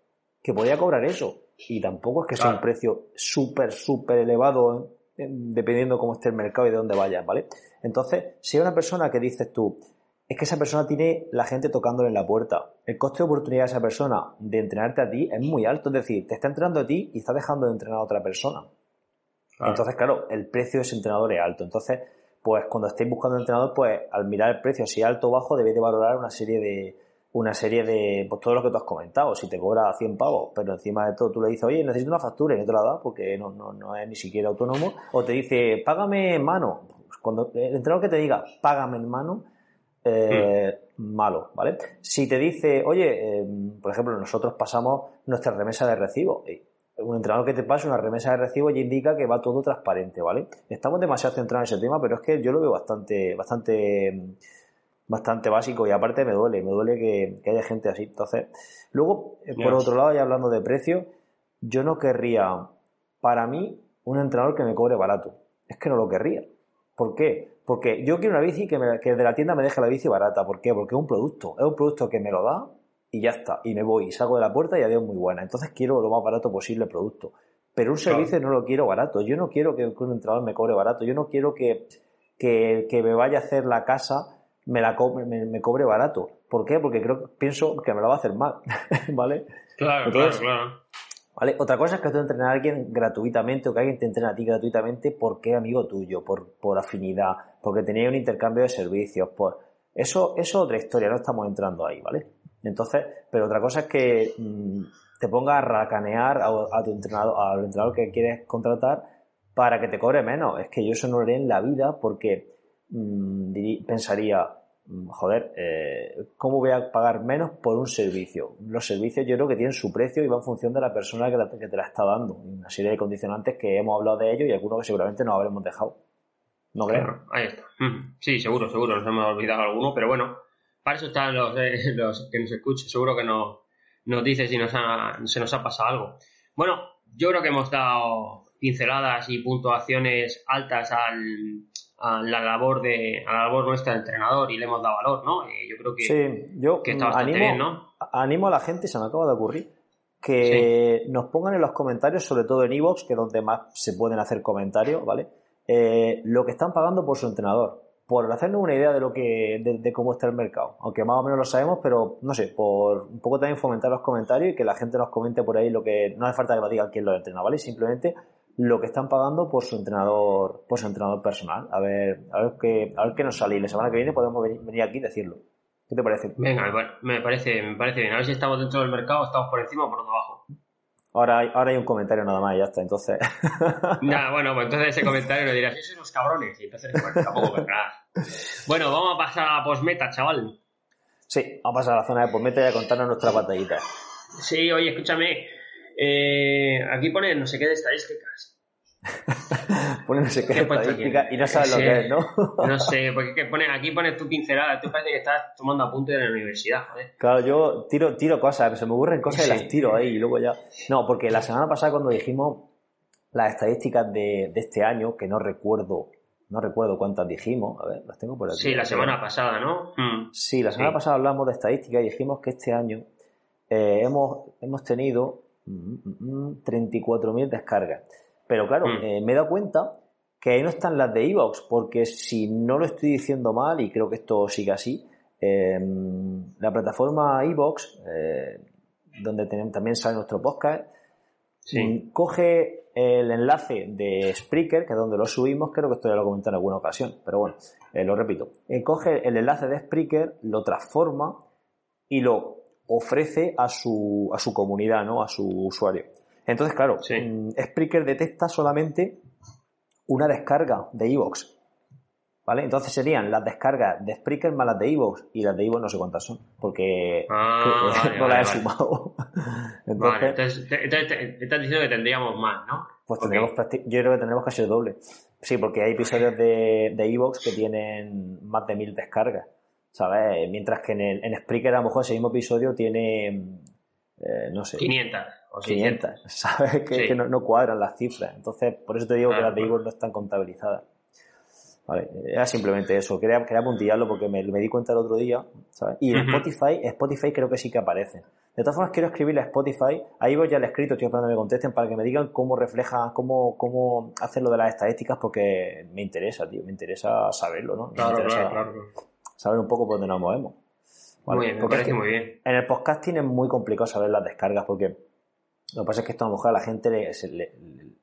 que 0.43 0.53
podía 0.53 0.77
cobrar 0.77 1.05
eso 1.05 1.43
y 1.57 1.81
tampoco 1.81 2.25
es 2.25 2.29
que 2.29 2.37
sea 2.37 2.51
un 2.51 2.61
precio 2.61 3.07
súper, 3.15 3.73
súper 3.73 4.19
elevado 4.19 4.83
eh, 4.83 4.96
dependiendo 5.17 5.99
cómo 5.99 6.15
esté 6.15 6.29
el 6.29 6.35
mercado 6.35 6.69
y 6.69 6.71
de 6.71 6.77
dónde 6.77 6.97
vayas, 6.97 7.25
¿vale? 7.25 7.47
Entonces, 7.83 8.35
si 8.41 8.57
hay 8.57 8.63
una 8.63 8.75
persona 8.75 9.11
que 9.11 9.21
dices 9.21 9.53
tú, 9.53 9.79
es 10.29 10.37
que 10.37 10.45
esa 10.45 10.57
persona 10.57 10.87
tiene 10.87 11.29
la 11.31 11.45
gente 11.45 11.69
tocándole 11.69 12.09
en 12.09 12.15
la 12.15 12.27
puerta. 12.27 12.73
El 12.85 12.99
coste 12.99 13.19
de 13.19 13.25
oportunidad 13.25 13.63
de 13.63 13.71
esa 13.71 13.81
persona 13.81 14.35
de 14.41 14.59
entrenarte 14.59 15.03
a 15.03 15.11
ti 15.11 15.31
es 15.33 15.41
muy 15.41 15.65
alto. 15.65 15.89
Es 15.91 15.95
decir, 15.95 16.27
te 16.27 16.35
está 16.35 16.49
entrenando 16.49 16.81
a 16.81 16.87
ti 16.87 17.11
y 17.15 17.19
está 17.19 17.33
dejando 17.33 17.67
de 17.67 17.73
entrenar 17.73 17.99
a 17.99 18.03
otra 18.03 18.23
persona. 18.23 18.67
Entonces, 19.61 19.95
claro, 19.95 20.29
el 20.29 20.49
precio 20.49 20.81
de 20.81 20.83
ese 20.83 20.97
entrenador 20.97 21.33
es 21.33 21.41
alto. 21.41 21.65
Entonces, 21.65 22.01
pues 22.43 22.65
cuando 22.69 22.89
estéis 22.89 23.09
buscando 23.09 23.37
un 23.37 23.43
entrenador, 23.43 23.73
pues 23.75 24.01
al 24.11 24.27
mirar 24.27 24.57
el 24.57 24.61
precio, 24.61 24.87
si 24.87 25.01
es 25.01 25.07
alto 25.07 25.29
o 25.29 25.31
bajo, 25.31 25.57
debéis 25.57 25.77
de 25.77 25.81
valorar 25.81 26.17
una 26.17 26.31
serie 26.31 26.59
de 26.59 26.97
una 27.33 27.53
serie 27.53 27.85
de, 27.85 28.27
pues 28.29 28.41
todo 28.41 28.55
lo 28.55 28.63
que 28.63 28.71
tú 28.71 28.77
has 28.77 28.85
comentado, 28.85 29.35
si 29.35 29.49
te 29.49 29.59
cobra 29.59 29.93
100 29.93 30.17
pavos, 30.17 30.53
pero 30.55 30.73
encima 30.73 31.07
de 31.07 31.15
todo 31.15 31.31
tú 31.31 31.43
le 31.43 31.51
dices, 31.51 31.65
oye, 31.65 31.85
necesito 31.85 32.11
una 32.11 32.21
factura 32.21 32.55
y 32.55 32.59
no 32.59 32.65
te 32.65 32.73
la 32.73 32.83
da 32.83 33.03
porque 33.03 33.37
no, 33.37 33.51
no, 33.51 33.73
no 33.73 33.95
es 33.95 34.09
ni 34.09 34.17
siquiera 34.17 34.49
autónomo, 34.49 34.95
o 35.13 35.25
te 35.25 35.33
dice, 35.33 35.83
págame 35.85 36.35
en 36.35 36.45
mano. 36.45 36.89
Cuando 37.21 37.51
el 37.55 37.77
entrenador 37.77 38.03
que 38.03 38.09
te 38.09 38.17
diga, 38.17 38.45
págame 38.63 38.97
en 38.97 39.09
mano, 39.09 39.45
eh, 40.09 40.79
malo, 40.99 41.51
¿vale? 41.55 41.77
Si 42.01 42.29
te 42.29 42.39
dice, 42.39 42.85
oye, 42.87 43.39
em, 43.41 43.81
por 43.81 43.91
ejemplo, 43.91 44.17
nosotros 44.17 44.55
pasamos 44.55 45.11
nuestra 45.27 45.53
remesa 45.53 45.87
de 45.87 45.97
recibo. 45.97 46.45
Un 46.99 47.17
entrenador 47.17 47.45
que 47.45 47.55
te 47.55 47.65
pase 47.65 47.89
una 47.89 47.97
remesa 47.97 48.31
de 48.31 48.37
recibo 48.39 48.71
ya 48.71 48.81
indica 48.81 49.17
que 49.17 49.27
va 49.27 49.43
todo 49.43 49.61
transparente, 49.63 50.23
¿vale? 50.23 50.47
Estamos 50.69 51.01
demasiado 51.01 51.35
centrados 51.35 51.71
en 51.71 51.77
ese 51.77 51.85
tema, 51.85 52.01
pero 52.01 52.17
es 52.17 52.21
que 52.23 52.41
yo 52.41 52.53
lo 52.53 52.61
veo 52.61 52.71
bastante, 52.71 53.35
bastante, 53.35 54.37
bastante 55.09 55.49
básico 55.49 55.87
y 55.87 55.91
aparte 55.91 56.25
me 56.25 56.33
duele, 56.33 56.63
me 56.63 56.71
duele 56.71 56.99
que, 57.43 57.51
haya 57.51 57.63
gente 57.63 57.89
así. 57.89 58.05
Entonces, 58.05 58.47
luego, 58.93 59.39
eh, 59.45 59.55
por 59.55 59.75
otro 59.75 59.95
lado, 59.97 60.13
ya 60.13 60.23
hablando 60.23 60.49
de 60.49 60.61
precio, 60.61 61.07
yo 61.61 61.83
no 61.83 61.99
querría, 61.99 62.69
para 63.21 63.47
mí, 63.47 63.81
un 64.05 64.19
entrenador 64.19 64.55
que 64.55 64.65
me 64.65 64.75
cobre 64.75 64.97
barato. 64.97 65.35
Es 65.67 65.79
que 65.79 65.89
no 65.89 65.97
lo 65.97 66.09
querría. 66.09 66.45
¿Por 66.95 67.15
qué? 67.15 67.57
Porque 67.65 68.05
yo 68.05 68.19
quiero 68.19 68.37
una 68.37 68.45
bici 68.45 68.69
que, 68.69 68.79
de 68.79 69.25
la 69.25 69.35
tienda 69.35 69.55
me 69.55 69.63
deje 69.63 69.81
la 69.81 69.89
bici 69.89 70.09
barata. 70.09 70.47
¿Por 70.47 70.61
qué? 70.61 70.73
Porque 70.73 70.95
es 70.95 70.99
un 70.99 71.07
producto. 71.07 71.57
Es 71.59 71.65
un 71.65 71.75
producto 71.75 72.09
que 72.09 72.21
me 72.21 72.31
lo 72.31 72.43
da 72.45 72.71
y 73.11 73.21
ya 73.21 73.31
está. 73.31 73.61
Y 73.65 73.75
me 73.75 73.83
voy 73.83 74.07
y 74.07 74.13
salgo 74.13 74.37
de 74.37 74.43
la 74.43 74.53
puerta 74.53 74.79
y 74.79 74.83
adiós 74.83 75.03
muy 75.03 75.17
buena. 75.17 75.43
Entonces 75.43 75.71
quiero 75.75 76.01
lo 76.01 76.09
más 76.09 76.23
barato 76.23 76.53
posible 76.53 76.85
el 76.85 76.91
producto. 76.91 77.33
Pero 77.75 77.91
un 77.91 77.99
servicio 77.99 78.41
no 78.41 78.51
lo 78.51 78.65
quiero 78.65 78.87
barato. 78.87 79.21
Yo 79.21 79.37
no 79.37 79.49
quiero 79.49 79.75
que 79.75 79.85
un 79.85 80.13
entrenador 80.13 80.45
me 80.45 80.55
cobre 80.55 80.75
barato. 80.75 81.05
Yo 81.05 81.13
no 81.13 81.27
quiero 81.29 81.53
que, 81.53 81.89
que, 82.39 82.87
que 82.89 83.03
me 83.03 83.15
vaya 83.15 83.39
a 83.39 83.41
hacer 83.41 83.67
la 83.67 83.85
casa 83.85 84.36
me 84.67 84.81
la 84.81 84.97
me, 85.27 85.61
cobre 85.61 85.85
barato. 85.85 86.29
¿Por 86.49 86.65
qué? 86.65 86.79
Porque 86.79 87.01
creo 87.01 87.31
pienso 87.39 87.77
que 87.77 87.95
me 87.95 88.01
lo 88.01 88.09
va 88.09 88.15
a 88.15 88.19
hacer 88.19 88.35
mal. 88.35 88.57
¿Vale? 89.13 89.47
Claro, 89.77 90.11
claro, 90.11 90.39
claro. 90.39 90.87
¿Vale? 91.39 91.55
Otra 91.59 91.77
cosa 91.77 91.97
es 91.97 92.01
que 92.01 92.11
tú 92.11 92.19
entrenas 92.19 92.49
a 92.49 92.53
alguien 92.53 92.93
gratuitamente 92.93 93.69
o 93.69 93.75
que 93.75 93.81
alguien 93.81 93.99
te 93.99 94.07
entrena 94.07 94.31
a 94.31 94.35
ti 94.35 94.45
gratuitamente 94.45 95.11
porque 95.13 95.51
es 95.51 95.57
amigo 95.57 95.87
tuyo, 95.87 96.25
por, 96.25 96.55
por 96.59 96.79
afinidad, 96.79 97.35
porque 97.63 97.83
tenéis 97.83 98.09
un 98.09 98.15
intercambio 98.15 98.63
de 98.63 98.69
servicios, 98.69 99.29
por... 99.37 99.61
Eso, 99.95 100.35
eso 100.37 100.41
es 100.41 100.55
otra 100.55 100.77
historia, 100.79 101.09
no 101.09 101.17
estamos 101.17 101.47
entrando 101.47 101.87
ahí, 101.87 102.01
¿vale? 102.01 102.27
Entonces, 102.63 103.05
pero 103.31 103.47
otra 103.47 103.61
cosa 103.61 103.81
es 103.81 103.87
que 103.87 104.35
mm, 104.37 104.83
te 105.21 105.29
pongas 105.29 105.57
a 105.57 105.61
racanear 105.61 106.41
a, 106.43 106.83
tu 106.85 106.91
entrenador, 106.91 107.35
al 107.39 107.65
entrenador 107.65 107.95
que 107.95 108.11
quieres 108.11 108.47
contratar 108.47 109.05
para 109.55 109.81
que 109.81 109.89
te 109.89 109.99
cobre 109.99 110.23
menos. 110.23 110.61
Es 110.61 110.69
que 110.71 110.85
yo 110.85 110.93
eso 110.93 111.09
no 111.09 111.19
lo 111.19 111.23
haré 111.23 111.37
en 111.37 111.49
la 111.49 111.61
vida 111.61 111.99
porque 112.01 112.56
mm, 112.89 113.85
pensaría, 113.87 114.47
mm, 114.87 115.09
joder, 115.09 115.53
eh, 115.57 116.33
¿cómo 116.37 116.59
voy 116.59 116.71
a 116.71 116.91
pagar 116.91 117.25
menos 117.25 117.51
por 117.63 117.79
un 117.79 117.87
servicio? 117.87 118.57
Los 118.67 118.87
servicios 118.87 119.27
yo 119.27 119.37
creo 119.37 119.49
que 119.49 119.57
tienen 119.57 119.73
su 119.73 119.93
precio 119.93 120.23
y 120.23 120.29
van 120.29 120.39
en 120.39 120.45
función 120.45 120.73
de 120.73 120.81
la 120.81 120.93
persona 120.93 121.31
que, 121.31 121.69
te 121.69 121.77
la 121.77 121.87
está 121.87 122.05
dando. 122.05 122.35
Una 122.35 122.71
serie 122.71 122.91
de 122.91 122.97
condicionantes 122.97 123.57
que 123.59 123.79
hemos 123.79 123.99
hablado 123.99 124.19
de 124.19 124.33
ellos 124.33 124.49
y 124.49 124.53
algunos 124.53 124.81
que 124.81 124.87
seguramente 124.87 125.25
nos 125.25 125.35
habremos 125.35 125.63
dejado. 125.65 125.99
¿No 126.75 126.87
creo? 126.87 127.25
ahí 127.33 127.47
está. 127.47 127.63
Sí, 128.21 128.39
seguro, 128.39 128.69
seguro, 128.69 128.97
nos 128.97 129.07
hemos 129.07 129.35
olvidado 129.35 129.63
alguno, 129.63 129.95
pero 129.95 130.09
bueno, 130.09 130.37
para 130.83 130.97
eso 130.97 131.07
están 131.07 131.35
los, 131.35 131.57
eh, 131.57 131.73
los 131.95 132.29
que 132.31 132.39
nos 132.39 132.53
escuchan. 132.53 132.89
Seguro 132.89 133.17
que 133.17 133.25
no, 133.25 133.63
nos 134.07 134.25
dice 134.25 134.47
si 134.47 134.57
nos 134.57 134.71
se 134.71 135.41
nos 135.41 135.55
ha 135.55 135.63
pasado 135.63 135.89
algo. 135.89 136.19
Bueno, 136.55 136.81
yo 137.15 137.31
creo 137.31 137.43
que 137.43 137.49
hemos 137.49 137.71
dado 137.71 138.45
pinceladas 138.59 139.29
y 139.29 139.39
puntuaciones 139.39 140.45
altas 140.47 140.93
al, 140.93 141.65
a 141.99 142.23
la 142.23 142.41
labor 142.41 142.83
de 142.83 143.25
a 143.27 143.33
la 143.33 143.39
labor 143.45 143.67
nuestra 143.67 143.95
de 143.95 144.01
entrenador 144.01 144.51
y 144.51 144.59
le 144.59 144.65
hemos 144.65 144.83
dado 144.83 144.97
valor, 144.97 145.25
¿no? 145.25 145.45
Eh, 145.49 145.69
yo 145.69 145.77
creo 145.77 145.95
que, 145.95 146.05
sí, 146.05 146.59
yo 146.61 146.83
está 146.85 147.07
bastante 147.07 147.33
animo, 147.33 147.45
bien, 147.45 147.59
¿no? 147.59 147.95
Animo 148.13 148.47
a 148.49 148.51
la 148.51 148.61
gente, 148.61 148.89
se 148.89 148.99
me 148.99 149.07
acaba 149.07 149.27
de 149.27 149.33
ocurrir, 149.33 149.73
que 150.21 151.05
nos 151.09 151.27
pongan 151.27 151.55
en 151.55 151.61
los 151.61 151.73
comentarios, 151.73 152.25
sobre 152.25 152.45
todo 152.45 152.65
en 152.65 152.73
Evox, 152.73 153.05
que 153.05 153.15
es 153.15 153.17
donde 153.17 153.41
más 153.41 153.63
se 153.75 153.95
pueden 153.95 154.19
hacer 154.19 154.43
comentarios, 154.43 155.05
¿vale? 155.05 155.29
Eh, 155.67 156.23
lo 156.25 156.45
que 156.45 156.53
están 156.53 156.73
pagando 156.73 157.05
por 157.05 157.17
su 157.17 157.27
entrenador 157.27 157.87
por 158.07 158.31
hacernos 158.31 158.63
una 158.63 158.75
idea 158.75 158.93
de 158.93 159.01
lo 159.01 159.13
que 159.13 159.61
de, 159.63 159.93
cómo 159.93 160.13
está 160.13 160.29
el 160.29 160.33
mercado. 160.33 160.77
Aunque 160.81 161.05
más 161.05 161.19
o 161.19 161.23
menos 161.25 161.39
lo 161.39 161.45
sabemos, 161.45 161.81
pero 161.83 162.19
no 162.23 162.35
sé, 162.35 162.49
por 162.49 163.09
un 163.11 163.21
poco 163.21 163.41
también 163.41 163.59
fomentar 163.59 163.91
los 163.91 164.01
comentarios 164.01 164.53
y 164.53 164.57
que 164.57 164.65
la 164.65 164.75
gente 164.75 164.97
nos 164.97 165.11
comente 165.11 165.43
por 165.43 165.57
ahí 165.57 165.71
lo 165.71 165.83
que 165.83 166.15
no 166.17 166.27
hace 166.27 166.37
falta 166.37 166.55
que 166.55 166.61
nos 166.61 166.71
digan 166.71 166.91
quién 166.91 167.05
lo 167.05 167.15
entrena, 167.15 167.43
¿vale? 167.43 167.59
Simplemente 167.59 168.15
lo 168.59 168.81
que 168.81 168.87
están 168.87 169.09
pagando 169.09 169.51
por 169.51 169.65
su 169.65 169.77
entrenador, 169.77 170.65
por 170.69 170.79
su 170.79 170.87
entrenador 170.87 171.23
personal. 171.23 171.69
A 171.71 171.81
ver, 171.81 172.21
a 172.33 172.43
ver 172.43 172.53
qué, 172.61 172.95
a 172.97 173.07
ver 173.07 173.15
qué 173.15 173.25
nos 173.25 173.37
sale. 173.37 173.57
Y 173.57 173.61
la 173.61 173.69
semana 173.69 173.91
que 173.91 173.97
viene 173.97 174.13
podemos 174.13 174.43
venir, 174.43 174.83
aquí 174.83 174.99
y 174.99 175.01
decirlo. 175.01 175.37
¿Qué 175.89 175.95
te 175.95 176.03
parece? 176.03 176.35
Venga, 176.37 176.71
bueno, 176.73 176.91
me 177.03 177.21
parece, 177.21 177.63
me 177.63 177.77
parece 177.77 178.01
bien. 178.01 178.13
A 178.13 178.17
ver 178.17 178.25
si 178.25 178.33
estamos 178.33 178.59
dentro 178.59 178.81
del 178.81 178.91
mercado, 178.91 179.25
estamos 179.25 179.49
por 179.51 179.61
encima 179.61 179.85
o 179.85 179.91
por 179.91 180.05
debajo. 180.05 180.47
Ahora 181.13 181.39
hay, 181.39 181.51
ahora 181.55 181.71
hay 181.71 181.77
un 181.79 181.85
comentario 181.85 182.25
nada 182.25 182.41
más 182.41 182.55
y 182.55 182.59
ya 182.59 182.65
está, 182.65 182.83
entonces. 182.83 183.19
Nah, 184.03 184.33
bueno, 184.33 184.53
pues 184.53 184.67
entonces 184.67 184.89
ese 184.89 185.05
comentario 185.05 185.47
lo 185.47 185.53
dirás, 185.53 185.75
esos 185.75 185.97
unos 185.97 186.13
cabrones, 186.13 186.61
y 186.61 186.65
entonces 186.65 186.93
pues, 186.93 187.25
tampoco 187.25 187.55
vendrá. 187.55 187.95
Bueno, 188.67 188.93
vamos 188.93 189.15
a 189.15 189.19
pasar 189.19 189.49
a 189.49 189.65
posmeta, 189.65 190.11
chaval. 190.11 190.61
Sí, 191.27 191.61
vamos 191.65 191.77
a 191.77 191.81
pasar 191.81 191.95
a 191.95 192.01
la 192.03 192.07
zona 192.07 192.27
de 192.27 192.33
posmeta 192.33 192.61
y 192.61 192.65
a 192.65 192.73
contarnos 192.73 193.07
nuestra 193.07 193.31
batallita. 193.31 193.79
Sí, 194.41 194.71
oye, 194.71 194.91
escúchame. 194.91 195.56
Eh, 195.97 196.79
aquí 196.91 197.11
pone 197.11 197.35
no 197.35 197.47
sé 197.47 197.59
qué 197.59 197.67
de 197.67 197.73
estadísticas. 197.73 198.53
pone 200.07 200.21
no 200.21 200.29
sé 200.29 200.47
qué, 200.47 200.61
estadística 200.61 201.29
y 201.31 201.37
no 201.37 201.47
sabes 201.47 201.71
lo 201.71 201.77
que 201.79 202.01
es, 202.01 202.09
¿no? 202.09 202.19
no 202.67 202.79
sé, 202.91 203.13
porque 203.15 203.45
pone, 203.45 203.67
aquí 203.71 203.93
pones 203.93 204.17
tu 204.17 204.29
pincelada, 204.29 204.81
tú 204.81 204.91
parece 204.91 205.11
que 205.11 205.19
estás 205.19 205.55
tomando 205.57 205.85
apuntes 205.85 206.17
en 206.17 206.25
la 206.25 206.31
universidad, 206.31 206.89
joder. 206.89 207.15
Claro, 207.17 207.47
yo 207.47 207.87
tiro, 207.89 208.17
tiro 208.17 208.41
cosas, 208.41 208.79
se 208.79 208.85
me 208.85 208.93
ocurren 208.93 209.21
cosas 209.21 209.47
y 209.47 209.51
las 209.51 209.69
tiro 209.69 209.95
ahí 209.95 210.09
y 210.09 210.19
luego 210.19 210.39
ya. 210.39 210.53
No, 210.89 211.07
porque 211.07 211.31
la 211.31 211.41
semana 211.41 211.69
pasada 211.69 211.93
cuando 211.93 212.11
dijimos 212.11 212.69
las 213.33 213.55
estadísticas 213.55 214.13
de, 214.13 214.51
de 214.53 214.61
este 214.61 214.83
año, 214.83 215.17
que 215.17 215.29
no 215.29 215.39
recuerdo 215.39 216.11
no 216.49 216.61
recuerdo 216.61 216.97
cuántas 216.97 217.27
dijimos, 217.27 217.81
a 217.81 217.87
ver, 217.87 218.05
las 218.07 218.19
tengo 218.19 218.39
por 218.39 218.49
aquí. 218.49 218.59
Sí, 218.59 218.75
la 218.75 218.85
semana 218.85 219.21
pasada, 219.21 219.59
¿no? 219.59 219.93
Mm. 219.97 220.31
Sí, 220.33 220.63
la 220.63 220.71
semana 220.71 220.93
pasada 220.93 221.17
hablamos 221.17 221.47
de 221.47 221.53
estadísticas 221.53 222.03
y 222.03 222.05
dijimos 222.05 222.41
que 222.41 222.51
este 222.51 222.73
año 222.73 223.05
eh, 223.69 224.01
hemos, 224.03 224.51
hemos 224.61 224.85
tenido 224.85 225.46
34.000 225.67 227.33
mm, 227.33 227.47
mm, 227.47 227.51
descargas. 227.51 228.03
Pero 228.47 228.69
claro, 228.69 228.87
eh, 229.03 229.21
me 229.21 229.33
he 229.33 229.35
dado 229.35 229.49
cuenta 229.49 229.93
que 230.41 230.51
ahí 230.51 230.63
no 230.63 230.69
están 230.69 230.97
las 230.97 231.13
de 231.13 231.29
Evox, 231.29 231.67
porque 231.69 232.07
si 232.07 232.49
no 232.49 232.79
lo 232.79 232.87
estoy 232.87 233.13
diciendo 233.13 233.53
mal, 233.53 233.81
y 233.81 233.91
creo 233.91 234.09
que 234.09 234.17
esto 234.17 234.49
sigue 234.49 234.73
así, 234.73 235.05
em, 235.41 236.55
la 236.61 236.73
plataforma 236.73 237.45
Evox, 237.45 238.01
eh, 238.07 238.61
donde 239.23 239.47
también 239.47 239.97
sale 239.97 240.17
nuestro 240.17 240.41
podcast, 240.41 240.89
coge 242.13 242.85
el 242.95 243.31
enlace 243.31 243.87
de 243.89 244.33
Spreaker, 244.35 244.87
que 244.87 244.93
es 244.93 244.99
donde 244.99 245.17
lo 245.17 245.27
subimos, 245.27 245.71
creo 245.73 245.89
que 245.89 245.97
esto 245.97 246.09
ya 246.09 246.15
lo 246.15 246.25
comenté 246.25 246.51
en 246.51 246.55
alguna 246.55 246.77
ocasión, 246.77 247.17
pero 247.25 247.41
bueno, 247.41 247.57
eh, 247.93 248.05
lo 248.05 248.15
repito. 248.15 248.51
Coge 248.85 249.27
el 249.27 249.37
enlace 249.37 249.67
de 249.67 249.81
Spreaker, 249.81 250.37
lo 250.43 250.63
transforma 250.63 251.37
y 252.09 252.21
lo 252.21 252.66
ofrece 252.89 253.55
a 253.57 253.69
su, 253.69 254.31
a 254.33 254.39
su 254.39 254.53
comunidad, 254.53 255.05
¿no? 255.05 255.23
A 255.23 255.29
su 255.29 255.47
usuario. 255.67 256.05
Entonces, 256.47 256.77
claro, 256.77 256.97
mm, 256.97 257.51
Spreaker 257.51 258.05
detecta 258.05 258.49
solamente 258.49 259.21
una 260.07 260.29
descarga 260.29 260.89
de 260.93 261.13
Evox. 261.13 261.55
¿Vale? 262.45 262.63
Entonces 262.63 262.93
serían 262.93 263.29
las 263.29 263.45
descargas 263.45 264.07
de 264.07 264.15
Spreaker 264.15 264.53
más 264.53 264.69
las 264.69 264.79
de 264.79 264.93
Evox 264.93 265.25
y 265.33 265.43
las 265.43 265.57
de 265.57 265.67
Evox 265.67 265.83
no 265.83 265.89
sé 265.89 265.99
cuántas 265.99 266.25
son, 266.25 266.39
porque 266.61 267.27
ah, 267.29 268.09
no 268.19 268.29
las 268.29 268.55
he 268.55 268.59
sumado. 268.59 269.17
entonces, 269.87 270.71
estás 270.71 271.61
diciendo 271.61 271.81
que 271.81 271.89
tendríamos 271.89 272.39
más, 272.39 272.65
¿no? 272.69 272.87
Pues 273.05 273.19
tendríamos 273.19 273.51
yo 273.51 274.01
creo 274.01 274.13
que 274.13 274.19
tendremos 274.19 274.45
casi 274.45 274.63
el 274.63 274.69
doble. 274.69 274.97
Sí, 275.41 275.59
porque 275.59 275.83
hay 275.83 275.93
episodios 275.93 276.37
de, 276.37 276.93
de 276.95 277.13
Evox 277.13 277.41
que 277.43 277.51
tienen 277.51 278.39
más 278.49 278.65
de 278.69 278.77
mil 278.77 278.95
descargas, 278.95 279.47
¿sabes? 279.97 280.51
Mientras 280.51 280.81
que 280.81 280.93
en, 280.93 281.01
el, 281.01 281.25
en 281.25 281.35
Spreaker 281.41 281.75
a 281.75 281.79
lo 281.79 281.85
mejor 281.85 282.05
ese 282.05 282.13
mismo 282.13 282.29
episodio 282.29 282.75
tiene, 282.75 283.29
eh, 283.29 284.51
no 284.53 284.63
sé... 284.63 284.77
500 284.77 285.21
o 285.53 285.61
500, 285.61 286.11
¿sabes? 286.27 286.83
Que, 286.83 287.15
no, 287.15 287.27
no, 287.27 287.43
cuadran 287.43 287.81
las 287.81 287.97
cifras. 287.97 288.35
Entonces, 288.37 288.75
por 288.87 288.99
eso 288.99 289.07
te 289.07 289.15
digo 289.15 289.31
que 289.31 289.41
las 289.41 289.55
de 289.55 289.63
no 289.63 289.89
están 289.89 290.13
contabilizadas. 290.13 290.83
Vale, 291.87 292.11
era 292.27 292.45
simplemente 292.45 292.95
eso, 292.95 293.19
quería, 293.19 293.43
quería 293.47 293.63
puntillarlo 293.63 294.07
porque 294.07 294.29
me, 294.29 294.43
me, 294.43 294.59
di 294.59 294.69
cuenta 294.69 294.93
el 294.93 294.99
otro 294.99 295.17
día, 295.17 295.43
¿sabes? 295.71 295.97
Y 296.01 296.11
en 296.11 296.29
Spotify, 296.29 296.81
Spotify 296.83 297.33
creo 297.33 297.49
que 297.49 297.57
sí 297.57 297.71
que 297.71 297.79
aparece. 297.79 298.23
De 298.55 298.63
todas 298.65 298.75
formas, 298.75 298.91
quiero 298.93 299.09
escribirle 299.09 299.41
a 299.41 299.45
Spotify, 299.45 300.03
ahí 300.19 300.37
voy 300.37 300.49
ya 300.49 300.59
el 300.59 300.65
escrito, 300.65 300.95
estoy 300.95 301.07
esperando 301.07 301.29
que 301.29 301.35
me 301.35 301.39
contesten 301.39 301.73
para 301.73 301.89
que 301.89 301.97
me 301.97 302.03
digan 302.03 302.33
cómo 302.33 302.57
refleja, 302.57 303.13
cómo, 303.15 303.57
cómo 303.57 304.13
hacen 304.21 304.43
lo 304.45 304.51
de 304.51 304.59
las 304.59 304.75
estadísticas 304.75 305.17
porque 305.23 305.89
me 305.95 306.03
interesa, 306.03 306.47
tío, 306.51 306.63
me 306.65 306.73
interesa 306.73 307.33
saberlo, 307.33 307.77
¿no? 307.77 307.93
claro, 307.93 308.27
claro, 308.27 308.51
claro. 308.51 308.73
Saber 309.37 309.59
un 309.59 309.69
poco 309.69 309.87
por 309.87 309.97
dónde 309.97 310.09
nos 310.09 310.21
movemos. 310.21 310.55
Muy 311.27 311.47
bien, 311.47 311.61
me 311.61 311.69
parece 311.69 311.93
muy 311.93 312.09
bien. 312.09 312.41
En 312.45 312.55
el 312.55 312.67
podcasting 312.67 313.17
es 313.17 313.25
muy 313.25 313.49
complicado 313.49 313.87
saber 313.87 314.11
las 314.11 314.25
descargas 314.25 314.65
porque 314.65 314.97
lo 315.75 315.83
que 315.83 315.87
pasa 315.87 316.01
es 316.01 316.07
que 316.07 316.13
esto 316.13 316.25
a 316.25 316.29
lo 316.29 316.35
mejor 316.35 316.51
a 316.51 316.53
la 316.53 316.61
gente 316.61 316.91
le, 316.91 317.11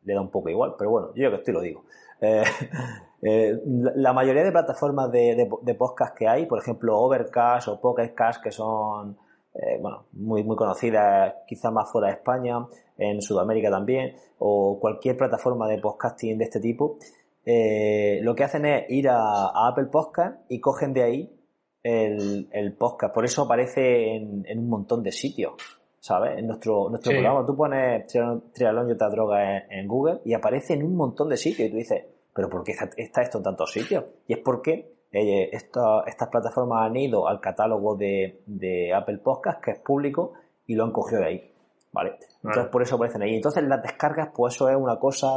le, 0.03 0.13
da 0.13 0.21
un 0.21 0.29
poco 0.29 0.49
igual, 0.49 0.75
pero 0.77 0.89
bueno, 0.89 1.11
yo 1.15 1.29
que 1.29 1.37
estoy 1.37 1.53
lo 1.53 1.61
digo. 1.61 1.83
Eh, 2.19 2.43
eh, 3.21 3.59
la 3.95 4.11
mayoría 4.11 4.43
de 4.43 4.51
plataformas 4.51 5.11
de, 5.11 5.49
de, 5.61 5.75
podcast 5.75 6.15
que 6.17 6.27
hay, 6.27 6.45
por 6.45 6.59
ejemplo 6.59 6.99
Overcast 6.99 7.69
o 7.69 7.79
Pocketcast, 7.79 8.43
que 8.43 8.51
son 8.51 9.17
eh, 9.53 9.77
bueno, 9.79 10.05
muy, 10.13 10.43
muy 10.43 10.55
conocidas, 10.55 11.35
quizás 11.47 11.71
más 11.71 11.91
fuera 11.91 12.07
de 12.07 12.13
España, 12.13 12.65
en 12.97 13.21
Sudamérica 13.21 13.69
también, 13.69 14.15
o 14.39 14.79
cualquier 14.79 15.15
plataforma 15.15 15.67
de 15.67 15.77
podcasting 15.77 16.37
de 16.37 16.45
este 16.45 16.59
tipo, 16.59 16.97
lo 17.45 18.35
que 18.35 18.43
hacen 18.43 18.65
es 18.65 18.89
ir 18.89 19.09
a, 19.09 19.67
Apple 19.67 19.85
Podcast 19.91 20.41
y 20.49 20.59
cogen 20.59 20.93
de 20.93 21.03
ahí 21.03 21.39
el, 21.83 22.75
podcast. 22.77 23.13
Por 23.13 23.25
eso 23.25 23.43
aparece 23.43 24.15
en, 24.15 24.59
un 24.59 24.69
montón 24.69 25.03
de 25.03 25.11
sitios. 25.11 25.53
¿sabes? 25.99 26.37
En 26.37 26.47
nuestro, 26.47 26.89
nuestro 26.89 27.13
programa 27.13 27.45
tú 27.45 27.55
pones 27.55 28.05
Trialón 28.53 28.89
y 28.89 28.91
otra 28.91 29.09
droga 29.09 29.59
en, 29.69 29.87
Google 29.87 30.19
y 30.25 30.33
aparece 30.33 30.73
en 30.73 30.83
un 30.83 30.97
montón 30.97 31.29
de 31.29 31.37
sitios 31.37 31.69
y 31.69 31.71
tú 31.71 31.77
dices, 31.77 32.03
pero 32.33 32.49
¿por 32.49 32.63
qué 32.63 32.73
está, 32.97 33.21
esto 33.21 33.37
en 33.37 33.43
tantos 33.43 33.71
sitios? 33.71 34.03
Y 34.27 34.33
es 34.33 34.39
porque 34.39 34.93
eh, 35.11 35.49
estas 35.53 36.27
plataformas 36.29 36.89
han 36.89 36.95
ido 36.97 37.27
al 37.27 37.39
catálogo 37.39 37.95
de, 37.95 38.91
Apple 38.93 39.19
Podcast, 39.19 39.63
que 39.63 39.71
es 39.71 39.79
público, 39.79 40.33
y 40.65 40.75
lo 40.75 40.83
han 40.83 40.91
cogido 40.91 41.21
de 41.21 41.27
ahí. 41.27 41.53
¿Vale? 41.91 42.17
Entonces 42.43 42.71
por 42.71 42.81
eso 42.81 42.95
aparecen 42.95 43.21
ahí. 43.21 43.35
Entonces 43.35 43.63
las 43.63 43.81
descargas, 43.83 44.29
pues 44.35 44.55
eso 44.55 44.67
es 44.67 44.75
una 44.75 44.97
cosa, 44.97 45.35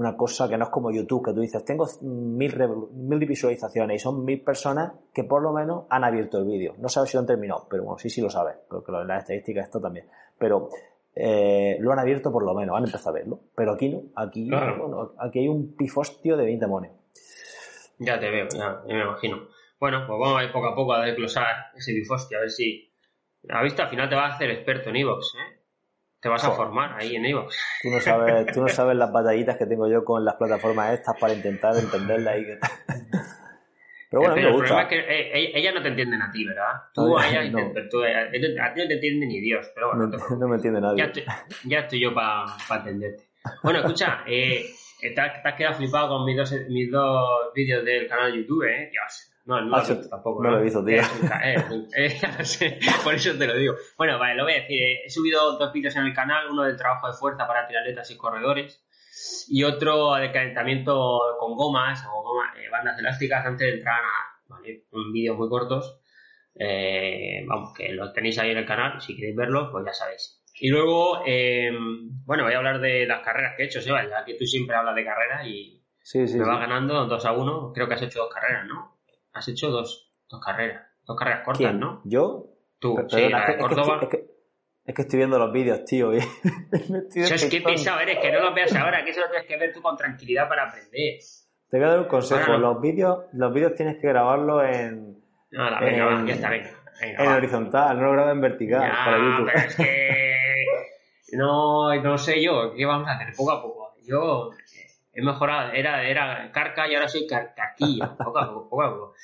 una 0.00 0.16
cosa 0.16 0.48
que 0.48 0.56
no 0.56 0.64
es 0.64 0.70
como 0.70 0.90
YouTube, 0.90 1.26
que 1.26 1.34
tú 1.34 1.40
dices, 1.40 1.62
tengo 1.62 1.86
mil, 2.00 2.56
mil 2.94 3.18
visualizaciones 3.18 3.96
y 3.96 3.98
son 3.98 4.24
mil 4.24 4.40
personas 4.40 4.92
que 5.12 5.24
por 5.24 5.42
lo 5.42 5.52
menos 5.52 5.84
han 5.90 6.04
abierto 6.04 6.38
el 6.38 6.46
vídeo. 6.46 6.74
No 6.78 6.88
sabes 6.88 7.10
si 7.10 7.18
lo 7.18 7.20
han 7.20 7.26
terminado, 7.26 7.66
pero 7.68 7.84
bueno, 7.84 7.98
sí, 7.98 8.08
sí 8.08 8.22
lo 8.22 8.30
sabes, 8.30 8.56
porque 8.66 8.90
en 8.92 9.06
las 9.06 9.24
estadísticas 9.24 9.66
esto 9.66 9.78
también. 9.78 10.06
Pero 10.38 10.70
eh, 11.14 11.76
lo 11.80 11.92
han 11.92 11.98
abierto 11.98 12.32
por 12.32 12.46
lo 12.46 12.54
menos, 12.54 12.78
han 12.78 12.84
empezado 12.84 13.10
a 13.10 13.20
verlo. 13.20 13.40
Pero 13.54 13.72
aquí 13.72 13.90
no, 13.90 14.04
aquí, 14.16 14.48
bueno, 14.48 15.12
aquí 15.18 15.40
hay 15.40 15.48
un 15.48 15.76
pifostio 15.76 16.34
de 16.34 16.44
20 16.44 16.64
demonios. 16.64 16.94
Ya 17.98 18.18
te 18.18 18.30
veo, 18.30 18.48
ya, 18.48 18.80
me 18.86 19.02
imagino. 19.02 19.48
Bueno, 19.78 20.06
pues 20.06 20.18
vamos 20.18 20.40
a 20.40 20.44
ir 20.44 20.50
poco 20.50 20.68
a 20.68 20.74
poco 20.74 20.94
a 20.94 21.04
desglosar 21.04 21.72
ese 21.76 21.92
pifostio, 21.92 22.38
a 22.38 22.40
ver 22.40 22.50
si. 22.50 22.90
A 23.50 23.62
vista 23.62 23.82
al 23.82 23.90
final 23.90 24.08
te 24.08 24.14
va 24.14 24.28
a 24.28 24.34
hacer 24.34 24.50
experto 24.50 24.88
en 24.88 24.96
Evox, 24.96 25.34
¿eh? 25.34 25.59
Te 26.20 26.28
vas 26.28 26.44
a 26.44 26.50
formar 26.50 27.00
ahí 27.00 27.16
en 27.16 27.24
Evox. 27.24 27.56
Tú 27.82 27.90
no 27.90 28.00
sabes, 28.00 28.46
tú 28.52 28.60
no 28.62 28.68
sabes 28.68 28.96
las 28.96 29.10
batallitas 29.12 29.56
que 29.56 29.66
tengo 29.66 29.88
yo 29.88 30.04
con 30.04 30.24
las 30.24 30.34
plataformas 30.34 30.92
estas 30.92 31.18
para 31.18 31.34
intentar 31.34 31.76
entenderlas 31.76 32.38
y 32.38 32.44
que... 32.44 32.58
Pero 34.10 34.22
bueno, 34.22 34.34
me 34.34 34.50
gusta. 34.50 34.50
El 34.50 34.66
problema 34.66 34.82
es 34.82 34.88
que 34.88 34.98
eh, 34.98 35.52
ella 35.54 35.72
no 35.72 35.82
te 35.82 35.88
entienden 35.88 36.20
a 36.20 36.32
ti, 36.32 36.44
¿verdad? 36.44 36.82
Tú 36.92 37.16
a 37.18 37.28
ella, 37.28 37.44
no. 37.50 37.72
tú, 37.88 38.02
a 38.02 38.30
ti 38.30 38.80
no 38.80 38.88
te 38.88 38.94
entiende 38.94 39.26
ni 39.26 39.40
Dios, 39.40 39.70
pero 39.74 39.94
bueno. 39.94 40.18
No, 40.36 40.48
me 40.48 40.56
entiende 40.56 40.80
nadie. 40.80 40.98
Ya 40.98 41.04
estoy, 41.04 41.24
ya 41.64 41.78
estoy 41.80 42.00
yo 42.00 42.12
para 42.12 42.44
entenderte. 42.76 43.28
Bueno, 43.62 43.78
escucha, 43.78 44.24
eh, 44.26 44.66
te, 45.00 45.20
has, 45.20 45.54
quedado 45.54 45.76
flipado 45.76 46.08
con 46.08 46.26
mis 46.26 46.36
dos, 46.36 46.52
mis 46.68 46.90
dos 46.90 47.52
vídeos 47.54 47.84
del 47.84 48.08
canal 48.08 48.32
de 48.32 48.38
YouTube, 48.38 48.64
¿eh? 48.64 48.90
Dios. 48.90 49.29
No, 49.44 49.60
no 49.60 49.82
tampoco. 49.82 50.42
No, 50.42 50.50
lo 50.50 50.60
he 50.60 50.62
visto, 50.62 50.84
tío. 50.84 51.02
por 53.04 53.14
eso 53.14 53.36
te 53.36 53.46
lo 53.46 53.56
digo. 53.56 53.74
Bueno, 53.96 54.18
vale, 54.18 54.36
lo 54.36 54.44
voy 54.44 54.52
a 54.52 54.60
decir. 54.60 54.78
He 55.04 55.10
subido 55.10 55.58
dos 55.58 55.72
vídeos 55.72 55.96
en 55.96 56.06
el 56.06 56.14
canal, 56.14 56.48
uno 56.50 56.64
del 56.64 56.76
trabajo 56.76 57.06
de 57.06 57.14
fuerza 57.14 57.46
para 57.46 57.66
triatletas 57.66 58.10
y 58.10 58.16
corredores 58.16 58.84
y 59.48 59.64
otro 59.64 60.14
de 60.14 60.30
calentamiento 60.30 61.20
con 61.38 61.56
gomas 61.56 62.04
o 62.06 62.42
eh, 62.56 62.68
bandas 62.70 62.98
elásticas 62.98 63.44
antes 63.44 63.66
de 63.66 63.78
entrar 63.78 64.00
a, 64.00 64.38
¿vale? 64.48 64.84
Vídeos 65.12 65.36
muy 65.36 65.48
cortos. 65.48 66.00
Eh, 66.54 67.44
vamos, 67.46 67.72
que 67.76 67.92
lo 67.92 68.12
tenéis 68.12 68.38
ahí 68.38 68.50
en 68.50 68.58
el 68.58 68.66
canal, 68.66 69.00
si 69.00 69.16
queréis 69.16 69.36
verlo, 69.36 69.70
pues 69.70 69.84
ya 69.86 69.92
sabéis. 69.92 70.42
Y 70.54 70.68
luego, 70.68 71.22
eh, 71.26 71.70
bueno, 72.26 72.44
voy 72.44 72.52
a 72.52 72.58
hablar 72.58 72.80
de 72.80 73.06
las 73.06 73.22
carreras 73.22 73.54
que 73.56 73.62
he 73.62 73.66
hecho, 73.66 73.80
Seba, 73.80 74.08
ya 74.08 74.24
que 74.24 74.34
tú 74.34 74.44
siempre 74.44 74.76
hablas 74.76 74.94
de 74.94 75.04
carreras 75.04 75.46
y 75.46 75.82
me 76.14 76.44
vas 76.44 76.60
ganando 76.60 77.06
2 77.06 77.24
a 77.24 77.32
1. 77.32 77.72
Creo 77.72 77.88
que 77.88 77.94
has 77.94 78.02
hecho 78.02 78.20
dos 78.20 78.34
carreras, 78.34 78.66
¿no? 78.66 78.99
Has 79.32 79.48
hecho 79.48 79.70
dos, 79.70 80.12
dos 80.28 80.40
carreras, 80.44 80.86
dos 81.06 81.16
carreras 81.16 81.44
cortas, 81.44 81.74
¿no? 81.74 82.00
¿Yo? 82.04 82.46
Tú, 82.78 82.96
sí, 83.08 83.28
la 83.28 83.46
de 83.46 83.58
Córdoba. 83.58 84.00
Es 84.84 84.94
que, 84.94 85.02
estoy 85.02 85.18
viendo 85.18 85.38
los 85.38 85.52
vídeos, 85.52 85.84
tío. 85.84 86.14
Y 86.14 86.18
es 87.14 87.48
que 87.48 87.60
pesado 87.60 88.00
eres, 88.00 88.18
que 88.18 88.32
no 88.32 88.40
los 88.40 88.54
veas 88.54 88.74
ahora, 88.74 89.04
que 89.04 89.10
eso 89.10 89.20
lo 89.20 89.28
tienes 89.28 89.46
que 89.46 89.56
ver 89.56 89.72
tú 89.72 89.82
con 89.82 89.96
tranquilidad 89.96 90.48
para 90.48 90.64
aprender. 90.64 91.18
Te 91.70 91.78
voy 91.78 91.86
a 91.86 91.90
dar 91.90 91.98
un 92.00 92.08
consejo. 92.08 92.56
Los 92.58 92.80
vídeos 92.80 93.26
los 93.32 93.52
vídeos 93.52 93.74
tienes 93.74 93.98
que 94.00 94.08
grabarlos 94.08 94.64
en. 94.64 95.22
No, 95.52 95.70
la 95.70 95.80
venga, 95.80 96.24
ya 96.26 96.34
está, 96.34 96.50
venga. 96.50 96.70
en 97.00 97.28
horizontal, 97.28 97.98
no 97.98 98.06
lo 98.06 98.12
grabes 98.12 98.32
en 98.32 98.40
vertical 98.40 98.90
para 99.04 99.18
YouTube. 99.18 99.50
Pero 99.52 99.66
es 99.66 99.76
que 99.76 100.36
no, 101.36 101.94
no 102.02 102.18
sé 102.18 102.42
yo, 102.42 102.72
¿qué 102.74 102.86
vamos 102.86 103.08
a 103.08 103.12
hacer? 103.12 103.34
Poco 103.36 103.52
a 103.52 103.62
poco. 103.62 103.94
Yo 104.06 104.50
he 105.12 105.22
mejorado, 105.22 105.72
era, 105.72 106.08
era 106.08 106.50
carca 106.52 106.88
y 106.88 106.94
ahora 106.94 107.08
soy 107.08 107.26
carquilla, 107.26 108.16
poco 108.18 108.38
a 108.38 108.48
poco, 108.48 108.68
poco 108.70 108.82
a 108.82 108.90
poco. 108.90 109.14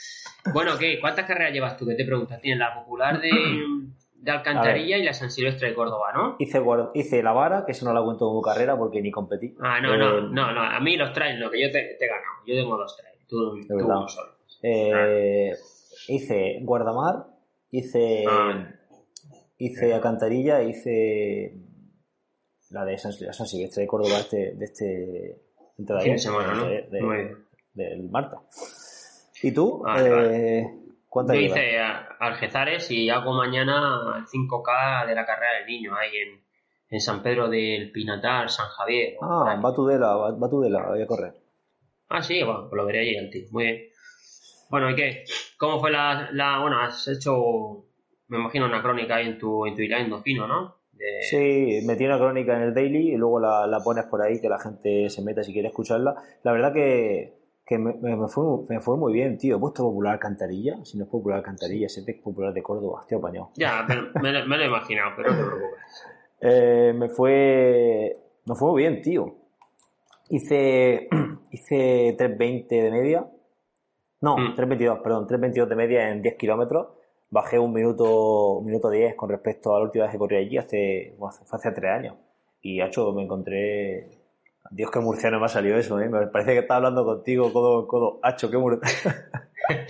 Bueno, 0.52 0.72
¿qué? 0.78 1.00
¿Cuántas 1.00 1.26
carreras 1.26 1.52
llevas 1.52 1.76
tú? 1.76 1.86
¿Qué 1.86 1.94
te 1.94 2.04
preguntas? 2.04 2.40
Tienes 2.40 2.58
la 2.58 2.74
popular 2.74 3.20
de, 3.20 3.30
de 4.14 4.30
Alcantarilla 4.30 4.98
y 4.98 5.04
la 5.04 5.12
San 5.12 5.30
Silvestre 5.30 5.68
de 5.68 5.74
Córdoba, 5.74 6.12
¿no? 6.12 6.36
Hice, 6.38 6.60
hice 6.94 7.22
la 7.22 7.32
vara, 7.32 7.64
que 7.64 7.72
eso 7.72 7.84
no 7.84 7.92
la 7.92 8.02
cuento 8.02 8.26
como 8.26 8.42
carrera 8.42 8.76
porque 8.76 9.00
ni 9.00 9.10
competí. 9.10 9.54
Ah, 9.60 9.80
no, 9.80 9.96
no, 9.96 10.18
eh, 10.18 10.28
no, 10.30 10.52
no, 10.52 10.62
a 10.62 10.80
mí 10.80 10.96
los 10.96 11.12
trails, 11.12 11.38
lo 11.38 11.50
que 11.50 11.62
yo 11.62 11.70
te, 11.70 11.96
te 11.98 12.04
he 12.04 12.08
ganado. 12.08 12.44
Yo 12.46 12.54
tengo 12.54 12.76
los 12.76 12.96
trails, 12.96 13.26
tú, 13.28 13.60
tú 13.66 13.74
uno 13.74 14.08
solo. 14.08 14.32
Eh, 14.62 15.52
hice 16.08 16.58
Guardamar, 16.62 17.26
hice, 17.70 18.24
ah. 18.28 18.68
hice 19.58 19.94
Alcantarilla, 19.94 20.62
hice 20.62 21.54
la 22.70 22.84
de 22.84 22.98
San, 22.98 23.12
Silvestre 23.12 23.82
de 23.82 23.86
Córdoba 23.86 24.18
este, 24.18 24.54
de 24.56 24.64
este 24.64 25.45
entrada 25.78 26.02
de, 26.02 26.18
semana, 26.18 26.54
¿no? 26.54 26.66
del 27.74 28.08
Marta. 28.10 28.40
¿Y 29.42 29.52
tú? 29.52 29.82
Ah, 29.86 30.02
eh, 30.02 30.66
¿Cuántas 31.08 31.36
Yo 31.36 31.42
hice 31.42 31.78
Algezares 31.78 32.90
y 32.90 33.10
hago 33.10 33.32
mañana 33.34 34.16
el 34.18 34.26
5K 34.26 35.06
de 35.06 35.14
la 35.14 35.26
carrera 35.26 35.58
del 35.58 35.66
niño 35.66 35.94
ahí 35.94 36.16
en, 36.16 36.40
en 36.88 37.00
San 37.00 37.22
Pedro 37.22 37.48
del 37.48 37.90
Pinatar, 37.92 38.48
San 38.50 38.68
Javier. 38.68 39.16
Ah, 39.20 39.60
va 39.62 39.74
Tudela, 39.74 40.14
va 40.16 40.50
Tudela, 40.50 40.88
voy 40.88 41.02
a 41.02 41.06
correr. 41.06 41.34
Ah, 42.08 42.22
sí, 42.22 42.42
bueno, 42.42 42.68
pues 42.68 42.76
lo 42.76 42.86
veré 42.86 43.00
ahí 43.00 43.16
el 43.16 43.30
tío. 43.30 43.46
Muy 43.50 43.64
bien. 43.64 43.82
Bueno, 44.70 44.90
¿y 44.90 44.94
qué? 44.94 45.24
¿Cómo 45.58 45.80
fue 45.80 45.90
la, 45.90 46.30
la 46.32 46.60
bueno, 46.60 46.80
has 46.80 47.06
hecho, 47.08 47.84
me 48.28 48.38
imagino, 48.38 48.66
una 48.66 48.82
crónica 48.82 49.16
ahí 49.16 49.26
en 49.26 49.38
tu, 49.38 49.66
en 49.66 49.74
tu 49.74 49.82
isla 49.82 50.00
endocino, 50.00 50.46
¿no? 50.46 50.75
Sí, 51.22 51.80
metí 51.84 52.04
una 52.04 52.18
crónica 52.18 52.56
en 52.56 52.62
el 52.62 52.74
daily 52.74 53.12
y 53.12 53.16
luego 53.16 53.40
la, 53.40 53.80
pones 53.84 54.04
por 54.04 54.22
ahí 54.22 54.40
que 54.40 54.48
la 54.48 54.58
gente 54.58 55.10
se 55.10 55.22
meta 55.22 55.42
si 55.42 55.52
quiere 55.52 55.68
escucharla. 55.68 56.14
La 56.42 56.52
verdad 56.52 56.72
que, 56.72 57.34
me, 57.70 58.28
fue, 58.28 58.96
muy 58.96 59.12
bien, 59.12 59.36
tío. 59.38 59.56
He 59.56 59.60
puesto 59.60 59.82
popular 59.82 60.18
cantarilla. 60.18 60.84
Si 60.84 60.96
no 60.96 61.04
es 61.04 61.10
popular 61.10 61.42
cantarilla, 61.42 61.88
siempre 61.88 62.14
es 62.14 62.22
popular 62.22 62.52
de 62.52 62.62
Córdoba. 62.62 63.00
Estoy 63.02 63.18
apañado. 63.18 63.50
Ya, 63.56 63.86
me, 64.20 64.32
lo 64.32 64.56
he 64.56 64.66
imaginado, 64.66 65.12
pero 65.16 65.30
no 65.30 65.36
te 65.36 65.44
preocupes. 65.44 66.06
Eh, 66.40 66.92
me 66.94 67.08
fue. 67.08 68.16
Me 68.44 68.54
fue 68.54 68.70
muy 68.70 68.82
bien, 68.82 69.02
tío. 69.02 69.34
Hice. 70.30 71.08
Hice 71.50 72.16
3.20 72.18 72.68
de 72.68 72.90
media. 72.90 73.26
No, 74.20 74.36
3.22, 74.36 74.98
mm. 74.98 75.02
perdón, 75.02 75.28
3.22 75.28 75.66
de 75.66 75.76
media 75.76 76.10
en 76.10 76.22
10 76.22 76.36
kilómetros 76.36 76.88
bajé 77.30 77.58
un 77.58 77.72
minuto, 77.72 78.58
un 78.58 78.66
minuto 78.66 78.90
10 78.90 79.14
con 79.14 79.28
respecto 79.28 79.74
a 79.74 79.78
la 79.78 79.84
última 79.84 80.04
vez 80.04 80.12
que 80.12 80.18
corrí 80.18 80.36
allí 80.36 80.58
hace, 80.58 81.16
hace 81.50 81.72
tres 81.72 81.90
años. 81.90 82.16
Y 82.62 82.80
hecho 82.80 83.12
me 83.12 83.22
encontré. 83.22 84.08
Dios, 84.70 84.90
qué 84.90 84.98
murciano 84.98 85.38
me 85.38 85.46
ha 85.46 85.48
salido 85.48 85.78
eso, 85.78 86.00
¿eh? 86.00 86.08
Me 86.08 86.26
parece 86.26 86.52
que 86.52 86.60
estaba 86.60 86.78
hablando 86.78 87.04
contigo 87.04 87.52
codo 87.52 87.80
en 87.80 87.86
codo. 87.86 88.20
Hacho, 88.22 88.50
qué 88.50 88.58
murciano. 88.58 89.16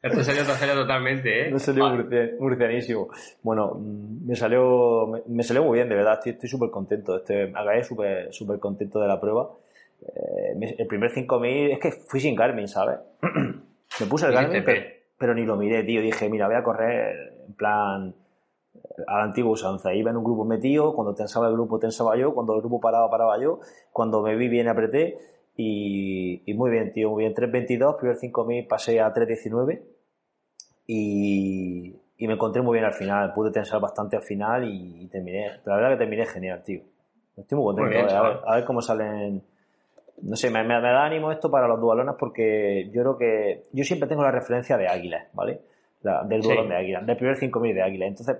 Esto 0.00 0.22
salió, 0.22 0.44
salió 0.44 0.74
totalmente, 0.74 1.48
¿eh? 1.48 1.50
Me 1.52 1.58
salió 1.58 1.88
murcianísimo. 2.38 3.08
Bueno, 3.42 3.74
me 3.80 4.36
salió, 4.36 5.22
me, 5.26 5.42
salió 5.42 5.64
muy 5.64 5.78
bien, 5.78 5.88
de 5.88 5.96
verdad. 5.96 6.20
Estoy 6.24 6.48
súper 6.48 6.70
contento. 6.70 7.16
Este, 7.16 7.50
acabé 7.50 7.82
súper 7.82 8.32
super 8.32 8.58
contento 8.58 9.00
de 9.00 9.08
la 9.08 9.20
prueba. 9.20 9.50
Eh, 10.00 10.76
el 10.78 10.86
primer 10.86 11.10
5000 11.10 11.72
es 11.72 11.78
que 11.80 11.92
fui 11.92 12.20
sin 12.20 12.36
Garmin, 12.36 12.68
¿sabes? 12.68 12.98
me 14.00 14.06
puse 14.06 14.26
el 14.26 14.32
Garmin, 14.32 14.62
pero 14.64 14.97
ni 15.20 15.44
lo 15.44 15.56
miré, 15.56 15.82
tío. 15.84 16.00
Dije, 16.00 16.28
mira, 16.28 16.46
voy 16.46 16.56
a 16.56 16.62
correr 16.62 17.34
en 17.46 17.54
plan 17.54 18.14
a 19.06 19.18
la 19.18 19.24
antigua 19.24 19.52
usanza. 19.52 19.92
Iba 19.94 20.10
en 20.10 20.16
un 20.16 20.24
grupo 20.24 20.44
metido, 20.44 20.94
cuando 20.94 21.14
tensaba 21.14 21.48
el 21.48 21.54
grupo 21.54 21.78
tensaba 21.78 22.16
yo, 22.16 22.34
cuando 22.34 22.54
el 22.54 22.60
grupo 22.60 22.80
paraba, 22.80 23.10
paraba 23.10 23.38
yo, 23.40 23.60
cuando 23.92 24.22
me 24.22 24.36
vi 24.36 24.48
bien 24.48 24.68
apreté 24.68 25.18
y, 25.56 26.42
muy 26.54 26.70
bien, 26.70 26.92
tío, 26.92 27.10
muy 27.10 27.24
bien. 27.24 27.34
3.22, 27.34 27.96
primer 27.96 28.16
5.000 28.16 28.68
pasé 28.68 29.00
a 29.00 29.12
3.19 29.12 29.82
y, 30.86 31.96
y 32.16 32.26
me 32.26 32.34
encontré 32.34 32.62
muy 32.62 32.74
bien 32.74 32.84
al 32.84 32.94
final. 32.94 33.32
Pude 33.34 33.50
tensar 33.50 33.80
bastante 33.80 34.16
al 34.16 34.22
final 34.22 34.64
y, 34.64 35.08
terminé. 35.08 35.60
Pero 35.64 35.76
la 35.76 35.82
verdad 35.82 35.98
que 35.98 36.04
terminé 36.04 36.26
genial, 36.26 36.62
tío. 36.62 36.82
Estoy 37.36 37.58
muy 37.58 37.74
contento. 37.74 38.14
Eh. 38.14 38.40
a 38.46 38.54
ver 38.54 38.64
cómo 38.64 38.80
salen 38.82 39.42
no 40.22 40.36
sé, 40.36 40.50
me, 40.50 40.66
da 40.66 41.04
ánimo 41.04 41.32
esto 41.32 41.50
para 41.50 41.68
los 41.68 41.80
dualones 41.80 42.14
porque 42.18 42.90
yo 42.92 43.02
creo 43.02 43.18
que 43.18 43.66
yo 43.72 43.84
siempre 43.84 44.08
tengo 44.08 44.22
la 44.22 44.30
referencia 44.30 44.76
de 44.76 44.88
Águila, 44.88 45.28
¿vale? 45.32 45.62
del 46.00 46.40
dualón 46.40 46.68
de 46.68 46.76
Águila, 46.76 47.00
del 47.00 47.16
primer 47.16 47.36
5000 47.36 47.74
de 47.74 47.82
Águila. 47.82 48.06
Entonces, 48.06 48.36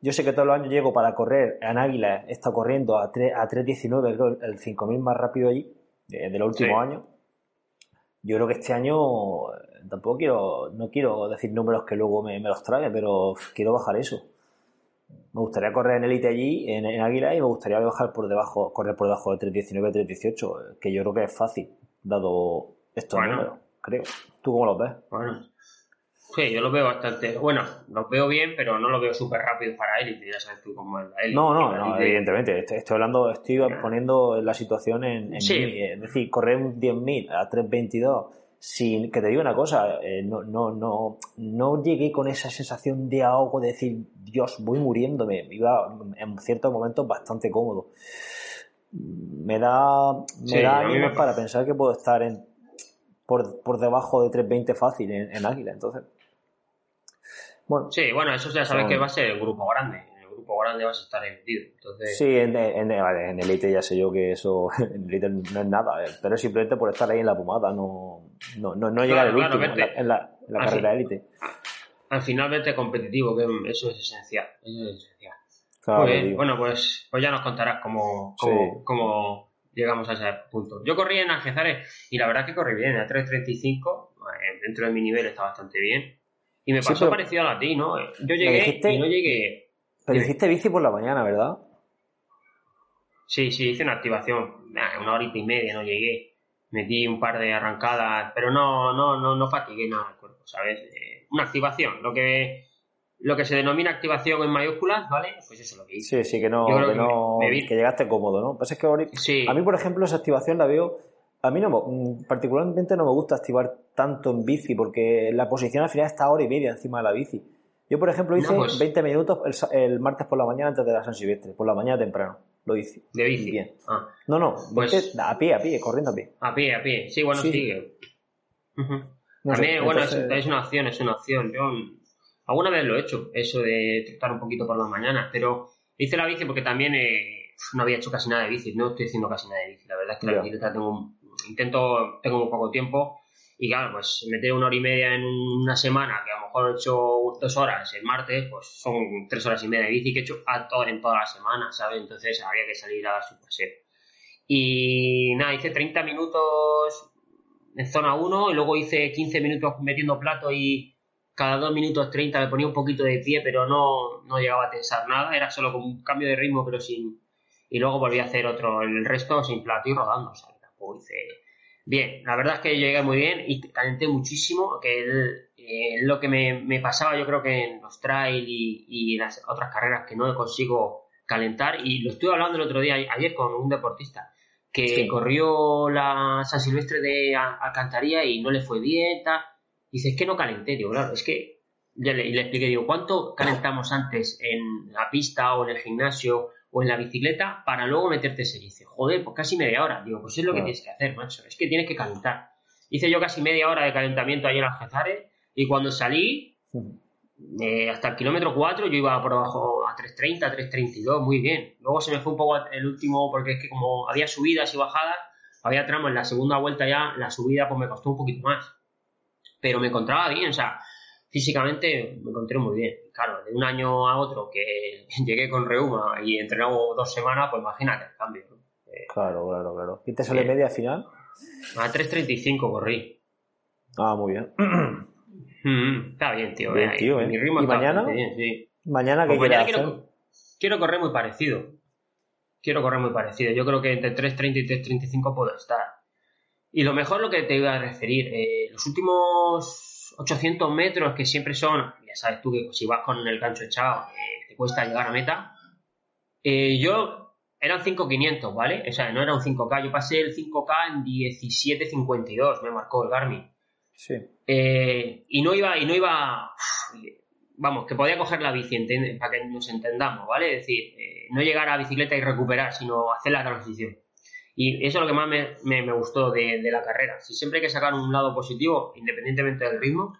yo 0.00 0.12
sé 0.12 0.24
que 0.24 0.32
todos 0.32 0.46
los 0.46 0.54
años 0.54 0.68
llego 0.68 0.92
para 0.92 1.14
correr 1.14 1.58
en 1.60 1.76
Águila, 1.76 2.24
he 2.28 2.32
estado 2.32 2.54
corriendo 2.54 2.98
a 2.98 3.12
3.19, 3.12 4.38
el 4.42 4.58
5000 4.58 4.98
más 5.00 5.16
rápido 5.16 5.48
allí, 5.48 5.72
de, 6.08 6.38
los 6.38 6.48
últimos 6.48 6.82
años. 6.82 7.02
Yo 8.22 8.36
creo 8.36 8.46
que 8.46 8.54
este 8.54 8.72
año 8.72 8.96
tampoco 9.90 10.18
quiero, 10.18 10.70
no 10.72 10.88
quiero 10.90 11.28
decir 11.28 11.52
números 11.52 11.84
que 11.84 11.96
luego 11.96 12.22
me, 12.22 12.38
me 12.38 12.48
los 12.48 12.62
trague, 12.62 12.90
pero 12.90 13.34
quiero 13.54 13.72
bajar 13.72 13.96
eso 13.96 14.33
me 15.34 15.40
gustaría 15.40 15.72
correr 15.72 15.96
en 15.96 16.04
élite 16.04 16.28
allí, 16.28 16.64
en, 16.70 17.00
Águila, 17.00 17.34
y 17.34 17.40
me 17.40 17.46
gustaría 17.46 17.80
bajar 17.80 18.12
por 18.12 18.28
debajo, 18.28 18.72
correr 18.72 18.94
por 18.94 19.08
debajo 19.08 19.36
de 19.36 19.50
3.19, 19.50 20.06
3.18, 20.06 20.78
que 20.80 20.92
yo 20.92 21.02
creo 21.02 21.14
que 21.14 21.24
es 21.24 21.36
fácil, 21.36 21.70
dado 22.04 22.76
estos 22.94 23.20
números, 23.20 23.58
creo. 23.80 24.04
¿Tú 24.40 24.52
cómo 24.52 24.64
los 24.64 24.78
ves? 24.78 24.92
Bueno, 25.10 25.44
sí, 26.36 26.52
yo 26.52 26.60
los 26.60 26.72
veo 26.72 26.84
bastante, 26.84 27.36
bueno, 27.36 27.62
los 27.88 28.08
veo 28.08 28.28
bien, 28.28 28.52
pero 28.56 28.78
no 28.78 28.88
los 28.88 29.02
veo 29.02 29.12
súper 29.12 29.40
rápidos 29.40 29.76
para 29.76 29.98
élite, 29.98 30.24
ya 30.24 30.38
sabes 30.38 30.62
tú 30.62 30.72
cómo 30.72 31.00
es 31.00 31.10
la 31.10 31.22
élite. 31.22 31.34
No, 31.34 31.52
no, 31.52 31.76
no, 31.76 31.98
evidentemente, 31.98 32.60
estoy, 32.60 32.94
hablando, 32.94 33.32
estoy 33.32 33.58
poniendo 33.82 34.40
la 34.40 34.54
situación 34.54 35.02
en, 35.02 35.34
en 35.34 35.40
sí. 35.40 35.80
es 35.80 36.00
decir, 36.00 36.30
correr 36.30 36.58
un 36.58 36.80
10.000 36.80 37.30
a 37.32 37.50
3.22 37.50 38.30
sin 38.58 39.10
que 39.10 39.20
te 39.20 39.28
diga 39.28 39.40
una 39.40 39.54
cosa, 39.54 39.98
eh, 40.02 40.22
no, 40.22 40.42
no, 40.42 40.70
no, 40.70 41.18
no 41.36 41.82
llegué 41.82 42.10
con 42.10 42.28
esa 42.28 42.50
sensación 42.50 43.08
de 43.08 43.22
ahogo, 43.22 43.60
de 43.60 43.68
decir, 43.68 44.06
Dios, 44.14 44.56
voy 44.60 44.78
muriéndome. 44.78 45.46
Iba 45.50 45.96
en 46.16 46.38
ciertos 46.38 46.72
momentos 46.72 47.06
bastante 47.06 47.50
cómodo. 47.50 47.90
Me 48.92 49.58
da, 49.58 50.12
me 50.40 50.62
da 50.62 50.78
ánimos 50.80 51.16
para 51.16 51.34
pensar 51.34 51.64
que 51.66 51.74
puedo 51.74 51.92
estar 51.92 52.22
en, 52.22 52.44
por, 53.26 53.60
por 53.62 53.78
debajo 53.78 54.22
de 54.22 54.30
320 54.30 54.74
fácil 54.74 55.10
en, 55.10 55.46
Águila, 55.46 55.72
entonces. 55.72 56.02
Bueno. 57.66 57.90
Sí, 57.90 58.12
bueno, 58.12 58.34
eso 58.34 58.50
ya 58.50 58.64
sabes 58.64 58.86
que 58.86 58.96
va 58.96 59.06
a 59.06 59.08
ser 59.08 59.30
el 59.30 59.40
grupo 59.40 59.66
grande 59.68 60.14
grupo 60.34 60.58
grande 60.58 60.84
vas 60.84 61.00
a 61.00 61.04
estar 61.04 61.24
emitido. 61.24 61.64
Entonces... 61.74 62.18
Sí, 62.18 62.24
en, 62.24 62.56
en, 62.56 62.90
en, 62.90 63.40
Elite 63.40 63.70
ya 63.70 63.82
sé 63.82 63.96
yo 63.96 64.12
que 64.12 64.32
eso 64.32 64.68
en 64.78 65.08
Elite 65.08 65.28
no 65.28 65.60
es 65.60 65.66
nada, 65.66 66.04
eh, 66.04 66.10
pero 66.20 66.36
simplemente 66.36 66.76
por 66.76 66.90
estar 66.90 67.10
ahí 67.10 67.20
en 67.20 67.26
la 67.26 67.36
pomada, 67.36 67.72
no, 67.72 68.23
no, 68.58 68.74
no, 68.74 68.90
no 68.90 69.04
llegar 69.04 69.28
el 69.28 69.36
último 69.36 69.64
en 69.64 69.76
la, 69.78 69.86
en 69.96 70.08
la, 70.08 70.60
carrera 70.60 70.94
Elite. 70.94 71.22
Al 72.10 72.22
final 72.22 72.50
vete 72.50 72.74
competitivo, 72.74 73.36
que 73.36 73.44
eso 73.70 73.90
es 73.90 73.98
esencial. 73.98 74.46
Eso 74.62 74.90
es 74.90 74.96
esencial. 74.96 76.34
Bueno, 76.36 76.56
pues, 76.56 77.08
pues 77.10 77.22
ya 77.22 77.30
nos 77.30 77.42
contarás 77.42 77.82
cómo, 77.82 78.36
cómo, 78.84 79.52
llegamos 79.74 80.08
a 80.08 80.12
ese 80.12 80.24
punto. 80.50 80.82
Yo 80.84 80.96
corrí 80.96 81.18
en 81.18 81.30
Algezares 81.30 82.08
y 82.10 82.18
la 82.18 82.26
verdad 82.26 82.46
que 82.46 82.54
corrí 82.54 82.74
bien, 82.74 82.96
a 82.96 83.06
3.35, 83.06 84.10
eh, 84.14 84.60
dentro 84.62 84.86
de 84.86 84.92
mi 84.92 85.02
nivel 85.02 85.26
está 85.26 85.42
bastante 85.42 85.80
bien. 85.80 86.18
Y 86.64 86.72
me 86.72 86.80
pasó 86.80 87.10
parecido 87.10 87.46
a 87.46 87.58
ti, 87.58 87.76
¿no? 87.76 87.98
Yo 87.98 88.34
llegué 88.34 88.80
y 88.82 88.98
no 88.98 89.06
llegué. 89.06 89.70
Pero 90.06 90.18
hiciste 90.18 90.48
bici 90.48 90.70
por 90.70 90.82
la 90.82 90.90
mañana, 90.90 91.22
¿verdad? 91.22 91.58
Sí, 93.26 93.50
sí, 93.50 93.70
hice 93.70 93.82
una 93.82 93.94
activación. 93.94 94.64
una 94.70 95.14
horita 95.14 95.38
y 95.38 95.42
media 95.42 95.74
no 95.74 95.82
llegué. 95.82 96.33
Metí 96.74 97.06
un 97.06 97.20
par 97.20 97.38
de 97.38 97.52
arrancadas, 97.52 98.32
pero 98.34 98.50
no, 98.50 98.92
no, 98.92 99.20
no, 99.20 99.36
no 99.36 99.48
fatigué 99.48 99.88
nada 99.88 100.08
el 100.10 100.16
cuerpo, 100.16 100.40
¿sabes? 100.44 100.80
Eh, 100.80 101.28
una 101.30 101.44
activación, 101.44 102.02
lo 102.02 102.12
que 102.12 102.64
lo 103.20 103.36
que 103.36 103.44
se 103.44 103.54
denomina 103.54 103.90
activación 103.90 104.42
en 104.42 104.50
mayúsculas, 104.50 105.08
¿vale? 105.08 105.28
Pues 105.46 105.60
eso 105.60 105.76
es 105.76 105.78
lo 105.78 105.86
que 105.86 105.96
hice. 105.98 106.24
Sí, 106.24 106.30
sí, 106.30 106.40
que 106.40 106.50
no, 106.50 106.66
que, 106.66 106.94
no, 106.96 107.38
que, 107.40 107.74
llegaste 107.74 108.08
cómodo, 108.08 108.40
¿no? 108.40 108.58
Pues 108.58 108.72
es 108.72 108.78
que 108.78 108.86
a 108.86 109.54
mí, 109.54 109.62
por 109.62 109.74
ejemplo, 109.76 110.04
esa 110.04 110.16
activación 110.16 110.58
la 110.58 110.66
veo, 110.66 110.98
a 111.40 111.50
mí 111.52 111.60
no 111.60 111.70
mm, 111.70 112.24
particularmente 112.24 112.96
no 112.96 113.04
me 113.04 113.12
gusta 113.12 113.36
activar 113.36 113.78
tanto 113.94 114.30
en 114.30 114.44
bici, 114.44 114.74
porque 114.74 115.30
la 115.32 115.48
posición 115.48 115.84
al 115.84 115.90
final 115.90 116.06
está 116.06 116.28
hora 116.28 116.42
y 116.42 116.48
media 116.48 116.72
encima 116.72 116.98
de 116.98 117.04
la 117.04 117.12
bici. 117.12 117.40
Yo, 117.88 117.98
por 117.98 118.10
ejemplo, 118.10 118.36
hice 118.36 118.52
20 118.52 118.76
pues 118.76 119.04
minutos 119.04 119.68
el, 119.70 120.00
martes 120.00 120.26
por 120.26 120.36
la 120.36 120.46
mañana 120.46 120.70
antes 120.70 120.84
de 120.84 120.92
la 120.92 121.04
San 121.04 121.14
Silvestre, 121.14 121.52
por 121.52 121.66
la 121.66 121.74
mañana 121.74 121.98
temprano. 121.98 122.38
Lo 122.64 122.76
hice. 122.76 123.02
¿De 123.12 123.24
bici? 123.24 123.50
Bien. 123.50 123.74
Ah. 123.86 124.08
No, 124.26 124.38
no, 124.38 124.56
pues... 124.74 125.14
a 125.18 125.38
pie, 125.38 125.54
a 125.54 125.58
pie, 125.58 125.78
corriendo 125.80 126.10
a 126.10 126.14
pie. 126.14 126.34
A 126.40 126.54
pie, 126.54 126.74
a 126.74 126.82
pie. 126.82 127.10
Sí, 127.10 127.22
bueno, 127.22 127.42
sigue. 127.42 127.98
También, 129.44 129.84
bueno, 129.84 130.02
es, 130.02 130.46
una 130.46 130.60
opción, 130.60 130.86
es 130.86 131.00
una 131.00 131.12
opción. 131.12 131.52
Yo 131.52 131.70
alguna 132.46 132.70
vez 132.70 132.84
lo 132.84 132.96
he 132.96 133.00
hecho, 133.00 133.30
eso 133.34 133.60
de 133.60 134.04
trotar 134.08 134.32
un 134.32 134.40
poquito 134.40 134.66
por 134.66 134.78
la 134.78 134.86
mañana, 134.86 135.28
pero 135.30 135.68
hice 135.98 136.16
la 136.16 136.26
bici 136.26 136.46
porque 136.46 136.62
también 136.62 136.94
eh, 136.94 137.52
no 137.74 137.82
había 137.82 137.98
hecho 137.98 138.10
casi 138.10 138.30
nada 138.30 138.44
de 138.44 138.50
bici, 138.50 138.74
no 138.74 138.90
estoy 138.90 139.06
haciendo 139.06 139.28
casi 139.28 139.48
nada 139.48 139.60
de 139.60 139.70
bici. 139.72 139.86
La 139.86 139.96
verdad 139.96 140.14
es 140.14 140.20
que 140.20 140.26
la 140.26 140.40
bicicleta 140.40 140.72
tengo, 140.72 141.12
intento, 141.48 142.20
tengo 142.22 142.44
un 142.44 142.50
poco 142.50 142.70
tiempo 142.70 143.20
y 143.58 143.68
claro, 143.68 143.92
pues 143.92 144.26
meter 144.28 144.52
una 144.52 144.66
hora 144.66 144.76
y 144.76 144.80
media 144.80 145.14
en 145.14 145.24
una 145.24 145.76
semana, 145.76 146.22
que 146.24 146.32
a 146.32 146.40
lo 146.40 146.46
mejor 146.46 146.70
he 146.70 146.74
hecho 146.74 146.94
dos 147.40 147.56
horas 147.56 147.94
el 147.94 148.02
martes, 148.02 148.48
pues 148.50 148.66
son 148.66 149.28
tres 149.28 149.46
horas 149.46 149.62
y 149.62 149.68
media 149.68 149.84
de 149.84 149.90
bici 149.92 150.12
que 150.12 150.20
he 150.20 150.22
hecho 150.22 150.42
a 150.46 150.66
todo, 150.66 150.86
en 150.86 151.00
toda 151.00 151.20
la 151.20 151.26
semana, 151.26 151.70
¿sabes? 151.72 152.00
Entonces 152.00 152.42
había 152.42 152.66
que 152.66 152.74
salir 152.74 153.06
a 153.06 153.12
dar 153.12 153.22
su 153.22 153.40
paseo. 153.40 153.70
Y 154.46 155.34
nada, 155.36 155.54
hice 155.54 155.70
30 155.70 156.02
minutos 156.02 157.10
en 157.76 157.86
zona 157.86 158.14
1 158.14 158.50
y 158.50 158.54
luego 158.54 158.76
hice 158.76 159.12
15 159.12 159.40
minutos 159.40 159.74
metiendo 159.80 160.18
plato 160.18 160.50
y 160.50 160.96
cada 161.34 161.56
2 161.56 161.72
minutos 161.72 162.10
30 162.10 162.40
me 162.40 162.48
ponía 162.48 162.66
un 162.66 162.72
poquito 162.72 163.04
de 163.04 163.18
pie, 163.18 163.40
pero 163.42 163.66
no, 163.66 164.22
no 164.24 164.38
llegaba 164.38 164.66
a 164.66 164.70
tensar 164.70 165.08
nada, 165.08 165.36
era 165.36 165.50
solo 165.50 165.72
como 165.72 165.86
un 165.86 166.02
cambio 166.02 166.28
de 166.28 166.36
ritmo, 166.36 166.64
pero 166.64 166.80
sin... 166.80 167.20
Y 167.70 167.78
luego 167.78 167.98
volví 167.98 168.20
a 168.20 168.24
hacer 168.24 168.46
otro, 168.46 168.82
el 168.82 169.04
resto 169.04 169.42
sin 169.42 169.64
plato 169.64 169.88
y 169.88 169.94
rodando, 169.94 170.30
o 170.30 170.53
hice 170.96 171.14
Bien, 171.86 172.22
la 172.24 172.36
verdad 172.36 172.54
es 172.54 172.60
que 172.60 172.78
llegué 172.78 173.02
muy 173.02 173.18
bien 173.18 173.44
y 173.46 173.60
calenté 173.70 174.08
muchísimo, 174.08 174.80
que 174.80 175.00
eh, 175.56 175.96
lo 176.02 176.18
que 176.18 176.28
me, 176.28 176.80
pasaba 176.80 177.18
yo 177.18 177.26
creo 177.26 177.42
que 177.42 177.64
en 177.64 177.82
los 177.82 178.00
trail 178.00 178.44
y, 178.48 179.16
las 179.18 179.42
otras 179.46 179.72
carreras 179.72 180.06
que 180.08 180.16
no 180.16 180.34
consigo 180.34 181.08
calentar 181.26 181.86
y 181.86 182.00
lo 182.00 182.10
estuve 182.10 182.32
hablando 182.32 182.56
el 182.56 182.64
otro 182.64 182.80
día, 182.80 182.94
ayer 182.94 183.34
con 183.34 183.54
un 183.54 183.68
deportista 183.68 184.32
que 184.72 185.06
corrió 185.06 185.88
la 185.88 186.42
San 186.44 186.58
Silvestre 186.58 187.00
de 187.00 187.36
Alcantarilla 187.36 188.24
y 188.24 188.40
no 188.40 188.50
le 188.50 188.62
fue 188.62 188.80
bien, 188.80 189.22
dice, 189.90 190.08
es 190.08 190.16
que 190.16 190.26
no 190.26 190.36
calenté, 190.36 190.76
digo, 190.76 190.90
claro, 190.90 191.12
es 191.12 191.22
que 191.22 191.60
ya 191.94 192.12
le, 192.12 192.24
le 192.24 192.40
expliqué, 192.40 192.66
digo, 192.66 192.86
¿cuánto 192.86 193.34
calentamos 193.36 193.92
antes 193.92 194.38
en 194.40 194.90
la 194.92 195.10
pista 195.10 195.54
o 195.54 195.64
en 195.64 195.76
el 195.76 195.82
gimnasio 195.82 196.48
o 196.76 196.82
en 196.82 196.88
la 196.88 196.96
bicicleta 196.96 197.62
para 197.64 197.86
luego 197.86 198.10
meterte 198.10 198.42
ese. 198.42 198.58
dice, 198.58 198.84
joder, 198.84 199.22
pues 199.22 199.36
casi 199.36 199.56
media 199.56 199.84
hora. 199.84 200.02
Digo, 200.04 200.20
pues 200.20 200.36
es 200.36 200.44
lo 200.44 200.52
que 200.52 200.60
tienes 200.60 200.82
que 200.82 200.90
hacer, 200.90 201.14
macho. 201.14 201.44
Es 201.46 201.56
que 201.56 201.68
tienes 201.68 201.86
que 201.86 201.94
calentar. 201.94 202.50
Hice 202.90 203.08
yo 203.08 203.20
casi 203.20 203.40
media 203.40 203.68
hora 203.68 203.84
de 203.84 203.92
calentamiento 203.92 204.48
ahí 204.48 204.58
en 204.58 204.64
Algezares 204.64 205.24
y 205.54 205.68
cuando 205.68 205.92
salí, 205.92 206.58
eh, 207.60 207.88
hasta 207.88 208.08
el 208.08 208.16
kilómetro 208.16 208.56
4 208.56 208.88
yo 208.88 208.92
iba 208.92 209.22
por 209.22 209.34
abajo 209.34 209.86
a 209.86 209.94
3.30, 209.94 210.52
3.32, 210.72 211.20
muy 211.20 211.38
bien. 211.38 211.76
Luego 211.78 212.00
se 212.00 212.10
me 212.10 212.18
fue 212.18 212.32
un 212.32 212.38
poco 212.38 212.56
el 212.56 212.84
último, 212.84 213.30
porque 213.30 213.52
es 213.52 213.62
que 213.62 213.68
como 213.68 214.10
había 214.10 214.26
subidas 214.26 214.74
y 214.74 214.76
bajadas, 214.76 215.16
había 215.62 215.86
tramos 215.86 216.08
en 216.08 216.16
la 216.16 216.24
segunda 216.24 216.58
vuelta 216.58 216.88
ya, 216.88 217.14
la 217.16 217.30
subida 217.30 217.68
pues 217.68 217.78
me 217.78 217.88
costó 217.88 218.10
un 218.10 218.16
poquito 218.16 218.48
más. 218.48 218.74
Pero 219.60 219.78
me 219.78 219.86
encontraba 219.88 220.28
bien, 220.28 220.50
o 220.50 220.52
sea, 220.52 220.80
físicamente 221.34 222.16
me 222.22 222.30
encontré 222.30 222.58
muy 222.58 222.76
bien. 222.76 222.94
Claro, 223.12 223.44
de 223.44 223.52
un 223.52 223.64
año 223.64 224.08
a 224.08 224.18
otro 224.18 224.48
que 224.52 225.08
llegué 225.26 225.50
con 225.50 225.68
reuma 225.68 226.20
y 226.24 226.38
entrenado 226.38 226.94
dos 226.94 227.12
semanas, 227.12 227.48
pues 227.50 227.60
imagínate 227.60 228.04
el 228.04 228.16
cambio. 228.16 228.42
Eh, 228.86 229.06
claro, 229.12 229.48
claro, 229.48 229.74
claro. 229.74 230.02
¿Y 230.06 230.14
te 230.14 230.22
sale 230.22 230.44
media 230.44 230.70
final? 230.70 231.06
A 231.76 231.88
3.35 231.88 232.60
corrí. 232.70 233.20
Ah, 233.98 234.14
muy 234.14 234.32
bien. 234.32 234.54
Mm, 235.66 236.10
está 236.12 236.34
bien, 236.34 236.54
tío. 236.54 236.74
Bien, 236.74 236.92
tío 236.98 237.16
Mi 237.16 237.38
ritmo 237.38 237.62
¿Y 237.62 237.66
mañana? 237.66 238.04
Bien, 238.04 238.34
sí. 238.36 238.70
¿Mañana 238.84 239.22
qué 239.22 239.28
pues 239.28 239.48
mañana 239.48 239.64
quiero, 239.64 240.10
quiero 240.60 240.78
correr 240.78 241.00
muy 241.00 241.10
parecido. 241.10 241.62
Quiero 242.60 242.82
correr 242.82 243.00
muy 243.00 243.14
parecido. 243.14 243.50
Yo 243.50 243.64
creo 243.64 243.80
que 243.80 243.94
entre 243.94 244.14
3.30 244.14 244.56
y 244.56 244.66
3.35 244.66 245.34
puedo 245.34 245.56
estar. 245.56 245.80
Y 246.70 246.82
lo 246.82 246.92
mejor 246.92 247.22
lo 247.22 247.30
que 247.30 247.44
te 247.44 247.56
iba 247.56 247.72
a 247.72 247.78
referir, 247.78 248.26
eh, 248.34 248.68
los 248.72 248.86
últimos 248.86 249.93
800 250.18 250.72
metros 250.72 251.14
que 251.14 251.24
siempre 251.24 251.54
son, 251.54 251.94
ya 252.06 252.14
sabes 252.14 252.40
tú 252.42 252.52
que 252.52 252.68
si 252.72 252.86
vas 252.86 253.00
con 253.04 253.26
el 253.26 253.38
gancho 253.38 253.64
echado 253.64 254.06
eh, 254.12 254.46
te 254.48 254.56
cuesta 254.56 254.84
llegar 254.84 255.06
a 255.06 255.12
meta. 255.12 255.56
Eh, 256.42 256.78
yo 256.78 257.38
eran 257.60 257.80
5.500, 257.80 258.54
¿vale? 258.54 258.84
O 258.88 258.92
sea, 258.92 259.12
no 259.12 259.22
era 259.22 259.34
un 259.34 259.40
5K, 259.40 259.84
yo 259.84 259.92
pasé 259.92 260.20
el 260.20 260.34
5K 260.34 260.72
en 260.88 261.04
17.52, 261.04 262.62
me 262.62 262.70
marcó 262.70 263.04
el 263.04 263.10
Garmin. 263.10 263.50
Sí. 263.92 264.14
Eh, 264.46 265.24
y 265.28 265.42
no 265.42 265.54
iba, 265.54 265.78
y 265.78 265.86
no 265.86 265.94
iba, 265.94 266.50
vamos, 267.56 267.86
que 267.86 267.94
podía 267.94 268.18
coger 268.18 268.42
la 268.42 268.52
bici, 268.52 268.86
para 269.18 269.30
que 269.30 269.46
nos 269.46 269.68
entendamos, 269.70 270.26
¿vale? 270.26 270.56
Es 270.56 270.66
decir, 270.66 270.94
no 271.30 271.40
llegar 271.40 271.68
a 271.68 271.78
bicicleta 271.78 272.14
y 272.14 272.20
recuperar, 272.20 272.74
sino 272.74 273.12
hacer 273.12 273.32
la 273.32 273.44
transición. 273.44 273.96
Y 274.56 274.86
eso 274.86 274.98
es 274.98 275.02
lo 275.02 275.08
que 275.08 275.14
más 275.14 275.28
me, 275.64 275.92
gustó 275.92 276.30
de, 276.30 276.60
la 276.70 276.82
carrera. 276.82 277.20
Si 277.20 277.34
siempre 277.34 277.58
hay 277.58 277.66
que 277.66 277.70
sacar 277.70 277.92
un 277.92 278.12
lado 278.12 278.34
positivo, 278.34 278.92
independientemente 278.94 279.64
del 279.64 279.80
ritmo, 279.80 280.16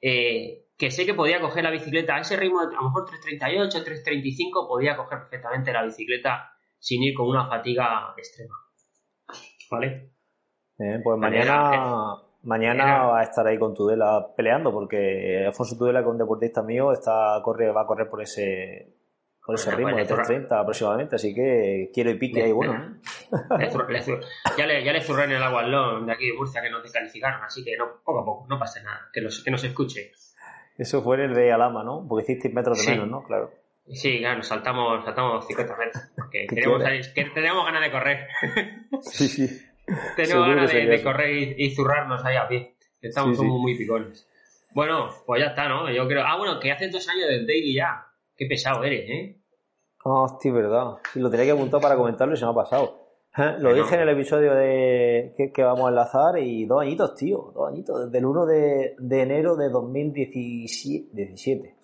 eh, 0.00 0.66
que 0.76 0.90
sé 0.90 1.06
que 1.06 1.14
podía 1.14 1.40
coger 1.40 1.64
la 1.64 1.70
bicicleta 1.70 2.16
a 2.16 2.20
ese 2.20 2.36
ritmo, 2.36 2.60
a 2.60 2.64
lo 2.64 2.82
mejor 2.82 3.06
3.38, 3.08 3.84
3.35, 3.84 4.68
podía 4.68 4.96
coger 4.96 5.20
perfectamente 5.20 5.72
la 5.72 5.84
bicicleta 5.84 6.50
sin 6.78 7.02
ir 7.02 7.14
con 7.14 7.28
una 7.28 7.48
fatiga 7.48 8.12
extrema. 8.16 8.54
¿Vale? 9.70 10.12
pues 10.76 11.18
mañana, 11.18 12.16
mañana 12.42 13.06
va 13.06 13.20
a 13.20 13.22
estar 13.22 13.46
ahí 13.46 13.58
con 13.58 13.72
Tudela 13.72 14.34
peleando, 14.36 14.72
porque 14.72 15.44
Alfonso 15.46 15.76
Tudela, 15.78 16.00
que 16.00 16.06
es 16.06 16.12
un 16.12 16.18
deportista 16.18 16.62
mío, 16.62 16.92
está, 16.92 17.40
corre, 17.42 17.72
va 17.72 17.82
a 17.82 17.86
correr 17.86 18.08
por 18.08 18.20
ese 18.20 18.95
por 19.46 19.54
ese 19.54 19.70
ritmo 19.70 19.96
de 19.96 20.04
330 20.04 20.58
aproximadamente, 20.58 21.14
así 21.14 21.32
que 21.32 21.90
quiero 21.94 22.10
y 22.10 22.14
pique 22.18 22.42
ahí 22.42 22.52
bueno. 22.52 22.98
ya, 24.58 24.66
le, 24.66 24.84
ya 24.84 24.92
le 24.92 25.00
zurré 25.00 25.24
en 25.24 25.32
el 25.32 25.42
agua 25.42 25.62
al 25.62 26.06
de 26.06 26.12
aquí 26.12 26.26
de 26.26 26.32
Murcia 26.32 26.60
que 26.60 26.68
nos 26.68 26.82
descalificaron, 26.82 27.42
así 27.44 27.64
que 27.64 27.76
no, 27.76 28.02
poco 28.04 28.20
a 28.20 28.24
poco, 28.24 28.46
no 28.48 28.58
pasa 28.58 28.82
nada, 28.82 29.08
que, 29.12 29.20
los, 29.20 29.44
que 29.44 29.52
nos 29.52 29.62
escuche. 29.62 30.10
Eso 30.76 31.00
fue 31.02 31.24
el 31.24 31.32
de 31.32 31.52
Alama, 31.52 31.84
¿no? 31.84 32.04
Porque 32.08 32.24
hiciste 32.24 32.48
metros 32.50 32.84
de 32.84 32.90
menos, 32.90 33.08
¿no? 33.08 33.22
Claro. 33.22 33.52
Sí, 33.88 34.18
claro, 34.18 34.42
saltamos, 34.42 35.04
saltamos 35.04 35.46
50 35.46 35.76
metros. 35.76 36.02
Porque 36.16 36.46
queremos 36.50 36.82
que 37.14 37.24
tenemos 37.26 37.64
ganas 37.64 37.82
de 37.82 37.90
correr. 37.90 38.28
sí, 39.00 39.28
sí. 39.28 39.62
tenemos 40.16 40.48
ganas 40.48 40.72
de, 40.72 41.02
correr 41.02 41.54
y, 41.58 41.74
zurrarnos 41.74 42.24
ahí 42.24 42.36
a 42.36 42.48
pie. 42.48 42.74
Estamos 43.00 43.38
muy, 43.38 43.60
muy 43.60 43.78
picones. 43.78 44.28
Bueno, 44.74 45.08
pues 45.24 45.40
ya 45.40 45.50
está, 45.50 45.68
¿no? 45.68 45.90
Yo 45.90 46.06
creo. 46.08 46.24
Ah, 46.26 46.36
bueno, 46.36 46.58
que 46.58 46.72
hace 46.72 46.88
dos 46.88 47.08
años 47.08 47.28
del 47.28 47.46
Daily 47.46 47.74
ya. 47.74 48.06
Qué 48.36 48.46
pesado 48.46 48.84
eres, 48.84 49.08
¿eh? 49.08 49.40
Oh, 50.04 50.22
hostia, 50.22 50.52
verdad. 50.52 50.96
Sí, 51.12 51.20
lo 51.20 51.30
tenía 51.30 51.46
que 51.46 51.52
apuntar 51.52 51.80
para 51.80 51.96
comentarlo 51.96 52.34
y 52.34 52.36
se 52.36 52.44
me 52.44 52.52
ha 52.52 52.54
pasado. 52.54 53.06
¿Eh? 53.36 53.56
Lo 53.58 53.74
dije 53.74 53.96
en 53.96 54.02
el 54.02 54.10
episodio 54.10 54.54
de 54.54 55.34
que, 55.52 55.62
vamos 55.62 55.86
a 55.86 55.88
enlazar 55.88 56.38
y 56.38 56.64
dos 56.64 56.80
añitos, 56.80 57.14
tío. 57.14 57.50
Dos 57.54 57.68
añitos. 57.68 58.06
Desde 58.06 58.18
el 58.18 58.24
1 58.24 58.46
de, 58.46 58.94
enero 59.10 59.56
de 59.56 59.68
2017. 59.68 61.76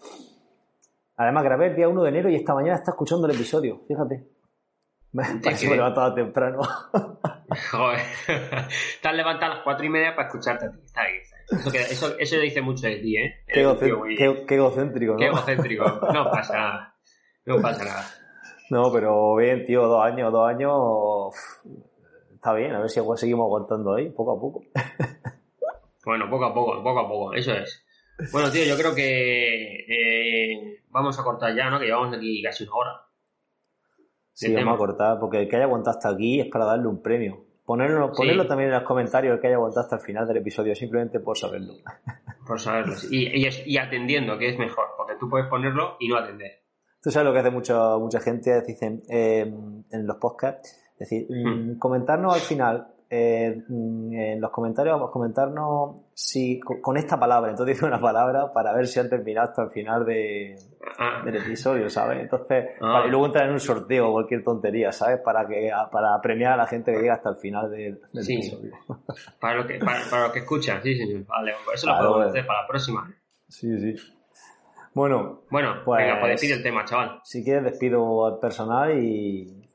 Además, 1.16 1.44
grabé 1.44 1.66
el 1.68 1.76
día 1.76 1.88
1 1.88 2.02
de 2.02 2.08
enero 2.08 2.30
y 2.30 2.36
esta 2.36 2.54
mañana 2.54 2.76
está 2.76 2.92
escuchando 2.92 3.26
el 3.26 3.34
episodio. 3.34 3.82
Fíjate. 3.88 4.28
Me 5.12 5.24
he 5.24 5.68
levantado 5.68 6.14
temprano. 6.14 6.60
Joder. 7.70 8.00
Estás 8.94 9.14
levantado 9.14 9.52
a 9.52 9.56
las 9.56 9.64
4 9.64 9.84
y 9.84 9.88
media 9.90 10.14
para 10.14 10.28
escucharte 10.28 10.66
a 10.66 10.70
ti. 10.70 10.78
Está 10.84 11.02
bien. 11.06 11.22
Eso, 11.70 12.18
eso, 12.18 12.36
dice 12.38 12.60
mucho 12.62 12.86
de 12.86 12.96
ti, 12.96 13.16
¿eh? 13.16 13.44
Qué, 13.46 13.60
egocéntrico, 13.60 15.12
¿no? 15.12 15.18
Qué 15.18 15.26
egocéntrico. 15.26 15.84
No 15.84 16.30
pasa 16.30 16.54
nada. 16.54 16.94
No 17.44 17.60
pasa 17.60 17.84
nada. 17.84 18.04
No, 18.70 18.90
pero 18.92 19.36
bien, 19.36 19.64
tío, 19.64 19.86
dos 19.86 20.04
años, 20.04 20.32
dos 20.32 20.48
años. 20.48 21.34
Está 22.34 22.54
bien, 22.54 22.74
a 22.74 22.80
ver 22.80 22.88
si 22.90 23.00
seguimos 23.16 23.44
aguantando 23.44 23.94
ahí, 23.94 24.10
poco 24.10 24.32
a 24.32 24.40
poco. 24.40 24.62
Bueno, 26.04 26.28
poco 26.28 26.44
a 26.46 26.52
poco, 26.52 26.82
poco 26.82 26.98
a 26.98 27.08
poco, 27.08 27.32
eso 27.32 27.52
es. 27.52 27.86
Bueno, 28.32 28.50
tío, 28.50 28.64
yo 28.64 28.76
creo 28.76 28.92
que 28.92 29.86
eh, 29.88 30.82
vamos 30.90 31.16
a 31.18 31.22
cortar 31.22 31.54
ya, 31.54 31.70
¿no? 31.70 31.78
Que 31.78 31.86
llevamos 31.86 32.16
aquí 32.16 32.42
casi 32.42 32.64
una 32.64 32.74
hora. 32.74 32.90
Sí, 34.32 34.52
vamos 34.52 34.74
a 34.74 34.78
cortar, 34.78 35.18
porque 35.20 35.42
el 35.42 35.48
que 35.48 35.56
haya 35.56 35.66
aguantado 35.66 35.96
hasta 35.96 36.10
aquí 36.10 36.40
es 36.40 36.48
para 36.48 36.64
darle 36.64 36.88
un 36.88 37.02
premio. 37.02 37.44
Ponerlo, 37.64 38.12
ponerlo 38.12 38.46
también 38.46 38.70
en 38.70 38.74
los 38.74 38.84
comentarios 38.84 39.40
que 39.40 39.46
haya 39.46 39.56
aguantado 39.56 39.82
hasta 39.82 39.96
el 39.96 40.02
final 40.02 40.26
del 40.26 40.38
episodio, 40.38 40.74
simplemente 40.74 41.20
por 41.20 41.38
saberlo. 41.38 41.74
Por 42.46 42.58
saberlo, 42.58 42.94
y, 43.08 43.46
y, 43.46 43.78
atendiendo, 43.78 44.36
que 44.36 44.48
es 44.48 44.58
mejor, 44.58 44.84
porque 44.96 45.14
tú 45.14 45.30
puedes 45.30 45.46
ponerlo 45.46 45.96
y 46.00 46.08
no 46.08 46.16
atender. 46.16 46.50
Tú 47.00 47.12
sabes 47.12 47.24
lo 47.24 47.32
que 47.32 47.38
hace 47.38 47.50
mucha 47.50 47.96
mucha 47.98 48.20
gente, 48.20 48.60
dicen 48.66 49.00
eh, 49.08 49.42
en 49.42 50.06
los 50.06 50.16
podcasts, 50.16 50.76
es 50.98 51.08
decir, 51.08 51.28
hmm. 51.30 51.78
comentarnos 51.78 52.34
al 52.34 52.40
final 52.40 52.91
eh, 53.14 53.62
mm, 53.68 54.14
en 54.14 54.40
los 54.40 54.50
comentarios 54.50 54.94
vamos 54.94 55.10
a 55.10 55.12
comentarnos 55.12 55.96
si 56.14 56.58
con, 56.60 56.96
esta 56.96 57.20
palabra, 57.20 57.50
entonces 57.50 57.76
dice 57.76 57.84
una 57.84 58.00
palabra 58.00 58.54
para 58.54 58.72
ver 58.72 58.86
si 58.86 59.00
han 59.00 59.10
terminado 59.10 59.50
hasta 59.50 59.64
el 59.64 59.70
final 59.70 60.06
de, 60.06 60.56
ah. 60.98 61.20
del 61.22 61.36
episodio, 61.36 61.90
¿sabes? 61.90 62.22
Entonces, 62.22 62.70
ah. 62.80 63.02
y 63.06 63.10
luego 63.10 63.26
entrar 63.26 63.44
en 63.48 63.52
un 63.52 63.60
sorteo 63.60 64.08
o 64.08 64.12
cualquier 64.12 64.42
tontería, 64.42 64.92
¿sabes? 64.92 65.20
Para 65.22 65.46
que 65.46 65.70
para 65.90 66.18
premiar 66.22 66.54
a 66.54 66.56
la 66.56 66.66
gente 66.66 66.90
que 66.90 67.00
llega 67.00 67.12
hasta 67.12 67.28
el 67.28 67.36
final 67.36 67.70
del 67.70 68.00
episodio. 68.14 68.72
Para 69.38 69.56
lo 69.56 69.66
que, 69.66 69.78
para, 69.78 70.28
lo 70.28 70.32
que 70.32 70.38
escuchan, 70.38 70.82
sí, 70.82 70.96
señor. 70.96 71.26
Vale, 71.26 71.52
eso 71.74 71.88
lo 71.88 71.98
podemos 71.98 72.28
hacer 72.28 72.46
para 72.46 72.62
la 72.62 72.66
próxima. 72.66 73.14
Sí, 73.46 73.78
sí. 73.78 73.94
Bueno, 74.94 75.42
bueno, 75.50 75.82
pues, 75.84 76.02
venga, 76.02 76.18
pues 76.18 76.32
despide 76.32 76.54
el 76.54 76.62
tema, 76.62 76.86
chaval. 76.86 77.20
Si 77.24 77.44
quieres, 77.44 77.64
despido 77.64 78.24
al 78.24 78.38
personal 78.38 78.98
y, 78.98 79.68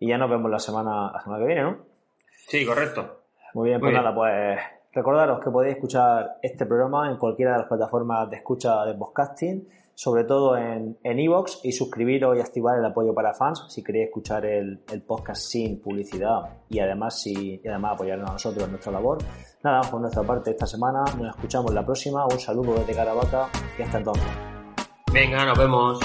y 0.00 0.08
ya 0.08 0.18
nos 0.18 0.28
vemos 0.28 0.50
la 0.50 0.58
semana, 0.58 1.12
la 1.12 1.20
semana 1.20 1.40
que 1.40 1.46
viene, 1.46 1.62
¿no? 1.62 1.85
Sí, 2.46 2.64
correcto. 2.64 3.22
Muy 3.54 3.70
bien, 3.70 3.80
pues 3.80 3.92
nada, 3.92 4.14
pues 4.14 4.58
recordaros 4.92 5.40
que 5.42 5.50
podéis 5.50 5.76
escuchar 5.76 6.38
este 6.42 6.64
programa 6.64 7.10
en 7.10 7.16
cualquiera 7.16 7.52
de 7.52 7.58
las 7.58 7.66
plataformas 7.68 8.30
de 8.30 8.36
escucha 8.36 8.84
de 8.84 8.94
podcasting, 8.94 9.68
sobre 9.94 10.24
todo 10.24 10.56
en 10.56 10.96
Evox, 11.02 11.60
y 11.64 11.72
suscribiros 11.72 12.36
y 12.36 12.40
activar 12.40 12.78
el 12.78 12.84
apoyo 12.84 13.14
para 13.14 13.34
fans 13.34 13.64
si 13.68 13.82
queréis 13.82 14.08
escuchar 14.08 14.44
el, 14.46 14.80
podcast 15.06 15.42
sin 15.42 15.80
publicidad 15.80 16.42
y 16.68 16.78
además, 16.78 17.20
si, 17.20 17.60
y 17.62 17.68
además 17.68 17.94
apoyarnos 17.94 18.30
a 18.30 18.32
nosotros 18.34 18.64
en 18.64 18.70
nuestra 18.70 18.92
labor. 18.92 19.18
Nada, 19.62 19.80
por 19.90 20.00
nuestra 20.00 20.22
parte 20.22 20.50
esta 20.50 20.66
semana, 20.66 21.02
nos 21.18 21.34
escuchamos 21.34 21.72
la 21.74 21.84
próxima, 21.84 22.24
un 22.26 22.38
saludo 22.38 22.74
desde 22.74 22.94
Caravaca 22.94 23.48
y 23.78 23.82
hasta 23.82 23.98
entonces. 23.98 24.28
Venga, 25.12 25.44
nos 25.46 25.58
vemos. 25.58 25.98